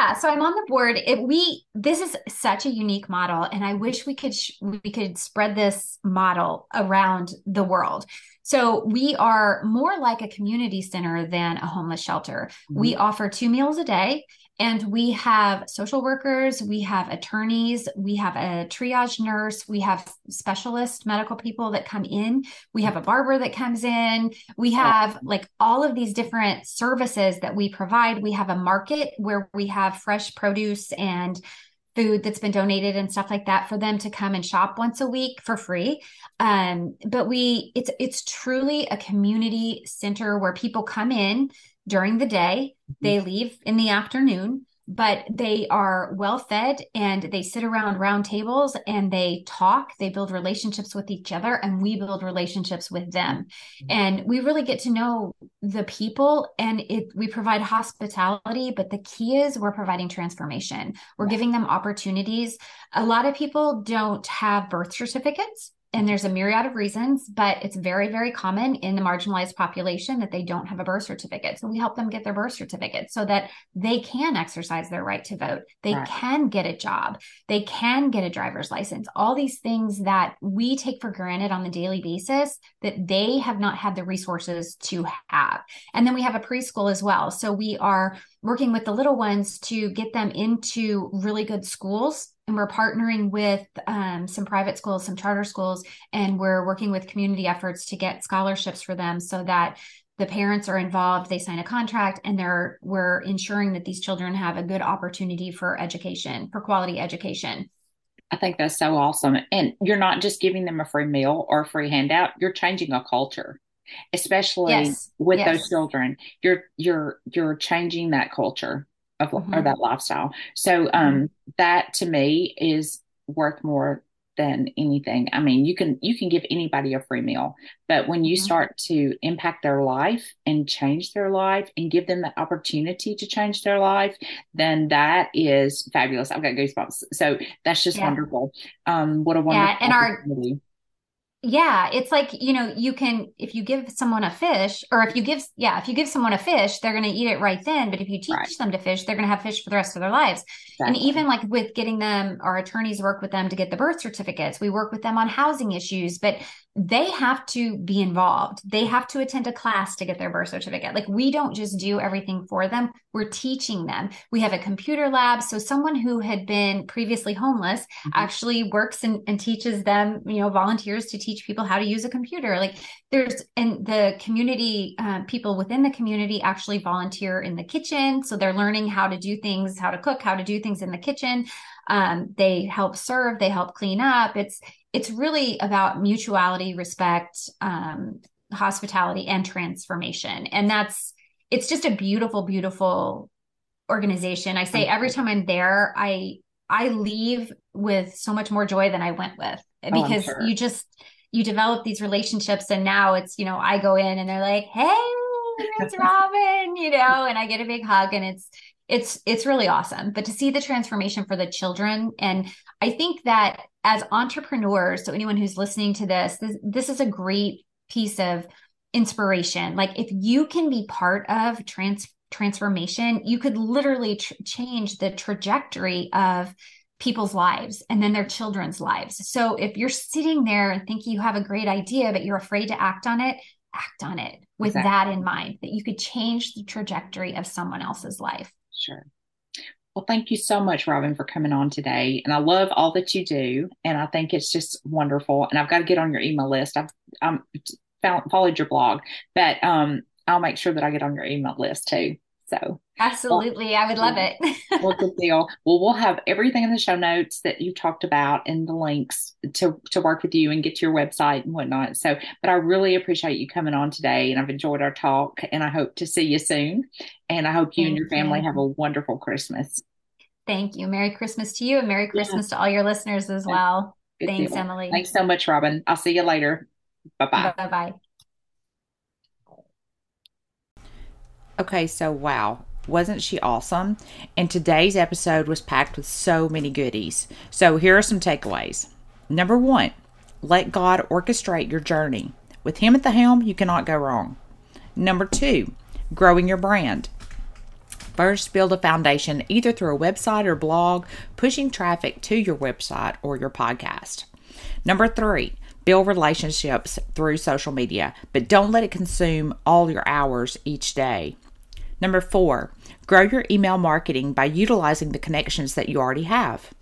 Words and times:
yeah, 0.00 0.14
so 0.14 0.30
I'm 0.30 0.40
on 0.40 0.52
the 0.52 0.64
board. 0.66 0.96
It, 0.96 1.20
we 1.20 1.64
this 1.74 2.00
is 2.00 2.16
such 2.26 2.64
a 2.64 2.70
unique 2.70 3.10
model, 3.10 3.42
and 3.44 3.62
I 3.62 3.74
wish 3.74 4.06
we 4.06 4.14
could 4.14 4.34
sh- 4.34 4.52
we 4.62 4.78
could 4.78 5.18
spread 5.18 5.54
this 5.54 5.98
model 6.02 6.66
around 6.74 7.34
the 7.44 7.64
world. 7.64 8.06
So 8.42 8.84
we 8.84 9.14
are 9.16 9.62
more 9.64 9.98
like 9.98 10.22
a 10.22 10.28
community 10.28 10.82
center 10.82 11.26
than 11.26 11.56
a 11.56 11.66
homeless 11.66 12.00
shelter. 12.00 12.48
Mm-hmm. 12.50 12.80
We 12.80 12.96
offer 12.96 13.28
two 13.28 13.48
meals 13.48 13.78
a 13.78 13.84
day, 13.84 14.24
and 14.58 14.82
we 14.92 15.12
have 15.12 15.64
social 15.68 16.02
workers, 16.02 16.62
we 16.62 16.82
have 16.82 17.08
attorneys, 17.08 17.88
we 17.96 18.16
have 18.16 18.36
a 18.36 18.66
triage 18.68 19.18
nurse, 19.18 19.66
we 19.66 19.80
have 19.80 20.06
specialist 20.28 21.06
medical 21.06 21.34
people 21.34 21.70
that 21.70 21.86
come 21.86 22.04
in, 22.04 22.44
we 22.74 22.82
have 22.82 22.96
a 22.96 23.00
barber 23.00 23.38
that 23.38 23.54
comes 23.54 23.84
in, 23.84 24.30
we 24.58 24.72
have 24.72 25.18
like 25.22 25.48
all 25.58 25.82
of 25.82 25.94
these 25.94 26.12
different 26.12 26.66
services 26.66 27.40
that 27.40 27.56
we 27.56 27.70
provide. 27.70 28.22
We 28.22 28.32
have 28.32 28.50
a 28.50 28.56
market 28.56 29.14
where 29.16 29.48
we 29.54 29.68
have 29.68 30.02
fresh 30.02 30.34
produce 30.34 30.92
and 30.92 31.40
food 32.00 32.22
that's 32.22 32.38
been 32.38 32.50
donated 32.50 32.96
and 32.96 33.10
stuff 33.10 33.30
like 33.30 33.46
that 33.46 33.68
for 33.68 33.76
them 33.78 33.98
to 33.98 34.10
come 34.10 34.34
and 34.34 34.44
shop 34.44 34.78
once 34.78 35.00
a 35.00 35.06
week 35.06 35.40
for 35.42 35.56
free 35.56 36.00
um, 36.38 36.96
but 37.06 37.28
we 37.28 37.72
it's 37.74 37.90
it's 38.00 38.24
truly 38.24 38.86
a 38.86 38.96
community 38.96 39.82
center 39.84 40.38
where 40.38 40.54
people 40.54 40.82
come 40.82 41.12
in 41.12 41.50
during 41.86 42.18
the 42.18 42.26
day. 42.26 42.74
Mm-hmm. 42.90 43.06
They 43.06 43.20
leave 43.20 43.58
in 43.66 43.76
the 43.76 43.90
afternoon, 43.90 44.66
but 44.88 45.24
they 45.32 45.66
are 45.68 46.12
well 46.14 46.38
fed 46.38 46.82
and 46.94 47.22
they 47.22 47.42
sit 47.42 47.62
around 47.62 47.98
round 47.98 48.24
tables 48.24 48.76
and 48.86 49.12
they 49.12 49.44
talk. 49.46 49.96
They 49.98 50.10
build 50.10 50.30
relationships 50.30 50.94
with 50.94 51.10
each 51.10 51.32
other 51.32 51.54
and 51.54 51.80
we 51.80 51.96
build 51.96 52.22
relationships 52.22 52.90
with 52.90 53.12
them. 53.12 53.46
Mm-hmm. 53.82 53.86
And 53.90 54.22
we 54.26 54.40
really 54.40 54.62
get 54.62 54.80
to 54.80 54.90
know 54.90 55.34
the 55.62 55.84
people 55.84 56.48
and 56.58 56.80
it 56.80 57.08
we 57.14 57.28
provide 57.28 57.62
hospitality, 57.62 58.72
but 58.74 58.90
the 58.90 58.98
key 58.98 59.40
is 59.40 59.58
we're 59.58 59.72
providing 59.72 60.08
transformation. 60.08 60.94
We're 61.18 61.26
giving 61.26 61.52
them 61.52 61.64
opportunities. 61.64 62.58
A 62.92 63.04
lot 63.04 63.26
of 63.26 63.34
people 63.34 63.82
don't 63.82 64.26
have 64.26 64.70
birth 64.70 64.92
certificates 64.92 65.72
and 65.92 66.08
there's 66.08 66.24
a 66.24 66.28
myriad 66.28 66.66
of 66.66 66.76
reasons, 66.76 67.28
but 67.28 67.64
it's 67.64 67.74
very, 67.74 68.08
very 68.08 68.30
common 68.30 68.76
in 68.76 68.94
the 68.94 69.02
marginalized 69.02 69.56
population 69.56 70.20
that 70.20 70.30
they 70.30 70.44
don't 70.44 70.66
have 70.66 70.78
a 70.78 70.84
birth 70.84 71.02
certificate. 71.02 71.58
So 71.58 71.66
we 71.66 71.78
help 71.78 71.96
them 71.96 72.10
get 72.10 72.22
their 72.22 72.32
birth 72.32 72.52
certificate 72.52 73.10
so 73.10 73.24
that 73.24 73.50
they 73.74 73.98
can 73.98 74.36
exercise 74.36 74.88
their 74.88 75.02
right 75.02 75.24
to 75.24 75.36
vote. 75.36 75.62
They 75.82 75.94
right. 75.94 76.06
can 76.06 76.48
get 76.48 76.64
a 76.64 76.76
job. 76.76 77.20
They 77.48 77.62
can 77.62 78.10
get 78.10 78.22
a 78.22 78.30
driver's 78.30 78.70
license. 78.70 79.08
All 79.16 79.34
these 79.34 79.58
things 79.58 80.02
that 80.02 80.36
we 80.40 80.76
take 80.76 81.00
for 81.00 81.10
granted 81.10 81.50
on 81.50 81.64
the 81.64 81.70
daily 81.70 82.00
basis 82.00 82.56
that 82.82 83.08
they 83.08 83.38
have 83.38 83.58
not 83.58 83.76
had 83.76 83.96
the 83.96 84.04
resources 84.04 84.76
to 84.76 85.04
have. 85.26 85.60
And 85.92 86.06
then 86.06 86.14
we 86.14 86.22
have 86.22 86.36
a 86.36 86.40
preschool 86.40 86.90
as 86.90 87.02
well. 87.02 87.32
So 87.32 87.52
we 87.52 87.76
are 87.78 88.16
working 88.42 88.72
with 88.72 88.84
the 88.84 88.92
little 88.92 89.16
ones 89.16 89.58
to 89.58 89.90
get 89.90 90.12
them 90.12 90.30
into 90.30 91.10
really 91.12 91.44
good 91.44 91.64
schools 91.64 92.28
and 92.50 92.56
we're 92.56 92.68
partnering 92.68 93.30
with 93.30 93.64
um, 93.86 94.26
some 94.26 94.44
private 94.44 94.76
schools, 94.76 95.06
some 95.06 95.14
charter 95.14 95.44
schools, 95.44 95.84
and 96.12 96.36
we're 96.36 96.66
working 96.66 96.90
with 96.90 97.06
community 97.06 97.46
efforts 97.46 97.86
to 97.86 97.96
get 97.96 98.24
scholarships 98.24 98.82
for 98.82 98.96
them 98.96 99.20
so 99.20 99.44
that 99.44 99.78
the 100.18 100.26
parents 100.26 100.68
are 100.68 100.76
involved 100.76 101.30
they 101.30 101.38
sign 101.38 101.58
a 101.60 101.64
contract 101.64 102.20
and 102.26 102.38
they're 102.38 102.78
we're 102.82 103.20
ensuring 103.22 103.72
that 103.72 103.86
these 103.86 104.00
children 104.00 104.34
have 104.34 104.58
a 104.58 104.62
good 104.62 104.82
opportunity 104.82 105.50
for 105.50 105.80
education 105.80 106.50
for 106.52 106.60
quality 106.60 107.00
education 107.00 107.70
i 108.30 108.36
think 108.36 108.58
that's 108.58 108.78
so 108.78 108.98
awesome 108.98 109.38
and 109.50 109.72
you're 109.80 109.96
not 109.96 110.20
just 110.20 110.42
giving 110.42 110.66
them 110.66 110.78
a 110.78 110.84
free 110.84 111.06
meal 111.06 111.46
or 111.48 111.62
a 111.62 111.66
free 111.66 111.88
handout 111.88 112.32
you're 112.38 112.52
changing 112.52 112.92
a 112.92 113.02
culture 113.02 113.58
especially 114.12 114.72
yes. 114.72 115.10
with 115.18 115.38
yes. 115.38 115.56
those 115.56 115.68
children 115.70 116.14
you're 116.42 116.64
you're 116.76 117.18
you're 117.24 117.56
changing 117.56 118.10
that 118.10 118.30
culture 118.30 118.86
of 119.20 119.30
mm-hmm. 119.30 119.54
or 119.54 119.62
that 119.62 119.78
lifestyle. 119.78 120.32
So 120.54 120.90
um 120.92 121.14
mm-hmm. 121.14 121.24
that 121.58 121.94
to 121.94 122.06
me 122.06 122.54
is 122.58 123.00
worth 123.26 123.62
more 123.62 124.02
than 124.40 124.68
anything. 124.78 125.28
I 125.34 125.40
mean, 125.40 125.66
you 125.66 125.74
can 125.74 125.98
you 126.00 126.16
can 126.16 126.30
give 126.30 126.44
anybody 126.50 126.94
a 126.94 127.00
free 127.00 127.20
meal, 127.20 127.56
but 127.88 128.08
when 128.08 128.24
you 128.24 128.36
mm-hmm. 128.36 128.44
start 128.44 128.78
to 128.86 129.14
impact 129.20 129.62
their 129.62 129.82
life 129.82 130.32
and 130.46 130.66
change 130.66 131.12
their 131.12 131.30
life 131.30 131.68
and 131.76 131.90
give 131.90 132.06
them 132.06 132.22
the 132.22 132.32
opportunity 132.40 133.14
to 133.16 133.26
change 133.26 133.62
their 133.62 133.78
life, 133.78 134.16
then 134.54 134.88
that 134.88 135.28
is 135.34 135.86
fabulous. 135.92 136.30
I've 136.30 136.42
got 136.42 136.54
goosebumps. 136.54 137.04
So 137.12 137.38
that's 137.66 137.84
just 137.84 137.98
yeah. 137.98 138.04
wonderful. 138.04 138.52
Um, 138.86 139.24
what 139.24 139.36
a 139.36 139.42
wonderful 139.42 139.66
yeah, 139.68 139.76
and 139.80 139.92
our 139.92 140.24
yeah, 141.42 141.88
it's 141.90 142.12
like, 142.12 142.30
you 142.32 142.52
know, 142.52 142.74
you 142.76 142.92
can, 142.92 143.28
if 143.38 143.54
you 143.54 143.62
give 143.64 143.90
someone 143.90 144.24
a 144.24 144.30
fish, 144.30 144.84
or 144.92 145.02
if 145.02 145.16
you 145.16 145.22
give, 145.22 145.42
yeah, 145.56 145.78
if 145.80 145.88
you 145.88 145.94
give 145.94 146.06
someone 146.06 146.34
a 146.34 146.38
fish, 146.38 146.80
they're 146.80 146.92
going 146.92 147.04
to 147.04 147.08
eat 147.08 147.28
it 147.28 147.40
right 147.40 147.64
then. 147.64 147.90
But 147.90 148.02
if 148.02 148.10
you 148.10 148.20
teach 148.20 148.36
right. 148.36 148.48
them 148.58 148.72
to 148.72 148.78
fish, 148.78 149.04
they're 149.04 149.16
going 149.16 149.26
to 149.26 149.34
have 149.34 149.42
fish 149.42 149.64
for 149.64 149.70
the 149.70 149.76
rest 149.76 149.96
of 149.96 150.00
their 150.00 150.10
lives. 150.10 150.44
Exactly. 150.72 150.86
And 150.86 150.96
even 150.98 151.26
like 151.26 151.40
with 151.44 151.72
getting 151.74 151.98
them, 151.98 152.38
our 152.42 152.58
attorneys 152.58 153.00
work 153.00 153.22
with 153.22 153.30
them 153.30 153.48
to 153.48 153.56
get 153.56 153.70
the 153.70 153.78
birth 153.78 154.02
certificates. 154.02 154.60
We 154.60 154.68
work 154.68 154.92
with 154.92 155.00
them 155.00 155.16
on 155.16 155.28
housing 155.28 155.72
issues, 155.72 156.18
but 156.18 156.36
they 156.82 157.10
have 157.10 157.44
to 157.44 157.76
be 157.76 158.00
involved. 158.00 158.60
They 158.64 158.86
have 158.86 159.06
to 159.08 159.20
attend 159.20 159.46
a 159.46 159.52
class 159.52 159.96
to 159.96 160.06
get 160.06 160.18
their 160.18 160.30
birth 160.30 160.48
certificate. 160.48 160.94
Like 160.94 161.06
we 161.08 161.30
don't 161.30 161.54
just 161.54 161.78
do 161.78 162.00
everything 162.00 162.46
for 162.48 162.68
them, 162.68 162.90
we're 163.12 163.28
teaching 163.28 163.84
them. 163.84 164.08
We 164.30 164.40
have 164.40 164.54
a 164.54 164.58
computer 164.58 165.10
lab. 165.10 165.42
So 165.42 165.58
someone 165.58 165.94
who 165.94 166.20
had 166.20 166.46
been 166.46 166.86
previously 166.86 167.34
homeless 167.34 167.80
mm-hmm. 167.80 168.10
actually 168.14 168.70
works 168.70 169.04
and, 169.04 169.20
and 169.26 169.38
teaches 169.38 169.84
them, 169.84 170.22
you 170.24 170.40
know, 170.40 170.48
volunteers 170.48 171.06
to 171.06 171.18
teach 171.18 171.46
people 171.46 171.66
how 171.66 171.78
to 171.78 171.84
use 171.84 172.06
a 172.06 172.08
computer. 172.08 172.56
Like 172.56 172.76
there's, 173.10 173.44
and 173.56 173.84
the 173.84 174.16
community, 174.18 174.94
uh, 174.98 175.24
people 175.24 175.58
within 175.58 175.82
the 175.82 175.90
community 175.90 176.40
actually 176.40 176.78
volunteer 176.78 177.42
in 177.42 177.56
the 177.56 177.64
kitchen. 177.64 178.22
So 178.22 178.38
they're 178.38 178.54
learning 178.54 178.88
how 178.88 179.06
to 179.08 179.18
do 179.18 179.36
things, 179.36 179.78
how 179.78 179.90
to 179.90 179.98
cook, 179.98 180.22
how 180.22 180.34
to 180.34 180.44
do 180.44 180.60
things 180.60 180.80
in 180.80 180.90
the 180.90 180.98
kitchen. 180.98 181.44
Um, 181.88 182.32
they 182.38 182.64
help 182.64 182.96
serve, 182.96 183.38
they 183.38 183.50
help 183.50 183.74
clean 183.74 184.00
up. 184.00 184.36
It's, 184.36 184.60
it's 184.92 185.10
really 185.10 185.58
about 185.60 186.00
mutuality, 186.00 186.74
respect, 186.74 187.48
um, 187.60 188.20
hospitality, 188.52 189.26
and 189.28 189.44
transformation. 189.46 190.46
And 190.46 190.68
that's 190.68 191.14
it's 191.50 191.68
just 191.68 191.84
a 191.84 191.90
beautiful, 191.90 192.42
beautiful 192.42 193.30
organization. 193.90 194.56
I 194.56 194.64
say 194.64 194.86
every 194.86 195.10
time 195.10 195.28
I'm 195.28 195.46
there, 195.46 195.92
I 195.96 196.38
I 196.68 196.88
leave 196.88 197.52
with 197.74 198.14
so 198.14 198.32
much 198.32 198.50
more 198.50 198.64
joy 198.64 198.90
than 198.90 199.02
I 199.02 199.10
went 199.10 199.36
with 199.36 199.60
oh, 199.82 199.90
because 199.90 200.28
oh, 200.28 200.32
sure. 200.32 200.42
you 200.42 200.54
just 200.54 200.86
you 201.32 201.44
develop 201.44 201.84
these 201.84 202.00
relationships 202.00 202.70
and 202.70 202.84
now 202.84 203.14
it's 203.14 203.38
you 203.38 203.44
know 203.44 203.58
I 203.58 203.78
go 203.78 203.96
in 203.96 204.18
and 204.18 204.28
they're 204.28 204.40
like 204.40 204.64
hey 204.64 205.04
it's 205.80 205.96
Robyn 205.98 206.76
you 206.76 206.90
know 206.90 207.26
and 207.26 207.36
I 207.36 207.46
get 207.46 207.60
a 207.60 207.64
big 207.64 207.84
hug 207.84 208.14
and 208.14 208.24
it's 208.24 208.48
it's 208.88 209.20
it's 209.26 209.46
really 209.46 209.68
awesome 209.68 210.12
but 210.12 210.24
to 210.24 210.32
see 210.32 210.50
the 210.50 210.60
transformation 210.60 211.24
for 211.24 211.36
the 211.36 211.46
children 211.46 212.12
and 212.18 212.46
I 212.80 212.90
think 212.90 213.22
that 213.24 213.60
as 213.84 214.02
entrepreneurs, 214.10 215.04
so 215.04 215.12
anyone 215.12 215.36
who's 215.36 215.56
listening 215.56 215.94
to 215.94 216.06
this, 216.06 216.36
this, 216.38 216.56
this 216.62 216.88
is 216.88 217.00
a 217.00 217.06
great 217.06 217.64
piece 217.90 218.20
of 218.20 218.46
inspiration. 218.92 219.76
Like 219.76 219.98
if 219.98 220.08
you 220.10 220.46
can 220.46 220.68
be 220.68 220.86
part 220.88 221.26
of 221.28 221.64
trans 221.64 222.08
transformation, 222.30 223.22
you 223.24 223.38
could 223.38 223.56
literally 223.56 224.16
tr- 224.16 224.34
change 224.44 224.98
the 224.98 225.10
trajectory 225.10 226.10
of 226.12 226.54
people's 227.00 227.34
lives 227.34 227.82
and 227.88 228.02
then 228.02 228.12
their 228.12 228.26
children's 228.26 228.80
lives. 228.80 229.28
So 229.28 229.56
if 229.56 229.76
you're 229.76 229.88
sitting 229.88 230.44
there 230.44 230.70
and 230.70 230.86
think 230.86 231.06
you 231.06 231.20
have 231.20 231.34
a 231.34 231.42
great 231.42 231.66
idea, 231.66 232.12
but 232.12 232.24
you're 232.24 232.36
afraid 232.36 232.68
to 232.68 232.80
act 232.80 233.06
on 233.06 233.20
it, 233.20 233.36
act 233.74 234.02
on 234.02 234.18
it 234.18 234.38
with 234.58 234.76
exactly. 234.76 234.90
that 234.90 235.08
in 235.08 235.24
mind 235.24 235.58
that 235.62 235.70
you 235.72 235.82
could 235.82 235.98
change 235.98 236.54
the 236.54 236.62
trajectory 236.64 237.36
of 237.36 237.46
someone 237.46 237.82
else's 237.82 238.20
life. 238.20 238.52
Sure. 238.72 239.04
Well, 240.00 240.06
thank 240.06 240.30
you 240.30 240.38
so 240.38 240.60
much, 240.60 240.86
Robyn, 240.86 241.14
for 241.14 241.24
coming 241.24 241.52
on 241.52 241.68
today. 241.68 242.22
And 242.24 242.32
I 242.32 242.38
love 242.38 242.70
all 242.72 242.90
that 242.92 243.14
you 243.14 243.22
do. 243.22 243.68
And 243.84 243.98
I 243.98 244.06
think 244.06 244.32
it's 244.32 244.50
just 244.50 244.80
wonderful. 244.82 245.46
And 245.50 245.58
I've 245.58 245.68
got 245.68 245.80
to 245.80 245.84
get 245.84 245.98
on 245.98 246.10
your 246.10 246.22
email 246.22 246.48
list. 246.48 246.78
I've 246.78 246.88
um, 247.20 247.42
found, 248.00 248.30
followed 248.30 248.58
your 248.58 248.66
blog, 248.66 249.00
but 249.34 249.62
um, 249.62 250.00
I'll 250.26 250.40
make 250.40 250.56
sure 250.56 250.72
that 250.72 250.82
I 250.82 250.90
get 250.90 251.02
on 251.02 251.14
your 251.14 251.26
email 251.26 251.54
list 251.58 251.88
too. 251.88 252.16
So 252.46 252.80
absolutely, 252.98 253.66
well, 253.66 253.74
I 253.74 253.88
would 253.88 253.98
love 253.98 254.16
it. 254.16 254.36
well, 254.82 254.96
good 254.98 255.16
deal. 255.18 255.46
Well, 255.66 255.80
we'll 255.80 255.92
have 255.92 256.18
everything 256.26 256.64
in 256.64 256.72
the 256.72 256.78
show 256.78 256.96
notes 256.96 257.42
that 257.42 257.60
you 257.60 257.74
talked 257.74 258.02
about 258.02 258.48
and 258.48 258.66
the 258.66 258.72
links 258.72 259.34
to 259.52 259.80
to 259.90 260.00
work 260.00 260.22
with 260.22 260.34
you 260.34 260.50
and 260.50 260.62
get 260.62 260.76
to 260.76 260.86
your 260.86 260.94
website 260.94 261.44
and 261.44 261.52
whatnot. 261.52 261.98
So, 261.98 262.16
but 262.40 262.48
I 262.48 262.54
really 262.54 262.96
appreciate 262.96 263.38
you 263.38 263.46
coming 263.46 263.74
on 263.74 263.90
today, 263.90 264.32
and 264.32 264.40
I've 264.40 264.50
enjoyed 264.50 264.80
our 264.80 264.92
talk. 264.92 265.42
And 265.52 265.62
I 265.62 265.68
hope 265.68 265.94
to 265.96 266.06
see 266.06 266.22
you 266.22 266.38
soon. 266.38 266.84
And 267.28 267.46
I 267.46 267.52
hope 267.52 267.76
you 267.76 267.84
Thank 267.84 267.88
and 267.88 267.96
your 267.98 268.08
family 268.08 268.40
you. 268.40 268.46
have 268.46 268.56
a 268.56 268.66
wonderful 268.66 269.18
Christmas. 269.18 269.80
Thank 270.50 270.74
you. 270.74 270.88
Merry 270.88 271.12
Christmas 271.12 271.52
to 271.58 271.64
you, 271.64 271.78
and 271.78 271.86
Merry 271.86 272.08
Christmas 272.08 272.50
yeah. 272.50 272.56
to 272.56 272.62
all 272.62 272.68
your 272.68 272.82
listeners 272.82 273.30
as 273.30 273.46
well. 273.46 273.96
Good 274.18 274.26
Thanks, 274.26 274.50
deal. 274.50 274.60
Emily. 274.60 274.90
Thanks 274.90 275.12
so 275.12 275.22
much, 275.22 275.46
Robyn. 275.46 275.84
I'll 275.86 275.94
see 275.94 276.12
you 276.12 276.24
later. 276.24 276.66
Bye 277.20 277.28
bye. 277.30 277.54
Bye 277.56 277.68
bye. 277.68 277.94
Okay, 281.60 281.86
so 281.86 282.10
wow, 282.10 282.64
wasn't 282.88 283.22
she 283.22 283.38
awesome? 283.38 283.96
And 284.36 284.50
today's 284.50 284.96
episode 284.96 285.46
was 285.46 285.60
packed 285.60 285.96
with 285.96 286.06
so 286.06 286.48
many 286.48 286.68
goodies. 286.68 287.28
So 287.52 287.76
here 287.76 287.96
are 287.96 288.02
some 288.02 288.18
takeaways. 288.18 288.88
Number 289.28 289.56
one, 289.56 289.92
let 290.42 290.72
God 290.72 291.06
orchestrate 291.10 291.70
your 291.70 291.78
journey. 291.78 292.32
With 292.64 292.78
Him 292.78 292.96
at 292.96 293.04
the 293.04 293.12
helm, 293.12 293.42
you 293.42 293.54
cannot 293.54 293.86
go 293.86 293.96
wrong. 293.96 294.36
Number 294.96 295.26
two, 295.26 295.72
growing 296.12 296.48
your 296.48 296.56
brand. 296.56 297.08
First, 298.20 298.52
build 298.52 298.70
a 298.70 298.76
foundation 298.76 299.44
either 299.48 299.72
through 299.72 299.96
a 299.96 299.98
website 299.98 300.44
or 300.44 300.54
blog, 300.54 301.06
pushing 301.36 301.70
traffic 301.70 302.20
to 302.20 302.36
your 302.36 302.54
website 302.54 303.16
or 303.22 303.38
your 303.38 303.48
podcast. 303.48 304.24
Number 304.84 305.08
three, 305.08 305.54
build 305.86 306.06
relationships 306.06 306.98
through 307.14 307.38
social 307.38 307.72
media, 307.72 308.12
but 308.34 308.46
don't 308.46 308.72
let 308.72 308.84
it 308.84 308.90
consume 308.90 309.54
all 309.64 309.90
your 309.90 310.06
hours 310.06 310.58
each 310.66 310.92
day. 310.92 311.38
Number 311.98 312.20
four, 312.20 312.74
grow 313.06 313.22
your 313.22 313.46
email 313.50 313.78
marketing 313.78 314.34
by 314.34 314.44
utilizing 314.44 315.12
the 315.12 315.18
connections 315.18 315.74
that 315.74 315.88
you 315.88 315.98
already 315.98 316.24
have. 316.24 316.74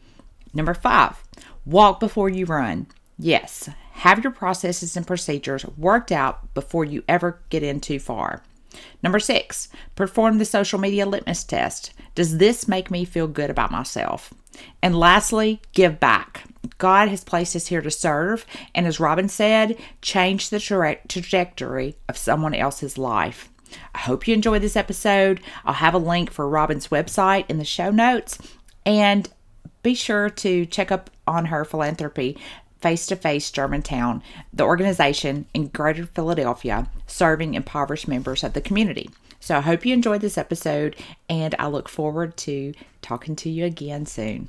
Number 0.52 0.74
five, 0.74 1.22
walk 1.64 2.00
before 2.00 2.28
you 2.28 2.46
run. 2.46 2.88
Yes, 3.16 3.70
have 3.92 4.24
your 4.24 4.32
processes 4.32 4.96
and 4.96 5.06
procedures 5.06 5.64
worked 5.76 6.10
out 6.10 6.52
before 6.52 6.84
you 6.84 7.04
ever 7.06 7.40
get 7.48 7.62
in 7.62 7.78
too 7.78 8.00
far. 8.00 8.42
Number 9.02 9.18
six, 9.18 9.68
perform 9.94 10.38
the 10.38 10.44
social 10.44 10.78
media 10.78 11.06
litmus 11.06 11.44
test. 11.44 11.92
Does 12.14 12.38
this 12.38 12.66
make 12.68 12.90
me 12.90 13.04
feel 13.04 13.28
good 13.28 13.50
about 13.50 13.70
myself? 13.70 14.32
And 14.82 14.98
lastly, 14.98 15.60
give 15.72 16.00
back. 16.00 16.44
God 16.78 17.08
has 17.08 17.24
placed 17.24 17.54
us 17.54 17.68
here 17.68 17.80
to 17.80 17.90
serve, 17.90 18.44
and 18.74 18.86
as 18.86 18.98
Robyn 19.00 19.28
said, 19.28 19.76
change 20.02 20.50
the 20.50 20.60
tra- 20.60 20.98
trajectory 21.08 21.96
of 22.08 22.16
someone 22.16 22.54
else's 22.54 22.98
life. 22.98 23.48
I 23.94 23.98
hope 23.98 24.26
you 24.26 24.34
enjoyed 24.34 24.62
this 24.62 24.76
episode. 24.76 25.40
I'll 25.64 25.74
have 25.74 25.94
a 25.94 25.98
link 25.98 26.30
for 26.30 26.48
Robyn's 26.48 26.88
website 26.88 27.44
in 27.48 27.58
the 27.58 27.64
show 27.64 27.90
notes. 27.90 28.38
And 28.86 29.28
be 29.82 29.94
sure 29.94 30.30
to 30.30 30.66
check 30.66 30.90
up 30.90 31.10
on 31.26 31.46
her 31.46 31.64
philanthropy, 31.64 32.38
Face 32.80 33.06
to 33.06 33.16
Face 33.16 33.50
Germantown, 33.50 34.22
the 34.52 34.64
organization 34.64 35.46
in 35.52 35.68
Greater 35.68 36.06
Philadelphia 36.06 36.88
serving 37.06 37.54
impoverished 37.54 38.08
members 38.08 38.44
of 38.44 38.52
the 38.52 38.60
community. 38.60 39.10
So 39.40 39.56
I 39.56 39.60
hope 39.60 39.86
you 39.86 39.94
enjoyed 39.94 40.20
this 40.20 40.38
episode, 40.38 40.96
and 41.28 41.54
I 41.58 41.68
look 41.68 41.88
forward 41.88 42.36
to 42.38 42.74
talking 43.02 43.36
to 43.36 43.50
you 43.50 43.64
again 43.64 44.06
soon. 44.06 44.48